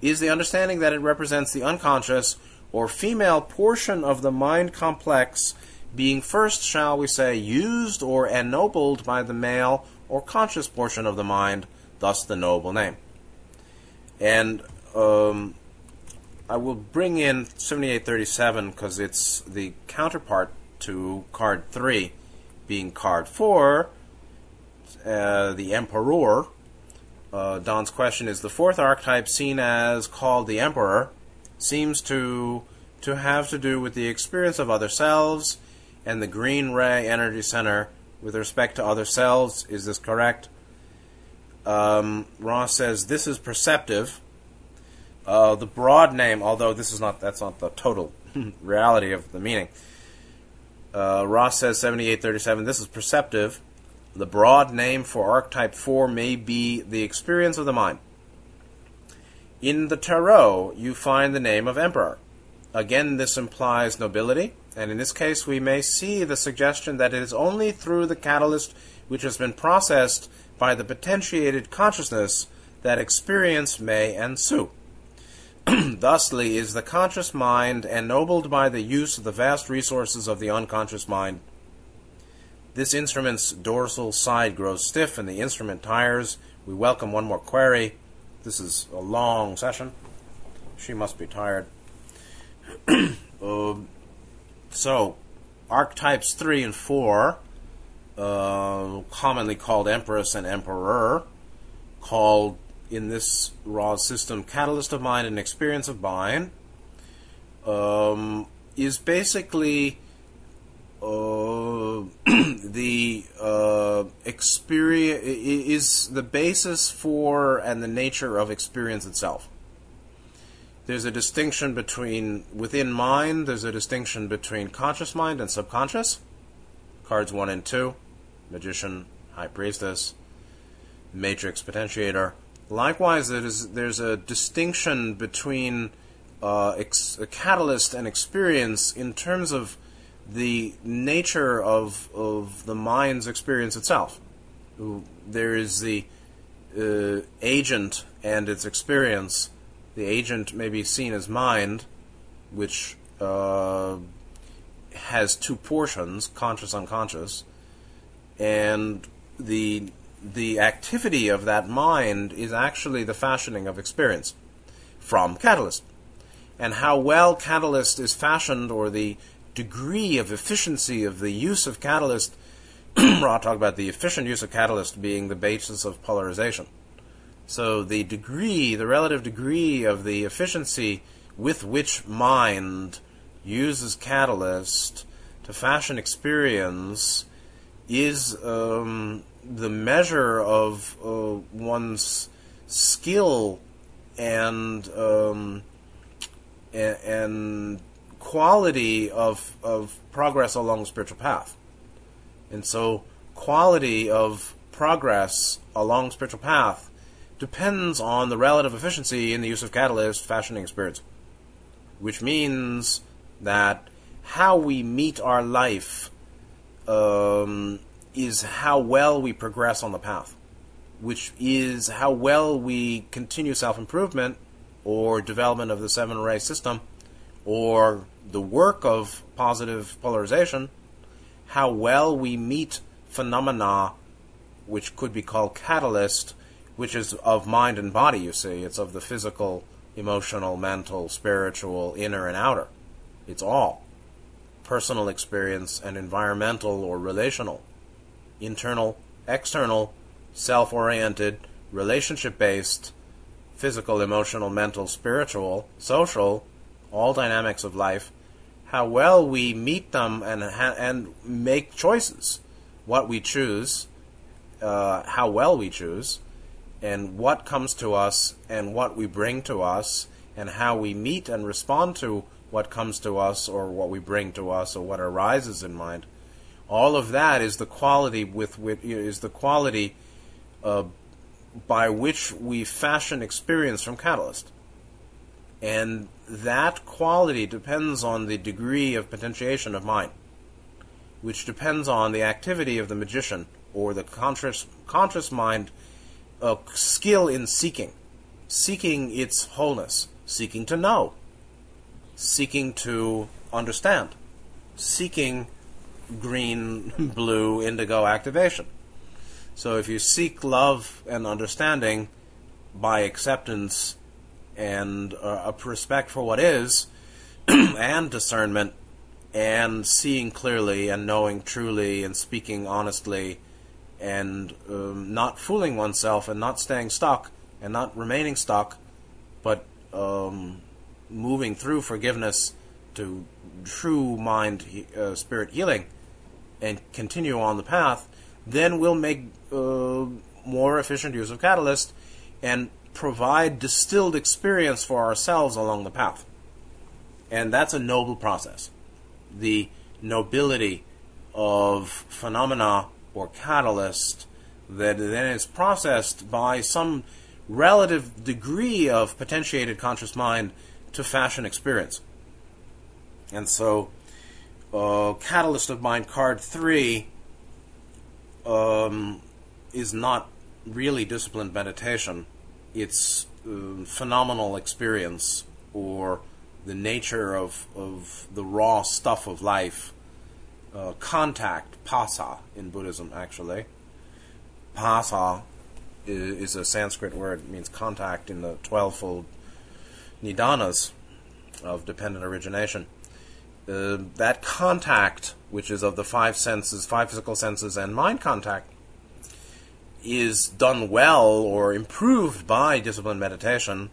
is 0.00 0.20
the 0.20 0.30
understanding 0.30 0.80
that 0.80 0.92
it 0.92 1.00
represents 1.00 1.52
the 1.52 1.62
unconscious 1.62 2.36
or 2.72 2.88
female 2.88 3.40
portion 3.40 4.02
of 4.02 4.22
the 4.22 4.32
mind 4.32 4.72
complex 4.72 5.54
being 5.94 6.22
first, 6.22 6.62
shall 6.62 6.96
we 6.96 7.06
say, 7.06 7.36
used 7.36 8.02
or 8.02 8.26
ennobled 8.26 9.04
by 9.04 9.22
the 9.22 9.34
male 9.34 9.86
or 10.08 10.22
conscious 10.22 10.68
portion 10.68 11.06
of 11.06 11.16
the 11.16 11.24
mind, 11.24 11.66
thus 11.98 12.24
the 12.24 12.36
noble 12.36 12.72
name. 12.72 12.96
And 14.18 14.62
um, 14.94 15.54
I 16.52 16.56
will 16.56 16.74
bring 16.74 17.16
in 17.16 17.46
7837 17.46 18.72
because 18.72 18.98
it's 18.98 19.40
the 19.40 19.72
counterpart 19.86 20.50
to 20.80 21.24
card 21.32 21.70
3, 21.70 22.12
being 22.68 22.90
card 22.90 23.26
4, 23.26 23.88
uh, 25.02 25.54
the 25.54 25.72
Emperor. 25.72 26.48
Uh, 27.32 27.58
Don's 27.58 27.88
question 27.88 28.28
is 28.28 28.42
the 28.42 28.50
fourth 28.50 28.78
archetype, 28.78 29.28
seen 29.28 29.58
as 29.58 30.06
called 30.06 30.46
the 30.46 30.60
Emperor, 30.60 31.08
seems 31.56 32.02
to 32.02 32.64
to 33.00 33.16
have 33.16 33.48
to 33.48 33.56
do 33.56 33.80
with 33.80 33.94
the 33.94 34.08
experience 34.08 34.58
of 34.58 34.68
other 34.68 34.90
selves 34.90 35.56
and 36.04 36.20
the 36.20 36.26
green 36.26 36.72
ray 36.72 37.08
energy 37.08 37.40
center 37.40 37.88
with 38.20 38.34
respect 38.34 38.76
to 38.76 38.84
other 38.84 39.06
selves. 39.06 39.64
Is 39.70 39.86
this 39.86 39.98
correct? 39.98 40.50
Um, 41.64 42.26
Ra 42.38 42.66
says 42.66 43.06
this 43.06 43.26
is 43.26 43.38
perceptive 43.38 44.20
uh, 45.26 45.54
the 45.54 45.66
broad 45.66 46.14
name, 46.14 46.42
although 46.42 46.72
this 46.72 46.92
is 46.92 47.00
not 47.00 47.20
that's 47.20 47.40
not 47.40 47.58
the 47.58 47.70
total 47.70 48.12
reality 48.62 49.12
of 49.12 49.30
the 49.32 49.40
meaning. 49.40 49.68
Uh, 50.94 51.24
Ra 51.26 51.48
says 51.48 51.78
7837. 51.78 52.64
This 52.64 52.80
is 52.80 52.86
perceptive. 52.86 53.60
The 54.14 54.26
broad 54.26 54.74
name 54.74 55.04
for 55.04 55.30
archetype 55.30 55.74
4 55.74 56.06
may 56.08 56.36
be 56.36 56.82
the 56.82 57.02
experience 57.02 57.56
of 57.56 57.64
the 57.64 57.72
mind. 57.72 57.98
In 59.62 59.88
the 59.88 59.96
tarot, 59.96 60.74
you 60.76 60.94
find 60.94 61.34
the 61.34 61.40
name 61.40 61.66
of 61.66 61.78
emperor. 61.78 62.18
Again, 62.74 63.16
this 63.16 63.38
implies 63.38 64.00
nobility, 64.00 64.54
and 64.76 64.90
in 64.90 64.98
this 64.98 65.12
case, 65.12 65.46
we 65.46 65.60
may 65.60 65.80
see 65.80 66.24
the 66.24 66.36
suggestion 66.36 66.96
that 66.96 67.14
it 67.14 67.22
is 67.22 67.32
only 67.32 67.70
through 67.70 68.06
the 68.06 68.16
catalyst 68.16 68.74
which 69.08 69.22
has 69.22 69.36
been 69.36 69.52
processed 69.52 70.30
by 70.58 70.74
the 70.74 70.84
potentiated 70.84 71.70
consciousness 71.70 72.48
that 72.82 72.98
experience 72.98 73.78
may 73.78 74.14
ensue. 74.14 74.70
Thusly 75.66 76.56
is 76.56 76.74
the 76.74 76.82
conscious 76.82 77.32
mind 77.32 77.84
ennobled 77.84 78.50
by 78.50 78.68
the 78.68 78.80
use 78.80 79.16
of 79.16 79.24
the 79.24 79.30
vast 79.30 79.68
resources 79.68 80.26
of 80.26 80.40
the 80.40 80.50
unconscious 80.50 81.08
mind. 81.08 81.40
This 82.74 82.94
instrument's 82.94 83.52
dorsal 83.52 84.10
side 84.10 84.56
grows 84.56 84.84
stiff 84.84 85.18
and 85.18 85.28
the 85.28 85.40
instrument 85.40 85.82
tires. 85.82 86.38
We 86.66 86.74
welcome 86.74 87.12
one 87.12 87.24
more 87.24 87.38
query. 87.38 87.94
This 88.42 88.58
is 88.58 88.88
a 88.92 88.98
long 88.98 89.56
session. 89.56 89.92
She 90.76 90.94
must 90.94 91.16
be 91.16 91.26
tired. 91.26 91.66
uh, 92.88 93.74
so, 94.70 95.16
archetypes 95.70 96.34
3 96.34 96.64
and 96.64 96.74
4 96.74 97.38
uh, 98.18 99.00
commonly 99.10 99.54
called 99.54 99.86
Empress 99.86 100.34
and 100.34 100.46
Emperor, 100.46 101.22
called 102.00 102.58
in 102.92 103.08
this 103.08 103.52
Ra 103.64 103.96
system 103.96 104.44
Catalyst 104.44 104.92
of 104.92 105.00
Mind 105.00 105.26
and 105.26 105.38
Experience 105.38 105.88
of 105.88 106.00
Mind, 106.00 106.50
um, 107.66 108.46
is 108.76 108.98
basically 108.98 109.98
uh, 111.02 112.02
the 112.26 113.24
uh, 113.40 114.04
experience 114.24 115.24
is 115.24 116.08
the 116.08 116.22
basis 116.22 116.90
for 116.90 117.58
and 117.58 117.82
the 117.82 117.88
nature 117.88 118.38
of 118.38 118.50
experience 118.50 119.06
itself. 119.06 119.48
There's 120.86 121.04
a 121.04 121.10
distinction 121.10 121.74
between 121.74 122.44
within 122.52 122.92
mind. 122.92 123.46
There's 123.46 123.64
a 123.64 123.72
distinction 123.72 124.28
between 124.28 124.68
conscious 124.68 125.14
mind 125.14 125.40
and 125.40 125.50
subconscious. 125.50 126.20
Cards 127.04 127.32
one 127.32 127.48
and 127.48 127.64
two, 127.64 127.94
magician, 128.50 129.06
high 129.32 129.48
priestess, 129.48 130.14
matrix 131.12 131.62
potentiator. 131.62 132.32
Likewise, 132.72 133.28
there's 133.28 133.66
there's 133.68 134.00
a 134.00 134.16
distinction 134.16 135.12
between 135.12 135.90
uh, 136.42 136.70
ex- 136.70 137.18
a 137.18 137.26
catalyst 137.26 137.92
and 137.92 138.08
experience 138.08 138.92
in 138.94 139.12
terms 139.12 139.52
of 139.52 139.76
the 140.26 140.72
nature 140.82 141.62
of 141.62 142.08
of 142.14 142.64
the 142.64 142.74
mind's 142.74 143.26
experience 143.26 143.76
itself. 143.76 144.18
There 145.28 145.54
is 145.54 145.80
the 145.80 146.06
uh, 146.74 147.20
agent 147.42 148.06
and 148.22 148.48
its 148.48 148.64
experience. 148.64 149.50
The 149.94 150.06
agent 150.06 150.54
may 150.54 150.70
be 150.70 150.82
seen 150.82 151.12
as 151.12 151.28
mind, 151.28 151.84
which 152.52 152.96
uh, 153.20 153.98
has 154.94 155.36
two 155.36 155.56
portions, 155.56 156.28
conscious, 156.28 156.72
unconscious, 156.72 157.44
and 158.38 159.06
the 159.38 159.92
the 160.22 160.60
activity 160.60 161.28
of 161.28 161.44
that 161.44 161.68
mind 161.68 162.32
is 162.32 162.52
actually 162.52 163.04
the 163.04 163.14
fashioning 163.14 163.66
of 163.66 163.78
experience 163.78 164.34
from 164.98 165.36
catalyst. 165.36 165.82
And 166.58 166.74
how 166.74 166.98
well 166.98 167.34
catalyst 167.34 167.98
is 167.98 168.14
fashioned 168.14 168.70
or 168.70 168.88
the 168.88 169.16
degree 169.54 170.18
of 170.18 170.32
efficiency 170.32 171.04
of 171.04 171.18
the 171.18 171.32
use 171.32 171.66
of 171.66 171.80
catalyst, 171.80 172.34
Ra 172.96 173.38
talked 173.38 173.56
about 173.56 173.76
the 173.76 173.88
efficient 173.88 174.26
use 174.26 174.42
of 174.42 174.50
catalyst 174.50 175.02
being 175.02 175.28
the 175.28 175.34
basis 175.34 175.84
of 175.84 176.02
polarization. 176.02 176.66
So 177.46 177.82
the 177.82 178.04
degree, 178.04 178.74
the 178.76 178.86
relative 178.86 179.22
degree 179.22 179.84
of 179.84 180.04
the 180.04 180.24
efficiency 180.24 181.02
with 181.36 181.64
which 181.64 182.06
mind 182.06 183.00
uses 183.44 183.96
catalyst 183.96 185.04
to 185.44 185.52
fashion 185.52 185.98
experience 185.98 187.24
is 187.88 188.36
um, 188.44 189.24
the 189.44 189.68
measure 189.68 190.40
of 190.40 190.96
uh, 191.04 191.34
one's 191.52 192.28
skill 192.66 193.58
and 194.16 194.88
um, 194.90 195.62
and, 196.72 196.96
and 197.04 197.80
quality 198.18 199.10
of, 199.10 199.56
of 199.62 199.98
progress 200.12 200.54
along 200.54 200.80
the 200.80 200.86
spiritual 200.86 201.18
path. 201.18 201.56
And 202.50 202.64
so, 202.64 203.02
quality 203.34 204.10
of 204.10 204.54
progress 204.70 205.58
along 205.74 206.12
spiritual 206.12 206.38
path 206.38 206.90
depends 207.38 208.00
on 208.00 208.28
the 208.28 208.38
relative 208.38 208.74
efficiency 208.74 209.34
in 209.34 209.40
the 209.40 209.48
use 209.48 209.62
of 209.62 209.72
catalyst 209.72 210.24
fashioning 210.24 210.62
experience, 210.62 211.02
which 211.98 212.22
means 212.22 213.00
that 213.40 213.88
how 214.22 214.56
we 214.56 214.82
meet 214.82 215.20
our 215.20 215.42
life 215.42 216.10
um, 216.86 217.80
is 218.14 218.42
how 218.42 218.78
well 218.78 219.20
we 219.20 219.32
progress 219.32 219.82
on 219.82 219.92
the 219.92 219.98
path, 219.98 220.36
which 221.00 221.32
is 221.38 221.88
how 221.88 222.10
well 222.10 222.58
we 222.58 223.06
continue 223.10 223.54
self 223.54 223.78
improvement 223.78 224.36
or 224.84 225.20
development 225.20 225.70
of 225.70 225.80
the 225.80 225.88
seven 225.88 226.18
ray 226.18 226.38
system 226.38 226.80
or 227.44 228.04
the 228.30 228.40
work 228.40 228.84
of 228.84 229.22
positive 229.36 229.96
polarization, 230.00 230.68
how 231.46 231.70
well 231.70 232.16
we 232.16 232.36
meet 232.36 232.80
phenomena 233.08 233.92
which 234.66 234.96
could 234.96 235.12
be 235.12 235.22
called 235.22 235.54
catalyst, 235.54 236.34
which 236.76 236.94
is 236.94 237.14
of 237.14 237.46
mind 237.46 237.78
and 237.78 237.92
body, 237.92 238.18
you 238.18 238.32
see. 238.32 238.62
It's 238.62 238.78
of 238.78 238.92
the 238.92 239.00
physical, 239.00 239.64
emotional, 239.96 240.56
mental, 240.56 241.08
spiritual, 241.08 241.94
inner 241.96 242.26
and 242.26 242.36
outer. 242.36 242.68
It's 243.26 243.42
all. 243.42 243.82
Personal 244.64 245.08
experience 245.08 245.80
and 245.84 245.96
environmental 245.96 246.84
or 246.84 246.98
relational. 246.98 247.60
Internal, 248.42 248.98
external, 249.26 249.94
self 250.34 250.72
oriented, 250.72 251.38
relationship 251.70 252.38
based, 252.38 252.92
physical, 253.54 254.00
emotional, 254.00 254.50
mental, 254.50 254.86
spiritual, 254.86 255.68
social, 255.78 256.44
all 256.90 257.14
dynamics 257.14 257.64
of 257.64 257.76
life, 257.76 258.10
how 258.66 258.86
well 258.86 259.26
we 259.26 259.54
meet 259.54 259.92
them 259.92 260.22
and 260.22 260.42
and 260.42 261.14
make 261.24 261.74
choices, 261.74 262.40
what 262.84 263.08
we 263.08 263.20
choose, 263.20 263.86
uh, 264.60 265.02
how 265.04 265.30
well 265.30 265.56
we 265.56 265.70
choose, 265.70 266.18
and 266.82 267.16
what 267.16 267.46
comes 267.46 267.74
to 267.74 267.94
us 267.94 268.34
and 268.48 268.74
what 268.74 268.96
we 268.96 269.06
bring 269.06 269.42
to 269.42 269.62
us, 269.62 270.08
and 270.36 270.50
how 270.50 270.76
we 270.76 270.92
meet 270.94 271.28
and 271.28 271.46
respond 271.46 271.94
to 271.96 272.24
what 272.50 272.68
comes 272.70 272.98
to 272.98 273.16
us 273.16 273.48
or 273.48 273.70
what 273.70 273.88
we 273.88 273.98
bring 273.98 274.32
to 274.32 274.50
us 274.50 274.76
or 274.76 274.84
what 274.84 275.00
arises 275.00 275.62
in 275.62 275.72
mind. 275.72 276.04
All 276.72 276.96
of 276.96 277.10
that 277.10 277.42
is 277.42 277.58
the 277.58 277.66
quality 277.66 278.24
with 278.24 278.58
which 278.58 278.82
is 278.82 279.20
the 279.20 279.28
quality 279.28 279.94
uh, 280.64 280.84
by 281.66 281.90
which 281.90 282.32
we 282.32 282.64
fashion 282.64 283.20
experience 283.20 283.82
from 283.82 283.98
Catalyst. 283.98 284.50
And 285.60 286.08
that 286.26 286.86
quality 286.86 287.44
depends 287.44 288.02
on 288.02 288.24
the 288.24 288.38
degree 288.38 288.94
of 288.94 289.10
potentiation 289.10 289.74
of 289.74 289.84
mind, 289.84 290.12
which 291.20 291.44
depends 291.44 291.88
on 291.88 292.12
the 292.12 292.22
activity 292.22 292.78
of 292.78 292.88
the 292.88 292.94
magician 292.94 293.44
or 293.74 293.92
the 293.92 294.02
conscious, 294.02 294.66
conscious 294.86 295.30
mind 295.30 295.70
uh, 296.40 296.56
skill 296.72 297.28
in 297.28 297.46
seeking, 297.46 297.92
seeking 298.48 299.14
its 299.14 299.44
wholeness, 299.44 300.08
seeking 300.24 300.64
to 300.64 300.78
know, 300.78 301.12
seeking 302.16 302.72
to 302.72 303.28
understand, 303.52 304.14
seeking 304.74 305.48
green, 306.20 306.92
blue, 307.14 307.62
indigo 307.62 308.06
activation. 308.06 308.66
So 309.54 309.76
if 309.76 309.88
you 309.88 309.98
seek 309.98 310.42
love 310.42 311.02
and 311.06 311.26
understanding 311.26 312.08
by 312.74 313.00
acceptance 313.00 313.96
and 314.56 315.14
uh, 315.14 315.52
a 315.52 315.68
respect 315.68 316.10
for 316.10 316.22
what 316.22 316.40
is, 316.40 316.86
and 317.48 318.10
discernment, 318.10 318.72
and 319.34 319.86
seeing 319.86 320.30
clearly, 320.30 320.88
and 320.88 321.06
knowing 321.06 321.42
truly, 321.42 322.04
and 322.04 322.16
speaking 322.16 322.66
honestly, 322.66 323.38
and 324.00 324.54
um, 324.68 325.14
not 325.14 325.38
fooling 325.38 325.76
oneself, 325.76 326.28
and 326.28 326.38
not 326.38 326.60
staying 326.60 326.90
stuck, 326.90 327.30
and 327.60 327.72
not 327.72 327.96
remaining 327.96 328.36
stuck, 328.36 328.76
but 329.42 329.64
um, 329.92 330.60
moving 331.08 331.54
through 331.54 331.80
forgiveness 331.80 332.52
to 332.94 333.24
true 333.64 334.16
mind 334.16 334.86
uh, 334.96 335.14
spirit 335.14 335.50
healing, 335.50 335.86
and 336.62 336.80
continue 336.92 337.38
on 337.38 337.58
the 337.58 337.62
path, 337.62 338.08
then 338.46 338.78
we'll 338.78 338.94
make 338.94 339.24
uh, 339.52 340.06
more 340.46 340.78
efficient 340.78 341.14
use 341.14 341.30
of 341.30 341.40
catalyst 341.40 341.92
and 342.42 342.70
provide 342.94 343.58
distilled 343.58 344.16
experience 344.16 344.84
for 344.84 345.04
ourselves 345.04 345.56
along 345.56 345.84
the 345.84 345.90
path. 345.90 346.24
And 347.30 347.52
that's 347.52 347.74
a 347.74 347.78
noble 347.78 348.16
process. 348.16 348.70
The 349.36 349.68
nobility 350.00 350.84
of 351.34 351.88
phenomena 352.08 352.88
or 353.14 353.28
catalyst 353.28 354.26
that 354.68 354.98
then 354.98 355.26
is 355.26 355.46
processed 355.46 356.30
by 356.30 356.60
some 356.60 357.04
relative 357.48 358.24
degree 358.24 358.88
of 358.88 359.16
potentiated 359.18 359.78
conscious 359.78 360.16
mind 360.16 360.52
to 360.92 361.02
fashion 361.02 361.44
experience. 361.44 362.00
And 363.32 363.48
so, 363.48 363.90
uh, 364.72 365.14
Catalyst 365.14 365.70
of 365.70 365.82
Mind 365.82 366.08
card 366.08 366.40
3 366.40 367.06
um, 368.46 369.20
is 369.72 369.92
not 369.92 370.28
really 370.66 371.04
disciplined 371.04 371.52
meditation 371.52 372.26
its 372.74 373.26
uh, 373.46 373.84
phenomenal 373.84 374.56
experience 374.56 375.44
or 375.72 376.20
the 376.64 376.74
nature 376.74 377.34
of, 377.34 377.66
of 377.74 378.26
the 378.32 378.44
raw 378.44 378.82
stuff 378.82 379.26
of 379.26 379.42
life, 379.42 379.92
uh, 380.74 380.92
contact, 381.00 381.76
phassa, 381.84 382.38
in 382.56 382.70
Buddhism 382.70 383.10
actually. 383.14 383.64
Phassa 384.76 385.42
is, 386.06 386.36
is 386.36 386.56
a 386.56 386.64
Sanskrit 386.64 387.14
word, 387.14 387.40
it 387.40 387.48
means 387.48 387.68
contact 387.68 388.30
in 388.30 388.42
the 388.42 388.54
twelvefold 388.62 389.24
nidanas 390.22 390.92
of 391.62 391.84
dependent 391.84 392.24
origination. 392.24 392.86
Uh, 393.68 393.98
that 394.16 394.42
contact, 394.42 395.34
which 395.50 395.70
is 395.70 395.82
of 395.82 395.96
the 395.96 396.04
five 396.04 396.36
senses, 396.36 396.86
five 396.86 397.10
physical 397.10 397.36
senses, 397.36 397.76
and 397.76 397.94
mind 397.94 398.20
contact, 398.20 398.72
is 400.04 400.48
done 400.48 400.90
well 400.90 401.28
or 401.28 401.72
improved 401.72 402.46
by 402.46 402.80
disciplined 402.80 403.20
meditation. 403.20 403.90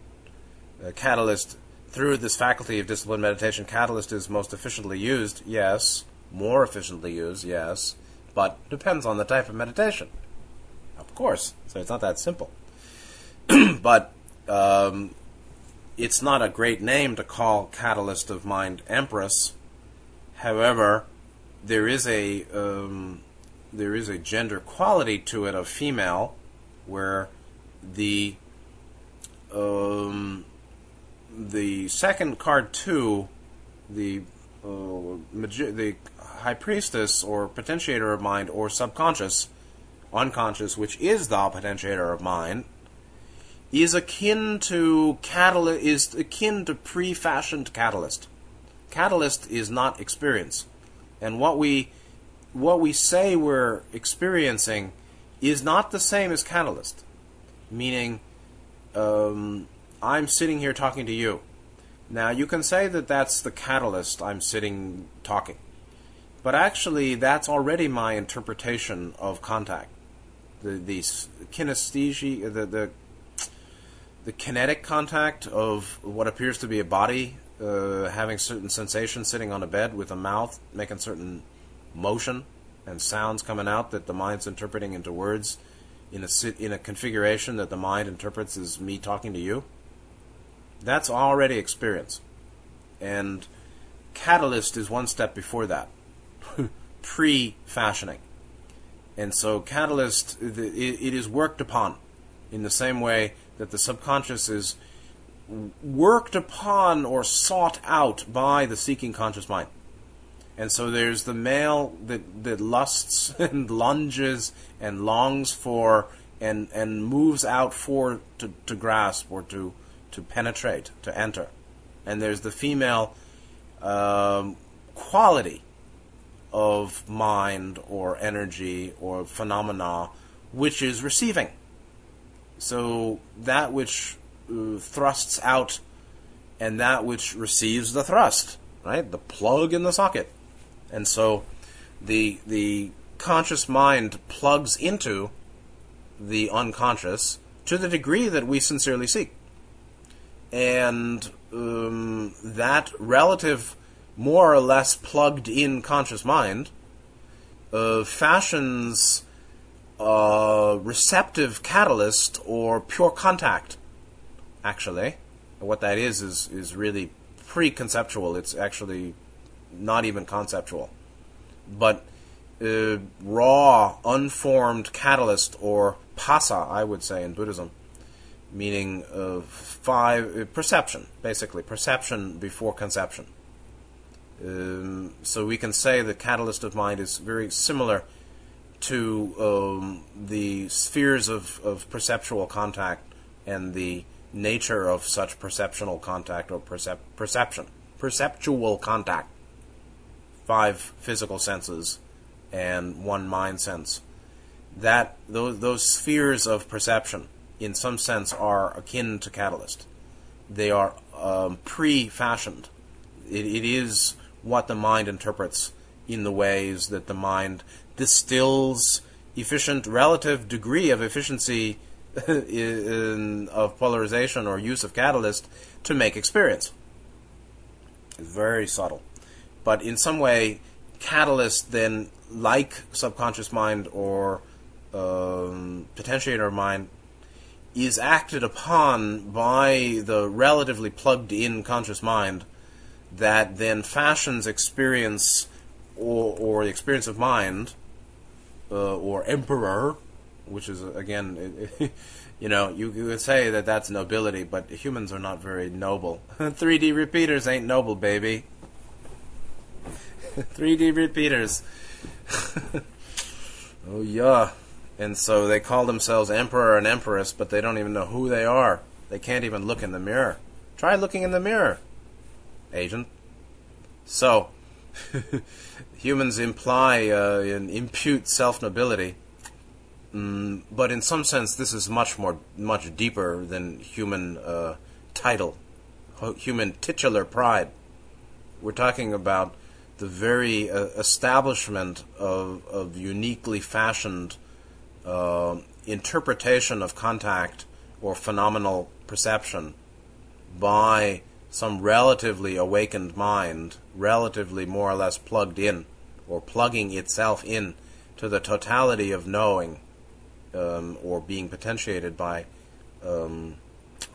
Catalyst, 0.96 1.56
through 1.88 2.16
this 2.16 2.36
faculty 2.36 2.80
of 2.80 2.86
disciplined 2.86 3.22
meditation, 3.22 3.64
catalyst 3.64 4.12
is 4.12 4.28
most 4.28 4.52
efficiently 4.52 4.98
used, 4.98 5.42
yes. 5.46 6.04
More 6.32 6.62
efficiently 6.62 7.12
used, 7.12 7.44
yes. 7.44 7.96
But 8.34 8.56
depends 8.70 9.04
on 9.04 9.18
the 9.18 9.24
type 9.24 9.48
of 9.48 9.54
meditation. 9.54 10.08
Of 10.98 11.14
course. 11.14 11.54
So 11.66 11.80
it's 11.80 11.90
not 11.90 12.00
that 12.00 12.18
simple. 12.18 12.50
but 13.82 14.12
um, 14.48 15.14
it's 15.96 16.22
not 16.22 16.42
a 16.42 16.48
great 16.48 16.80
name 16.80 17.16
to 17.16 17.24
call 17.24 17.66
Catalyst 17.66 18.30
of 18.30 18.44
Mind 18.44 18.82
Empress. 18.88 19.52
However, 20.40 21.04
there 21.62 21.86
is 21.86 22.06
a 22.06 22.46
um, 22.54 23.20
there 23.74 23.94
is 23.94 24.08
a 24.08 24.16
gender 24.16 24.58
quality 24.58 25.18
to 25.18 25.44
it 25.44 25.54
of 25.54 25.68
female, 25.68 26.34
where 26.86 27.28
the 27.82 28.36
um, 29.54 30.46
the 31.30 31.88
second 31.88 32.38
card 32.38 32.72
two, 32.72 33.28
the 33.90 34.22
uh, 34.64 35.18
magi- 35.30 35.72
the 35.72 35.96
high 36.18 36.54
priestess 36.54 37.22
or 37.22 37.46
potentiator 37.46 38.14
of 38.14 38.22
mind 38.22 38.48
or 38.48 38.70
subconscious, 38.70 39.50
unconscious, 40.10 40.78
which 40.78 40.98
is 41.00 41.28
the 41.28 41.36
potentiator 41.36 42.14
of 42.14 42.22
mind, 42.22 42.64
is 43.72 43.92
akin 43.92 44.58
to 44.60 45.18
catalyst 45.20 45.84
is 45.84 46.14
akin 46.14 46.64
to 46.64 46.74
pre-fashioned 46.74 47.74
catalyst. 47.74 48.26
Catalyst 48.90 49.50
is 49.50 49.70
not 49.70 50.00
experience, 50.00 50.66
and 51.20 51.38
what 51.38 51.58
we 51.58 51.90
what 52.52 52.80
we 52.80 52.92
say 52.92 53.36
we're 53.36 53.82
experiencing 53.92 54.92
is 55.40 55.62
not 55.62 55.90
the 55.90 56.00
same 56.00 56.32
as 56.32 56.42
catalyst. 56.42 57.04
Meaning, 57.70 58.20
um, 58.94 59.68
I'm 60.02 60.26
sitting 60.26 60.58
here 60.58 60.72
talking 60.72 61.06
to 61.06 61.12
you. 61.12 61.40
Now 62.08 62.30
you 62.30 62.46
can 62.46 62.64
say 62.64 62.88
that 62.88 63.06
that's 63.06 63.40
the 63.40 63.52
catalyst. 63.52 64.20
I'm 64.20 64.40
sitting 64.40 65.08
talking, 65.22 65.58
but 66.42 66.56
actually 66.56 67.14
that's 67.14 67.48
already 67.48 67.86
my 67.86 68.14
interpretation 68.14 69.14
of 69.18 69.40
contact. 69.40 69.88
The 70.62 70.70
the 70.70 71.00
kinesthesia, 71.52 72.52
the 72.52 72.66
the 72.66 72.90
the 74.24 74.32
kinetic 74.32 74.82
contact 74.82 75.46
of 75.46 75.98
what 76.02 76.26
appears 76.26 76.58
to 76.58 76.66
be 76.66 76.80
a 76.80 76.84
body 76.84 77.36
uh, 77.60 78.08
having 78.08 78.38
certain 78.38 78.70
sensations 78.70 79.28
sitting 79.28 79.52
on 79.52 79.62
a 79.62 79.66
bed 79.66 79.94
with 79.94 80.10
a 80.10 80.16
mouth 80.16 80.58
making 80.72 80.98
certain 80.98 81.42
motion 81.94 82.44
and 82.86 83.00
sounds 83.00 83.42
coming 83.42 83.68
out 83.68 83.90
that 83.90 84.06
the 84.06 84.14
mind's 84.14 84.46
interpreting 84.46 84.94
into 84.94 85.12
words 85.12 85.58
in 86.12 86.24
a 86.24 86.28
in 86.58 86.72
a 86.72 86.78
configuration 86.78 87.56
that 87.56 87.70
the 87.70 87.76
mind 87.76 88.08
interprets 88.08 88.56
as 88.56 88.80
me 88.80 88.98
talking 88.98 89.32
to 89.32 89.38
you. 89.38 89.62
That's 90.82 91.10
already 91.10 91.58
experience. 91.58 92.20
And 93.00 93.46
catalyst 94.14 94.76
is 94.76 94.90
one 94.90 95.06
step 95.06 95.34
before 95.34 95.66
that. 95.66 95.88
Pre-fashioning. 97.02 98.18
And 99.16 99.34
so 99.34 99.60
catalyst 99.60 100.40
it 100.40 101.14
is 101.14 101.28
worked 101.28 101.60
upon 101.60 101.96
in 102.50 102.62
the 102.62 102.70
same 102.70 103.00
way 103.00 103.34
that 103.58 103.70
the 103.70 103.78
subconscious 103.78 104.48
is 104.48 104.76
worked 105.82 106.34
upon 106.34 107.04
or 107.04 107.24
sought 107.24 107.80
out 107.84 108.24
by 108.32 108.66
the 108.66 108.76
seeking 108.76 109.12
conscious 109.12 109.48
mind. 109.48 109.68
And 110.56 110.70
so 110.70 110.90
there's 110.90 111.24
the 111.24 111.34
male 111.34 111.96
that, 112.06 112.44
that 112.44 112.60
lusts 112.60 113.34
and 113.38 113.70
lunges 113.70 114.52
and 114.80 115.04
longs 115.04 115.52
for 115.52 116.06
and, 116.40 116.68
and 116.72 117.04
moves 117.04 117.44
out 117.44 117.74
for 117.74 118.20
to, 118.38 118.52
to 118.66 118.74
grasp 118.74 119.30
or 119.30 119.42
to, 119.42 119.72
to 120.12 120.22
penetrate, 120.22 120.90
to 121.02 121.16
enter. 121.16 121.48
And 122.06 122.20
there's 122.20 122.40
the 122.40 122.50
female 122.50 123.14
um, 123.82 124.56
quality 124.94 125.62
of 126.52 127.08
mind 127.08 127.78
or 127.88 128.16
energy 128.18 128.92
or 129.00 129.24
phenomena 129.24 130.10
which 130.52 130.82
is 130.82 131.02
receiving. 131.02 131.48
So 132.58 133.20
that 133.38 133.72
which 133.72 134.16
thrusts 134.78 135.40
out 135.42 135.80
and 136.58 136.78
that 136.78 137.04
which 137.04 137.34
receives 137.34 137.92
the 137.92 138.04
thrust, 138.04 138.58
right? 138.84 139.10
The 139.10 139.18
plug 139.18 139.72
in 139.72 139.82
the 139.82 139.92
socket. 139.92 140.30
And 140.92 141.08
so 141.08 141.44
the 142.00 142.38
the 142.46 142.90
conscious 143.18 143.68
mind 143.68 144.18
plugs 144.28 144.76
into 144.76 145.30
the 146.18 146.50
unconscious 146.50 147.38
to 147.66 147.78
the 147.78 147.88
degree 147.88 148.28
that 148.28 148.46
we 148.46 148.60
sincerely 148.60 149.06
seek. 149.06 149.32
And 150.52 151.30
um, 151.52 152.34
that 152.42 152.92
relative, 152.98 153.76
more 154.16 154.52
or 154.52 154.60
less 154.60 154.96
plugged 154.96 155.48
in 155.48 155.80
conscious 155.80 156.24
mind 156.24 156.70
uh, 157.72 158.04
fashions 158.04 159.24
uh, 159.98 160.78
receptive 160.82 161.62
catalyst 161.62 162.40
or 162.44 162.80
pure 162.80 163.10
contact. 163.10 163.76
Actually, 164.62 165.16
what 165.58 165.80
that 165.80 165.98
is 165.98 166.22
is 166.22 166.48
is 166.48 166.76
really 166.76 167.10
pre-conceptual. 167.46 168.36
It's 168.36 168.54
actually 168.54 169.14
not 169.72 170.04
even 170.04 170.26
conceptual, 170.26 170.90
but 171.70 172.04
uh, 172.62 172.98
raw, 173.22 173.96
unformed 174.04 174.92
catalyst 174.92 175.56
or 175.60 175.96
phassa, 176.16 176.68
I 176.68 176.84
would 176.84 177.02
say 177.02 177.24
in 177.24 177.32
Buddhism, 177.32 177.70
meaning 178.52 179.04
uh, 179.12 179.40
five 179.40 180.36
uh, 180.36 180.44
perception, 180.44 181.06
basically 181.22 181.62
perception 181.62 182.38
before 182.38 182.74
conception. 182.74 183.26
Um, 184.44 185.14
so 185.22 185.46
we 185.46 185.56
can 185.56 185.72
say 185.72 186.02
the 186.02 186.14
catalyst 186.14 186.64
of 186.64 186.74
mind 186.74 187.00
is 187.00 187.18
very 187.18 187.50
similar 187.50 188.04
to 188.80 189.34
um, 189.38 190.04
the 190.16 190.68
spheres 190.68 191.28
of, 191.28 191.60
of 191.62 191.88
perceptual 191.90 192.46
contact 192.46 193.12
and 193.46 193.74
the 193.74 194.04
nature 194.32 194.88
of 194.88 195.04
such 195.04 195.38
perceptual 195.38 195.98
contact 195.98 196.50
or 196.50 196.60
percep- 196.60 196.98
perception. 197.16 197.66
Perceptual 197.98 198.78
contact. 198.80 199.28
Five 200.46 200.78
physical 201.00 201.38
senses 201.38 201.98
and 202.52 203.04
one 203.04 203.28
mind 203.28 203.60
sense. 203.60 204.00
That 204.76 205.16
those, 205.28 205.60
those 205.60 205.90
spheres 205.90 206.46
of 206.46 206.68
perception, 206.68 207.28
in 207.58 207.74
some 207.74 207.98
sense, 207.98 208.32
are 208.32 208.76
akin 208.76 209.18
to 209.20 209.30
catalyst. 209.30 209.86
They 210.48 210.70
are 210.70 210.94
um, 211.16 211.58
pre-fashioned. 211.64 212.68
It, 213.30 213.46
it 213.46 213.64
is 213.64 214.16
what 214.42 214.68
the 214.68 214.74
mind 214.74 215.08
interprets 215.08 215.72
in 216.08 216.24
the 216.24 216.32
ways 216.32 216.88
that 216.88 217.06
the 217.06 217.14
mind 217.14 217.62
distills 217.96 219.02
efficient 219.36 219.86
relative 219.86 220.48
degree 220.48 220.90
of 220.90 221.02
efficiency 221.02 221.78
in, 222.28 223.48
of 223.48 223.78
polarization 223.78 224.46
or 224.46 224.58
use 224.58 224.84
of 224.84 224.94
catalyst 224.94 225.48
to 225.84 225.94
make 225.94 226.16
experience. 226.16 226.72
It's 228.18 228.28
very 228.28 228.66
subtle. 228.66 229.02
But 229.64 229.82
in 229.82 229.96
some 229.96 230.18
way, 230.18 230.60
catalyst 230.98 231.72
then, 231.72 232.10
like 232.30 232.82
subconscious 232.92 233.52
mind 233.52 233.88
or 233.92 234.40
um, 234.92 235.86
potentiator 235.96 236.52
mind, 236.52 236.88
is 237.74 237.98
acted 237.98 238.42
upon 238.42 239.30
by 239.30 240.00
the 240.04 240.28
relatively 240.28 240.90
plugged 240.90 241.32
in 241.32 241.62
conscious 241.62 242.02
mind 242.02 242.44
that 243.16 243.58
then 243.58 243.82
fashions 243.82 244.46
experience 244.46 245.48
or, 245.96 246.36
or 246.38 246.64
the 246.64 246.70
experience 246.70 247.06
of 247.06 247.18
mind 247.18 247.74
uh, 248.70 248.96
or 248.96 249.24
emperor, 249.24 249.96
which 250.50 250.68
is 250.68 250.82
again, 250.82 251.68
you 252.40 252.48
know, 252.48 252.70
you, 252.70 252.90
could 252.90 253.20
say 253.20 253.50
that 253.50 253.66
that's 253.66 253.90
nobility, 253.90 254.44
but 254.44 254.70
humans 254.70 255.12
are 255.12 255.18
not 255.18 255.40
very 255.40 255.70
noble. 255.70 256.20
3D 256.38 256.94
repeaters 256.94 257.46
ain't 257.46 257.64
noble, 257.64 257.94
baby. 257.94 258.44
3D 260.36 260.94
repeaters. 260.94 261.62
oh 263.88 264.02
yeah. 264.02 264.50
And 264.98 265.16
so 265.16 265.48
they 265.48 265.60
call 265.60 265.86
themselves 265.86 266.30
emperor 266.30 266.76
and 266.76 266.86
empress, 266.86 267.32
but 267.32 267.48
they 267.48 267.62
don't 267.62 267.78
even 267.78 267.94
know 267.94 268.06
who 268.06 268.28
they 268.28 268.44
are. 268.44 268.80
They 269.08 269.18
can't 269.18 269.44
even 269.44 269.66
look 269.66 269.82
in 269.82 269.92
the 269.92 269.98
mirror. 269.98 270.36
Try 270.76 270.94
looking 270.94 271.22
in 271.22 271.30
the 271.30 271.40
mirror, 271.40 271.78
agent. 272.72 273.06
So, 274.06 274.48
humans 275.96 276.38
imply 276.38 277.08
uh, 277.08 277.40
and 277.40 277.68
impute 277.70 278.28
self 278.28 278.62
nobility, 278.62 279.16
mm, 280.14 280.62
but 280.70 280.92
in 280.92 281.02
some 281.02 281.24
sense, 281.24 281.54
this 281.54 281.72
is 281.72 281.88
much 281.88 282.18
more, 282.18 282.38
much 282.56 282.94
deeper 282.96 283.44
than 283.44 283.80
human 283.80 284.38
uh, 284.38 284.76
title, 285.14 285.56
human 286.36 286.72
titular 286.80 287.24
pride. 287.24 287.68
We're 288.60 288.72
talking 288.72 289.12
about 289.12 289.54
the 289.98 290.06
very 290.06 290.70
uh, 290.70 290.86
establishment 290.96 292.04
of, 292.18 292.66
of 292.68 292.96
uniquely 292.96 293.60
fashioned 293.60 294.36
uh, 295.04 295.56
interpretation 295.86 296.82
of 296.82 296.94
contact 296.94 297.64
or 298.02 298.14
phenomenal 298.14 298.88
perception 299.06 299.74
by 300.58 301.22
some 301.50 301.82
relatively 301.82 302.56
awakened 302.56 303.16
mind, 303.16 303.76
relatively 303.94 304.64
more 304.64 304.90
or 304.90 304.94
less 304.94 305.18
plugged 305.18 305.58
in, 305.58 305.84
or 306.28 306.40
plugging 306.40 306.92
itself 306.92 307.44
in 307.44 307.74
to 308.16 308.28
the 308.28 308.40
totality 308.40 309.10
of 309.10 309.26
knowing 309.26 309.80
um, 310.54 310.98
or 311.02 311.20
being 311.20 311.48
potentiated 311.48 312.16
by 312.16 312.44
um, 313.04 313.56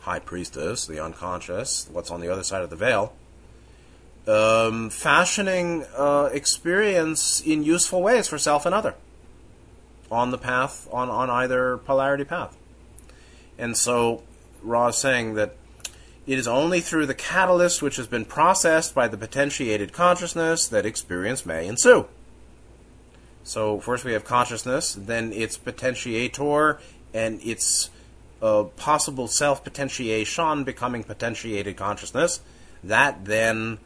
high 0.00 0.18
priestess, 0.18 0.86
the 0.86 1.02
unconscious, 1.02 1.88
what's 1.92 2.10
on 2.10 2.20
the 2.20 2.28
other 2.28 2.42
side 2.42 2.62
of 2.62 2.70
the 2.70 2.76
veil, 2.76 3.12
um, 4.26 4.90
fashioning 4.90 5.84
uh, 5.96 6.28
experience 6.32 7.40
in 7.44 7.62
useful 7.62 8.02
ways 8.02 8.28
for 8.28 8.38
self 8.38 8.66
and 8.66 8.74
other 8.74 8.94
on 10.10 10.30
the 10.30 10.38
path, 10.38 10.88
on, 10.92 11.08
on 11.08 11.30
either 11.30 11.78
polarity 11.78 12.24
path. 12.24 12.56
And 13.58 13.76
so 13.76 14.22
Ra 14.62 14.88
is 14.88 14.96
saying 14.96 15.34
that 15.34 15.56
it 16.26 16.38
is 16.38 16.48
only 16.48 16.80
through 16.80 17.06
the 17.06 17.14
catalyst 17.14 17.82
which 17.82 17.96
has 17.96 18.06
been 18.06 18.24
processed 18.24 18.94
by 18.94 19.08
the 19.08 19.16
potentiated 19.16 19.92
consciousness 19.92 20.66
that 20.68 20.84
experience 20.84 21.46
may 21.46 21.66
ensue. 21.66 22.06
So 23.46 23.78
first 23.78 24.04
we 24.04 24.12
have 24.12 24.24
consciousness, 24.24 24.94
then 24.94 25.32
its 25.32 25.56
potentiator 25.56 26.80
and 27.14 27.40
its 27.42 27.90
uh, 28.42 28.64
possible 28.76 29.28
self 29.28 29.62
potentiation 29.62 30.64
becoming 30.64 31.04
potentiated 31.04 31.76
consciousness. 31.76 32.40
That 32.82 33.24
then 33.24 33.78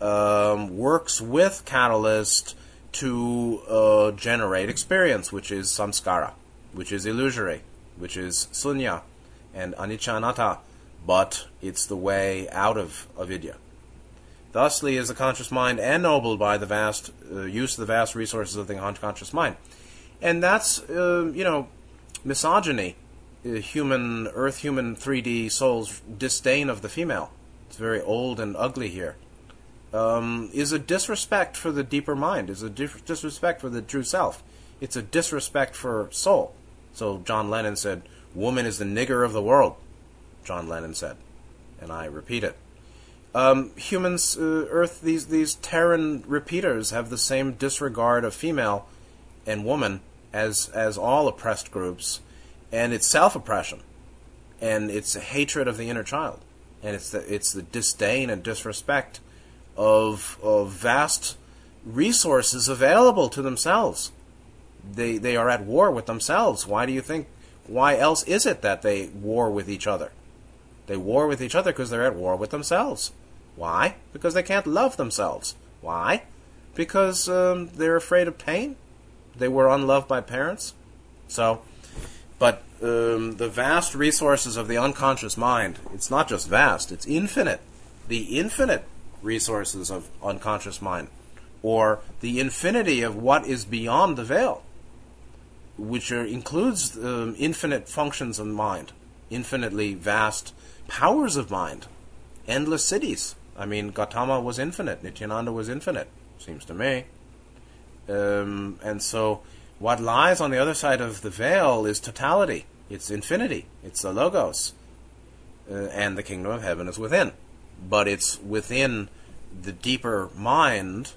um, 0.00 0.78
works 0.78 1.20
with 1.20 1.64
catalyst 1.64 2.56
to 2.92 3.62
uh, 3.68 4.12
generate 4.12 4.70
experience, 4.70 5.32
which 5.32 5.50
is 5.50 5.66
samskara, 5.66 6.30
which 6.72 6.92
is 6.92 7.04
illusory, 7.04 7.62
which 7.96 8.16
is 8.16 8.46
sunya 8.52 9.02
and 9.52 9.74
anicca 9.74 10.16
anatta, 10.16 10.58
but 11.04 11.48
it's 11.60 11.86
the 11.86 11.96
way 11.96 12.48
out 12.50 12.78
of 12.78 13.08
avidya. 13.18 13.56
Thusly 14.52 14.96
is 14.96 15.08
the 15.08 15.14
conscious 15.14 15.50
mind 15.50 15.78
ennobled 15.78 16.38
by 16.38 16.58
the 16.58 16.66
vast 16.66 17.10
uh, 17.30 17.42
use 17.42 17.72
of 17.72 17.80
the 17.80 17.92
vast 17.92 18.14
resources 18.14 18.56
of 18.56 18.66
the 18.66 18.78
unconscious 18.78 19.32
mind. 19.32 19.56
And 20.20 20.42
that's, 20.42 20.80
uh, 20.90 21.32
you 21.34 21.42
know, 21.42 21.68
misogyny, 22.24 22.96
uh, 23.44 23.54
human, 23.54 24.28
earth 24.28 24.58
human 24.58 24.94
3D 24.94 25.50
soul's 25.50 26.00
disdain 26.18 26.68
of 26.68 26.82
the 26.82 26.88
female. 26.88 27.32
It's 27.68 27.78
very 27.78 28.00
old 28.02 28.38
and 28.38 28.56
ugly 28.56 28.90
here 28.90 29.16
um, 29.92 30.50
is 30.52 30.72
a 30.72 30.78
disrespect 30.78 31.56
for 31.56 31.70
the 31.70 31.84
deeper 31.84 32.16
mind, 32.16 32.48
is 32.50 32.62
a 32.62 32.70
disrespect 32.70 33.60
for 33.60 33.68
the 33.68 33.82
true 33.82 34.02
self. 34.02 34.42
It's 34.80 34.96
a 34.96 35.02
disrespect 35.02 35.76
for 35.76 36.08
soul. 36.10 36.54
So 36.94 37.22
John 37.24 37.50
Lennon 37.50 37.76
said, 37.76 38.02
Woman 38.34 38.66
is 38.66 38.78
the 38.78 38.84
nigger 38.84 39.24
of 39.24 39.32
the 39.32 39.42
world, 39.42 39.76
John 40.44 40.68
Lennon 40.68 40.94
said. 40.94 41.16
And 41.80 41.92
I 41.92 42.06
repeat 42.06 42.44
it. 42.44 42.56
Um, 43.34 43.70
humans, 43.76 44.36
uh, 44.36 44.66
Earth, 44.70 45.00
these, 45.00 45.26
these 45.26 45.54
Terran 45.54 46.22
repeaters 46.26 46.90
have 46.90 47.08
the 47.08 47.16
same 47.18 47.52
disregard 47.52 48.24
of 48.24 48.34
female 48.34 48.86
and 49.46 49.64
woman 49.64 50.00
as, 50.32 50.68
as 50.70 50.98
all 50.98 51.28
oppressed 51.28 51.70
groups, 51.70 52.20
and 52.70 52.92
it's 52.92 53.06
self 53.06 53.34
oppression, 53.34 53.80
and 54.60 54.90
it's 54.90 55.16
a 55.16 55.20
hatred 55.20 55.66
of 55.66 55.78
the 55.78 55.88
inner 55.88 56.02
child, 56.02 56.40
and 56.82 56.94
it's 56.94 57.10
the, 57.10 57.34
it's 57.34 57.52
the 57.52 57.62
disdain 57.62 58.28
and 58.28 58.42
disrespect 58.42 59.20
of, 59.78 60.38
of 60.42 60.70
vast 60.70 61.38
resources 61.86 62.68
available 62.68 63.30
to 63.30 63.40
themselves. 63.40 64.12
They, 64.94 65.16
they 65.16 65.36
are 65.36 65.48
at 65.48 65.64
war 65.64 65.90
with 65.90 66.04
themselves. 66.06 66.66
Why 66.66 66.84
do 66.84 66.92
you 66.92 67.00
think? 67.00 67.28
Why 67.66 67.96
else 67.96 68.24
is 68.24 68.44
it 68.44 68.60
that 68.62 68.82
they 68.82 69.06
war 69.06 69.50
with 69.50 69.70
each 69.70 69.86
other? 69.86 70.10
They 70.86 70.96
war 70.96 71.26
with 71.26 71.40
each 71.40 71.54
other 71.54 71.72
because 71.72 71.90
they're 71.90 72.04
at 72.04 72.16
war 72.16 72.36
with 72.36 72.50
themselves. 72.50 73.12
Why? 73.56 73.96
Because 74.12 74.34
they 74.34 74.42
can't 74.42 74.66
love 74.66 74.96
themselves. 74.96 75.54
Why? 75.80 76.22
Because 76.74 77.28
um, 77.28 77.68
they're 77.68 77.96
afraid 77.96 78.28
of 78.28 78.38
pain. 78.38 78.76
They 79.36 79.48
were 79.48 79.68
unloved 79.68 80.08
by 80.08 80.20
parents. 80.20 80.74
So, 81.28 81.62
but 82.38 82.62
um, 82.82 83.36
the 83.36 83.48
vast 83.48 83.94
resources 83.94 84.56
of 84.56 84.68
the 84.68 84.78
unconscious 84.78 85.36
mind, 85.36 85.78
it's 85.94 86.10
not 86.10 86.28
just 86.28 86.48
vast, 86.48 86.92
it's 86.92 87.06
infinite. 87.06 87.60
The 88.08 88.38
infinite 88.38 88.84
resources 89.22 89.90
of 89.90 90.08
unconscious 90.22 90.82
mind, 90.82 91.08
or 91.62 92.00
the 92.20 92.40
infinity 92.40 93.02
of 93.02 93.16
what 93.16 93.46
is 93.46 93.64
beyond 93.64 94.16
the 94.16 94.24
veil, 94.24 94.62
which 95.78 96.10
are, 96.10 96.24
includes 96.24 96.96
um, 96.96 97.34
infinite 97.38 97.88
functions 97.88 98.38
of 98.38 98.46
mind, 98.48 98.92
infinitely 99.30 99.94
vast 99.94 100.52
powers 100.88 101.36
of 101.36 101.50
mind, 101.50 101.86
endless 102.48 102.90
siddhis. 102.90 103.34
I 103.56 103.66
mean, 103.66 103.90
Gautama 103.90 104.40
was 104.40 104.58
infinite, 104.58 105.02
Nityananda 105.02 105.52
was 105.52 105.68
infinite, 105.68 106.08
seems 106.38 106.64
to 106.66 106.74
me. 106.74 107.04
Um, 108.08 108.78
and 108.82 109.02
so, 109.02 109.42
what 109.78 110.00
lies 110.00 110.40
on 110.40 110.50
the 110.50 110.58
other 110.58 110.74
side 110.74 111.00
of 111.00 111.22
the 111.22 111.30
veil 111.30 111.86
is 111.86 112.00
totality. 112.00 112.66
It's 112.90 113.10
infinity. 113.10 113.66
It's 113.82 114.02
the 114.02 114.12
logos, 114.12 114.72
uh, 115.70 115.74
and 115.74 116.18
the 116.18 116.22
kingdom 116.22 116.50
of 116.52 116.62
heaven 116.62 116.88
is 116.88 116.98
within 116.98 117.32
but 117.88 118.08
it's 118.08 118.40
within 118.40 119.08
the 119.62 119.72
deeper 119.72 120.30
mind, 120.36 121.12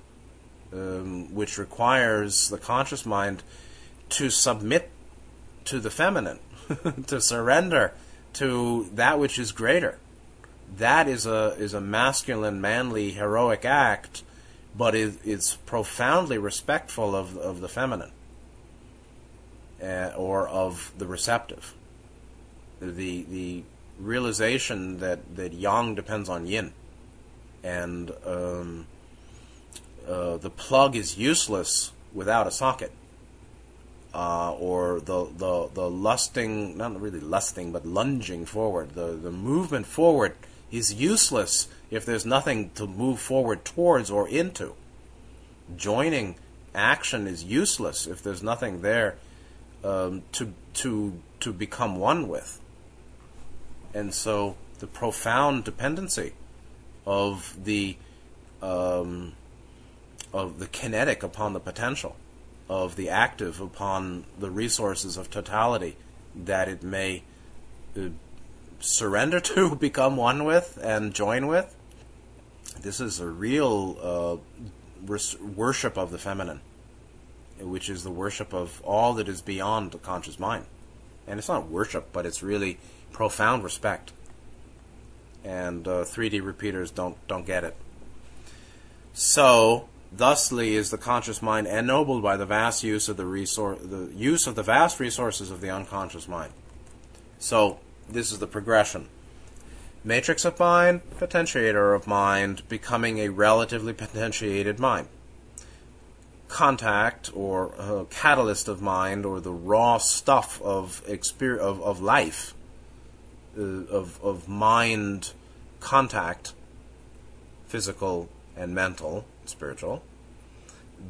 um, 0.73 1.33
which 1.33 1.57
requires 1.57 2.49
the 2.49 2.57
conscious 2.57 3.05
mind 3.05 3.43
to 4.09 4.29
submit 4.29 4.89
to 5.65 5.79
the 5.79 5.89
feminine, 5.89 6.39
to 7.07 7.21
surrender 7.21 7.93
to 8.33 8.89
that 8.93 9.19
which 9.19 9.39
is 9.39 9.51
greater. 9.51 9.97
That 10.77 11.07
is 11.07 11.25
a 11.25 11.55
is 11.57 11.73
a 11.73 11.81
masculine, 11.81 12.59
manly, 12.59 13.11
heroic 13.11 13.65
act, 13.65 14.23
but 14.77 14.93
it, 14.93 15.15
it's 15.23 15.55
profoundly 15.55 16.37
respectful 16.37 17.15
of 17.15 17.37
of 17.37 17.61
the 17.61 17.69
feminine, 17.69 18.11
uh, 19.81 20.11
or 20.17 20.47
of 20.47 20.91
the 20.97 21.07
receptive. 21.07 21.73
The 22.81 23.23
the 23.23 23.63
realization 23.99 24.99
that, 24.99 25.35
that 25.35 25.53
yang 25.53 25.95
depends 25.95 26.29
on 26.29 26.45
yin. 26.45 26.73
And 27.63 28.11
um, 28.25 28.87
uh, 30.07 30.37
the 30.37 30.49
plug 30.49 30.95
is 30.95 31.17
useless 31.17 31.91
without 32.13 32.47
a 32.47 32.51
socket. 32.51 32.91
Uh, 34.13 34.53
or 34.53 35.01
the, 35.01 35.25
the, 35.37 35.69
the 35.73 35.89
lusting, 35.89 36.77
not 36.77 36.99
really 37.01 37.19
lusting, 37.19 37.73
but 37.73 37.85
lunging 37.85 38.45
forward, 38.45 38.95
the, 38.95 39.07
the 39.07 39.31
movement 39.31 39.85
forward 39.85 40.33
is 40.75 40.93
useless 40.93 41.67
if 41.89 42.05
there's 42.05 42.25
nothing 42.25 42.71
to 42.71 42.85
move 42.87 43.19
forward 43.19 43.63
towards 43.63 44.09
or 44.11 44.27
into. 44.27 44.73
Joining 45.75 46.35
action 46.73 47.27
is 47.27 47.43
useless 47.43 48.07
if 48.07 48.21
there's 48.21 48.43
nothing 48.43 48.81
there 48.81 49.15
um, 49.83 50.23
to, 50.33 50.53
to, 50.73 51.21
to 51.39 51.53
become 51.53 51.95
one 51.95 52.27
with. 52.27 52.59
And 53.93 54.13
so 54.13 54.57
the 54.79 54.87
profound 54.87 55.63
dependency 55.63 56.33
of 57.05 57.57
the 57.63 57.95
um, 58.61 59.33
of 60.33 60.59
the 60.59 60.67
kinetic 60.67 61.23
upon 61.23 61.53
the 61.53 61.59
potential, 61.59 62.15
of 62.67 62.95
the 62.95 63.09
active 63.09 63.61
upon 63.61 64.25
the 64.37 64.49
resources 64.49 65.17
of 65.17 65.29
totality 65.29 65.95
that 66.35 66.67
it 66.67 66.83
may 66.83 67.23
uh, 67.97 68.09
surrender 68.79 69.39
to, 69.55 69.75
become 69.75 70.17
one 70.17 70.45
with, 70.45 70.77
and 70.81 71.13
join 71.13 71.47
with. 71.47 71.75
This 72.81 72.99
is 72.99 73.19
a 73.19 73.27
real 73.27 73.97
uh, 74.01 74.37
worship 75.41 75.97
of 75.97 76.11
the 76.11 76.17
feminine, 76.17 76.61
which 77.59 77.89
is 77.89 78.03
the 78.03 78.11
worship 78.11 78.53
of 78.53 78.81
all 78.83 79.13
that 79.13 79.27
is 79.27 79.41
beyond 79.41 79.91
the 79.91 79.97
conscious 79.97 80.39
mind. 80.39 80.65
And 81.27 81.39
it's 81.39 81.47
not 81.47 81.69
worship, 81.69 82.09
but 82.13 82.25
it's 82.25 82.43
really 82.43 82.77
profound 83.11 83.63
respect. 83.63 84.11
And 85.43 85.87
uh, 85.87 86.03
3D 86.03 86.43
repeaters 86.43 86.91
don't 86.91 87.15
don't 87.27 87.45
get 87.45 87.63
it. 87.63 87.75
So, 89.13 89.87
thusly 90.11 90.75
is 90.75 90.91
the 90.91 90.97
conscious 90.97 91.41
mind 91.41 91.67
ennobled 91.67 92.21
by 92.21 92.35
the 92.35 92.45
vast 92.45 92.83
use 92.83 93.07
of 93.07 93.17
the 93.17 93.25
resource, 93.25 93.79
the 93.81 94.11
use 94.13 94.47
of 94.47 94.55
the 94.55 94.63
vast 94.63 94.99
resources 94.99 95.51
of 95.51 95.61
the 95.61 95.69
unconscious 95.69 96.27
mind. 96.27 96.51
So, 97.39 97.79
this 98.09 98.31
is 98.31 98.39
the 98.39 98.47
progression. 98.47 99.07
Matrix 100.03 100.45
of 100.45 100.59
mind, 100.59 101.01
potentiator 101.17 101.95
of 101.95 102.05
mind, 102.05 102.61
becoming 102.69 103.19
a 103.19 103.29
relatively 103.29 103.93
potentiated 103.93 104.79
mind. 104.79 105.07
Contact 106.47 107.31
or 107.33 107.73
uh, 107.79 108.03
catalyst 108.11 108.67
of 108.67 108.81
mind, 108.81 109.25
or 109.25 109.39
the 109.39 109.51
raw 109.51 109.97
stuff 109.97 110.61
of, 110.61 111.03
exper- 111.07 111.57
of, 111.57 111.81
of 111.81 112.01
life, 112.01 112.53
uh, 113.57 113.61
of, 113.61 114.19
of 114.23 114.47
mind 114.47 115.33
contact, 115.79 116.53
physical 117.67 118.29
and 118.55 118.75
mental, 118.75 119.25
spiritual, 119.45 120.03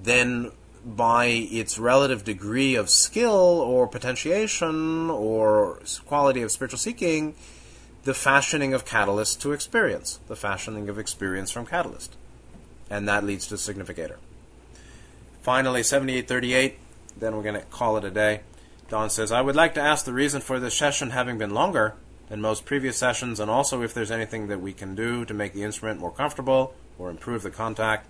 then 0.04 0.52
by 0.86 1.26
its 1.26 1.80
relative 1.80 2.24
degree 2.24 2.76
of 2.76 2.90
skill 2.90 3.32
or 3.32 3.88
potentiation 3.88 5.10
or 5.10 5.82
quality 6.06 6.44
of 6.44 6.52
spiritual 6.52 6.78
seeking, 6.78 7.34
the 8.04 8.14
fashioning 8.14 8.74
of 8.74 8.86
catalyst 8.86 9.42
to 9.42 9.52
experience, 9.52 10.20
the 10.28 10.36
fashioning 10.36 10.88
of 10.88 11.00
experience 11.00 11.50
from 11.50 11.66
catalyst. 11.66 12.16
And 12.88 13.08
that 13.08 13.24
leads 13.24 13.48
to 13.48 13.58
significator. 13.58 14.20
Finally, 15.42 15.82
7838, 15.84 16.78
then 17.18 17.36
we're 17.36 17.42
going 17.42 17.56
to 17.56 17.62
call 17.62 17.98
it 17.98 18.04
a 18.04 18.12
day. 18.12 18.42
Don 18.88 19.10
says, 19.10 19.32
I 19.32 19.42
would 19.42 19.56
like 19.56 19.74
to 19.74 19.82
ask 19.82 20.06
the 20.06 20.14
reason 20.14 20.42
for 20.42 20.60
this 20.60 20.78
session 20.78 21.10
having 21.10 21.40
been 21.40 21.50
longer 21.50 21.96
than 22.30 22.42
most 22.42 22.66
previous 22.66 22.98
sessions, 22.98 23.40
and 23.40 23.50
also 23.50 23.82
if 23.82 23.94
there's 23.94 24.12
anything 24.12 24.48
that 24.48 24.62
we 24.62 24.74
can 24.74 24.94
do 24.94 25.26
to 25.26 25.34
make 25.34 25.54
the 25.54 25.64
instrument 25.64 26.00
more 26.00 26.12
comfortable 26.12 26.76
or 27.00 27.10
improve 27.10 27.42
the 27.42 27.50
contact. 27.50 28.08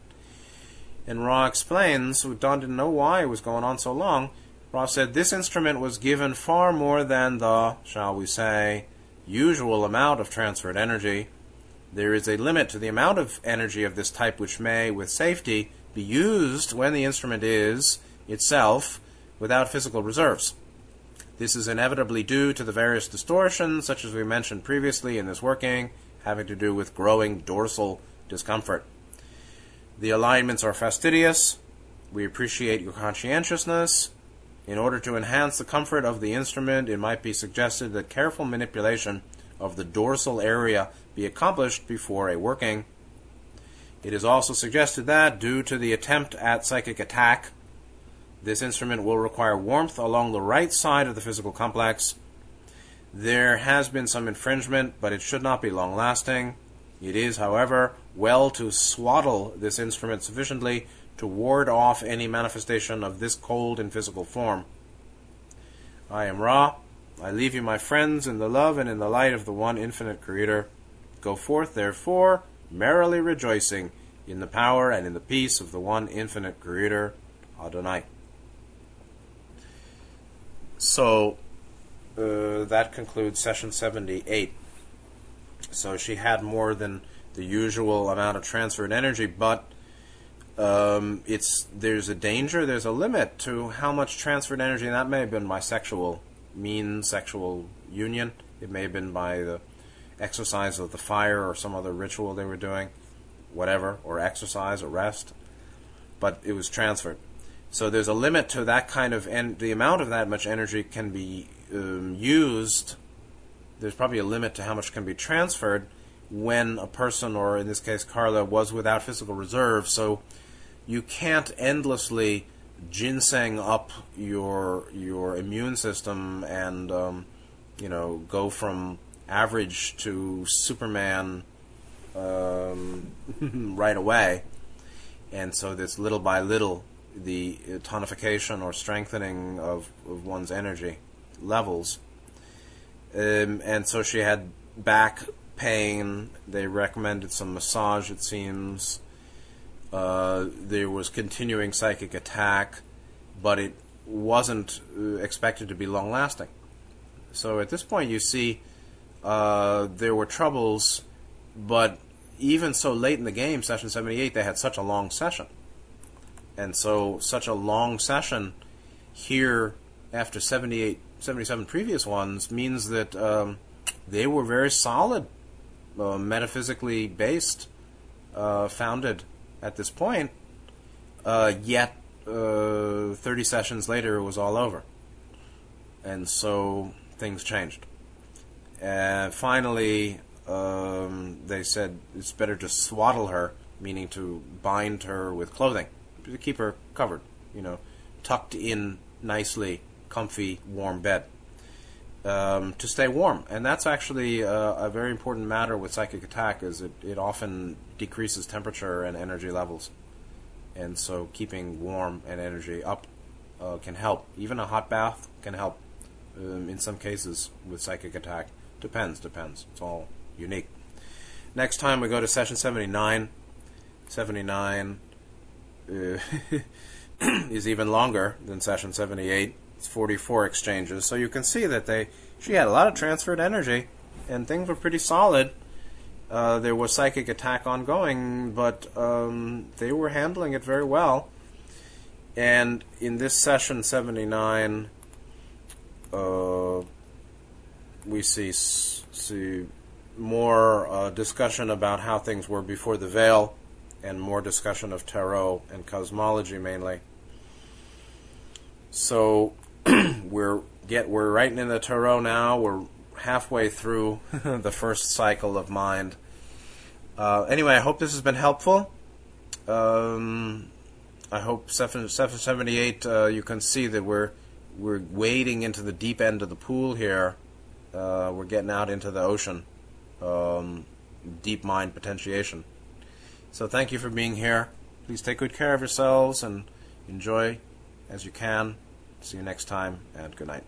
And 1.07 1.23
Ra 1.23 1.45
explains, 1.45 2.23
Don 2.23 2.59
didn't 2.59 2.75
know 2.75 2.89
why 2.89 3.21
it 3.21 3.29
was 3.29 3.41
going 3.41 3.63
on 3.63 3.77
so 3.77 3.91
long. 3.91 4.29
Ra 4.71 4.85
said, 4.85 5.13
This 5.13 5.31
instrument 5.31 5.79
was 5.79 5.97
given 5.97 6.33
far 6.33 6.73
more 6.73 7.03
than 7.03 7.37
the, 7.37 7.75
shall 7.83 8.15
we 8.15 8.25
say, 8.25 8.85
usual 9.27 9.85
amount 9.85 10.19
of 10.19 10.29
transferred 10.29 10.77
energy. 10.77 11.27
There 11.93 12.13
is 12.13 12.27
a 12.27 12.37
limit 12.37 12.69
to 12.69 12.79
the 12.79 12.87
amount 12.87 13.19
of 13.19 13.39
energy 13.43 13.83
of 13.83 13.95
this 13.95 14.11
type 14.11 14.39
which 14.39 14.59
may, 14.59 14.91
with 14.91 15.09
safety, 15.09 15.71
be 15.93 16.01
used 16.01 16.73
when 16.73 16.93
the 16.93 17.05
instrument 17.05 17.43
is, 17.43 17.99
itself, 18.27 18.99
without 19.39 19.69
physical 19.69 20.03
reserves. 20.03 20.55
This 21.37 21.55
is 21.55 21.67
inevitably 21.67 22.23
due 22.23 22.53
to 22.53 22.63
the 22.63 22.71
various 22.71 23.07
distortions, 23.07 23.85
such 23.85 24.05
as 24.05 24.13
we 24.13 24.23
mentioned 24.23 24.63
previously 24.63 25.17
in 25.17 25.25
this 25.25 25.41
working, 25.41 25.91
having 26.23 26.47
to 26.47 26.55
do 26.55 26.73
with 26.73 26.95
growing 26.95 27.39
dorsal 27.39 28.01
discomfort. 28.29 28.83
The 29.97 30.09
alignments 30.09 30.63
are 30.63 30.73
fastidious. 30.73 31.57
We 32.11 32.25
appreciate 32.25 32.81
your 32.81 32.91
conscientiousness. 32.91 34.09
In 34.67 34.77
order 34.77 34.99
to 34.99 35.15
enhance 35.15 35.57
the 35.57 35.63
comfort 35.63 36.05
of 36.05 36.21
the 36.21 36.33
instrument, 36.33 36.89
it 36.89 36.97
might 36.97 37.21
be 37.21 37.33
suggested 37.33 37.93
that 37.93 38.09
careful 38.09 38.45
manipulation 38.45 39.21
of 39.59 39.75
the 39.75 39.83
dorsal 39.83 40.41
area 40.41 40.89
be 41.15 41.25
accomplished 41.25 41.87
before 41.87 42.29
a 42.29 42.37
working. 42.37 42.83
It 44.03 44.13
is 44.13 44.25
also 44.25 44.53
suggested 44.53 45.05
that, 45.05 45.39
due 45.39 45.63
to 45.63 45.77
the 45.77 45.93
attempt 45.93 46.35
at 46.35 46.65
psychic 46.65 46.99
attack, 46.99 47.51
this 48.43 48.61
instrument 48.61 49.03
will 49.03 49.17
require 49.17 49.57
warmth 49.57 49.97
along 49.97 50.31
the 50.31 50.41
right 50.41 50.71
side 50.73 51.07
of 51.07 51.15
the 51.15 51.21
physical 51.21 51.51
complex. 51.51 52.15
There 53.13 53.57
has 53.57 53.87
been 53.87 54.07
some 54.07 54.27
infringement, 54.27 54.95
but 54.99 55.13
it 55.13 55.21
should 55.21 55.41
not 55.41 55.61
be 55.61 55.69
long 55.69 55.95
lasting. 55.95 56.55
It 57.05 57.15
is, 57.15 57.37
however, 57.37 57.93
well 58.15 58.49
to 58.49 58.71
swaddle 58.71 59.53
this 59.55 59.77
instrument 59.77 60.23
sufficiently 60.23 60.87
to 61.17 61.27
ward 61.27 61.69
off 61.69 62.01
any 62.01 62.27
manifestation 62.27 63.03
of 63.03 63.19
this 63.19 63.35
cold 63.35 63.79
in 63.79 63.91
physical 63.91 64.25
form. 64.25 64.65
I 66.09 66.25
am 66.25 66.39
Ra. 66.39 66.77
I 67.21 67.29
leave 67.29 67.53
you, 67.53 67.61
my 67.61 67.77
friends, 67.77 68.25
in 68.25 68.39
the 68.39 68.49
love 68.49 68.79
and 68.79 68.89
in 68.89 68.97
the 68.97 69.07
light 69.07 69.33
of 69.33 69.45
the 69.45 69.53
one 69.53 69.77
infinite 69.77 70.19
Creator. 70.19 70.67
Go 71.21 71.35
forth, 71.35 71.75
therefore, 71.75 72.41
merrily 72.71 73.19
rejoicing 73.19 73.91
in 74.25 74.39
the 74.39 74.47
power 74.47 74.89
and 74.89 75.05
in 75.05 75.13
the 75.13 75.19
peace 75.19 75.61
of 75.61 75.71
the 75.71 75.79
one 75.79 76.07
infinite 76.07 76.59
Creator, 76.59 77.13
Adonai. 77.63 78.05
So, 80.79 81.37
uh, 82.17 82.63
that 82.65 82.93
concludes 82.93 83.39
session 83.39 83.71
78. 83.71 84.53
So 85.75 85.97
she 85.97 86.15
had 86.15 86.41
more 86.41 86.73
than 86.73 87.01
the 87.33 87.43
usual 87.43 88.09
amount 88.09 88.37
of 88.37 88.43
transferred 88.43 88.91
energy, 88.93 89.25
but 89.25 89.65
um, 90.57 91.21
it's 91.25 91.67
there's 91.75 92.07
a 92.07 92.15
danger, 92.15 92.65
there's 92.65 92.85
a 92.85 92.91
limit 92.91 93.37
to 93.39 93.69
how 93.69 93.91
much 93.91 94.17
transferred 94.17 94.61
energy, 94.61 94.85
and 94.85 94.95
that 94.95 95.09
may 95.09 95.19
have 95.19 95.31
been 95.31 95.47
by 95.47 95.59
sexual 95.59 96.21
mean 96.55 97.03
sexual 97.03 97.67
union. 97.91 98.31
It 98.61 98.69
may 98.69 98.83
have 98.83 98.93
been 98.93 99.11
by 99.11 99.39
the 99.39 99.59
exercise 100.19 100.79
of 100.79 100.91
the 100.91 100.97
fire 100.97 101.45
or 101.45 101.53
some 101.55 101.75
other 101.75 101.91
ritual 101.91 102.33
they 102.33 102.45
were 102.45 102.55
doing, 102.55 102.87
whatever, 103.53 103.97
or 104.03 104.19
exercise 104.19 104.81
or 104.81 104.87
rest. 104.87 105.33
But 106.21 106.39
it 106.45 106.53
was 106.53 106.69
transferred. 106.69 107.17
So 107.69 107.89
there's 107.89 108.07
a 108.07 108.13
limit 108.13 108.47
to 108.49 108.63
that 108.63 108.87
kind 108.87 109.13
of, 109.13 109.27
and 109.27 109.59
the 109.59 109.71
amount 109.71 110.01
of 110.01 110.07
that 110.07 110.29
much 110.29 110.47
energy 110.47 110.83
can 110.83 111.09
be 111.09 111.49
um, 111.73 112.15
used 112.15 112.95
there's 113.79 113.95
probably 113.95 114.19
a 114.19 114.23
limit 114.23 114.55
to 114.55 114.63
how 114.63 114.73
much 114.73 114.93
can 114.93 115.05
be 115.05 115.13
transferred 115.13 115.87
when 116.29 116.79
a 116.79 116.87
person, 116.87 117.35
or 117.35 117.57
in 117.57 117.67
this 117.67 117.79
case 117.79 118.03
Carla, 118.03 118.43
was 118.43 118.73
without 118.73 119.03
physical 119.03 119.35
reserve. 119.35 119.87
So 119.87 120.21
you 120.87 121.01
can't 121.01 121.51
endlessly 121.57 122.47
ginseng 122.89 123.59
up 123.59 123.91
your 124.17 124.85
your 124.93 125.37
immune 125.37 125.75
system 125.75 126.43
and 126.43 126.91
um, 126.91 127.25
you 127.79 127.87
know 127.87 128.17
go 128.29 128.49
from 128.49 128.99
average 129.27 129.95
to 129.97 130.45
Superman 130.47 131.43
um, 132.15 133.11
right 133.75 133.97
away. 133.97 134.43
And 135.31 135.53
so 135.53 135.75
this 135.75 135.99
little 135.99 136.19
by 136.19 136.41
little 136.41 136.83
the 137.15 137.57
tonification 137.83 138.61
or 138.61 138.73
strengthening 138.73 139.59
of, 139.59 139.89
of 140.07 140.25
one's 140.25 140.51
energy 140.51 140.97
levels 141.41 141.99
um, 143.15 143.61
and 143.63 143.87
so 143.87 144.03
she 144.03 144.19
had 144.19 144.49
back 144.77 145.23
pain. 145.55 146.31
They 146.47 146.67
recommended 146.67 147.31
some 147.31 147.53
massage, 147.53 148.11
it 148.11 148.21
seems. 148.21 148.99
Uh, 149.93 150.47
there 150.51 150.89
was 150.89 151.09
continuing 151.09 151.71
psychic 151.71 152.13
attack, 152.13 152.81
but 153.41 153.59
it 153.59 153.73
wasn't 154.05 154.81
uh, 154.97 155.15
expected 155.15 155.69
to 155.69 155.75
be 155.75 155.85
long 155.85 156.11
lasting. 156.11 156.49
So 157.31 157.59
at 157.59 157.69
this 157.69 157.83
point, 157.83 158.09
you 158.09 158.19
see 158.19 158.61
uh, 159.23 159.87
there 159.95 160.13
were 160.13 160.25
troubles, 160.25 161.01
but 161.55 161.99
even 162.37 162.73
so 162.73 162.93
late 162.93 163.17
in 163.17 163.25
the 163.25 163.31
game, 163.31 163.63
session 163.63 163.89
78, 163.89 164.33
they 164.33 164.43
had 164.43 164.57
such 164.57 164.77
a 164.77 164.81
long 164.81 165.09
session. 165.09 165.47
And 166.57 166.75
so, 166.75 167.19
such 167.19 167.47
a 167.47 167.53
long 167.53 167.99
session 167.99 168.53
here 169.13 169.75
after 170.13 170.39
78 170.39 170.99
77 171.25 171.65
previous 171.65 172.05
ones 172.05 172.51
means 172.51 172.89
that 172.89 173.15
um, 173.15 173.57
they 174.07 174.27
were 174.27 174.43
very 174.43 174.69
solid, 174.69 175.25
uh, 175.99 176.19
metaphysically 176.19 177.07
based, 177.07 177.67
uh, 178.35 178.67
founded 178.67 179.23
at 179.59 179.75
this 179.75 179.89
point. 179.89 180.29
Uh, 181.25 181.53
yet, 181.63 181.95
uh, 182.27 183.15
30 183.15 183.43
sessions 183.43 183.89
later, 183.89 184.17
it 184.17 184.23
was 184.23 184.37
all 184.37 184.55
over. 184.55 184.83
And 186.03 186.29
so 186.29 186.93
things 187.17 187.43
changed. 187.43 187.87
And 188.79 189.33
finally, 189.33 190.19
um, 190.47 191.39
they 191.47 191.63
said 191.63 191.97
it's 192.15 192.33
better 192.33 192.55
to 192.57 192.69
swaddle 192.69 193.27
her, 193.27 193.53
meaning 193.79 194.07
to 194.09 194.43
bind 194.61 195.03
her 195.03 195.33
with 195.33 195.55
clothing, 195.55 195.87
to 196.23 196.37
keep 196.37 196.59
her 196.59 196.75
covered, 196.93 197.21
you 197.55 197.63
know, 197.63 197.79
tucked 198.21 198.53
in 198.53 198.99
nicely 199.23 199.81
comfy, 200.15 200.59
warm 200.65 201.01
bed 201.01 201.25
um, 202.23 202.73
to 202.75 202.87
stay 202.87 203.09
warm. 203.09 203.43
And 203.49 203.65
that's 203.65 203.85
actually 203.85 204.39
a, 204.41 204.71
a, 204.87 204.89
very 204.89 205.11
important 205.11 205.45
matter 205.47 205.77
with 205.77 205.91
psychic 205.91 206.23
attack 206.23 206.63
is 206.63 206.79
it, 206.81 206.91
it 207.03 207.17
often 207.17 207.75
decreases 207.97 208.45
temperature 208.45 209.03
and 209.03 209.17
energy 209.17 209.51
levels. 209.51 209.91
And 210.73 210.97
so 210.97 211.27
keeping 211.33 211.83
warm 211.83 212.21
and 212.25 212.39
energy 212.39 212.81
up 212.81 213.07
uh, 213.59 213.75
can 213.83 213.95
help. 213.95 214.25
Even 214.37 214.57
a 214.57 214.65
hot 214.65 214.89
bath 214.89 215.27
can 215.41 215.53
help 215.53 215.77
um, 216.37 216.69
in 216.69 216.79
some 216.79 216.97
cases 216.97 217.49
with 217.69 217.81
psychic 217.81 218.15
attack. 218.15 218.47
Depends, 218.79 219.19
depends. 219.19 219.65
It's 219.73 219.81
all 219.81 220.07
unique. 220.37 220.69
Next 221.55 221.77
time 221.77 221.99
we 221.99 222.07
go 222.07 222.21
to 222.21 222.27
session 222.27 222.55
79. 222.55 223.27
79 224.07 224.99
uh, 225.89 225.93
is 227.51 227.67
even 227.67 227.91
longer 227.91 228.37
than 228.45 228.61
session 228.61 228.93
78 228.93 229.55
44 229.87 230.45
exchanges. 230.45 231.05
So 231.05 231.15
you 231.15 231.29
can 231.29 231.43
see 231.43 231.65
that 231.65 231.85
they 231.85 232.09
she 232.39 232.53
had 232.53 232.67
a 232.67 232.71
lot 232.71 232.87
of 232.87 232.93
transferred 232.93 233.39
energy, 233.39 233.87
and 234.29 234.47
things 234.47 234.67
were 234.67 234.75
pretty 234.75 234.99
solid. 234.99 235.51
Uh, 236.29 236.59
there 236.59 236.75
was 236.75 236.93
psychic 236.93 237.29
attack 237.29 237.67
ongoing, 237.67 238.51
but 238.51 238.87
um, 238.97 239.67
they 239.77 239.91
were 239.91 240.09
handling 240.09 240.53
it 240.53 240.63
very 240.63 240.83
well. 240.83 241.29
And 242.35 242.83
in 242.99 243.17
this 243.17 243.35
session 243.35 243.83
79, 243.83 244.89
uh, 246.11 246.81
we 248.05 248.21
see 248.21 248.51
see 248.51 249.67
more 250.17 250.87
uh, 250.87 251.09
discussion 251.09 251.69
about 251.69 251.99
how 252.01 252.19
things 252.19 252.47
were 252.49 252.61
before 252.61 252.97
the 252.97 253.07
veil, 253.07 253.55
and 254.03 254.21
more 254.21 254.41
discussion 254.41 254.93
of 254.93 255.05
tarot 255.05 255.61
and 255.71 255.85
cosmology 255.85 256.57
mainly. 256.57 256.99
So 258.91 259.53
we're 260.29 260.61
get 260.87 261.09
we're 261.09 261.31
right 261.31 261.51
in 261.51 261.67
the 261.67 261.79
tarot 261.79 262.21
now. 262.21 262.59
We're 262.59 262.85
halfway 263.17 263.69
through 263.69 264.19
the 264.31 264.71
first 264.71 265.11
cycle 265.11 265.57
of 265.57 265.69
mind. 265.69 266.15
Uh, 267.17 267.43
anyway, 267.43 267.75
I 267.75 267.79
hope 267.79 267.99
this 267.99 268.11
has 268.11 268.21
been 268.21 268.35
helpful. 268.35 268.91
Um, 269.67 270.67
I 271.31 271.39
hope 271.39 271.71
7, 271.71 272.07
778 272.07 273.05
uh, 273.05 273.25
you 273.25 273.41
can 273.41 273.61
see 273.61 273.87
that 273.87 274.03
we're 274.03 274.31
we're 274.77 274.99
wading 274.99 275.63
into 275.63 275.81
the 275.81 275.93
deep 275.93 276.19
end 276.19 276.41
of 276.41 276.49
the 276.49 276.55
pool 276.55 276.95
here. 276.95 277.35
Uh, 277.93 278.31
we're 278.33 278.45
getting 278.45 278.69
out 278.69 278.89
into 278.89 279.09
the 279.09 279.21
ocean, 279.21 279.63
um, 280.21 280.85
deep 281.41 281.63
mind 281.63 281.93
potentiation. 281.93 282.65
So 283.51 283.67
thank 283.67 283.93
you 283.93 283.99
for 283.99 284.09
being 284.09 284.35
here. 284.35 284.67
Please 285.05 285.21
take 285.21 285.37
good 285.37 285.53
care 285.53 285.73
of 285.73 285.79
yourselves 285.79 286.43
and 286.43 286.65
enjoy 287.07 287.59
as 288.09 288.25
you 288.25 288.31
can. 288.31 288.75
See 289.25 289.37
you 289.37 289.43
next 289.43 289.65
time, 289.65 290.01
and 290.13 290.35
good 290.35 290.45
night. 290.45 290.63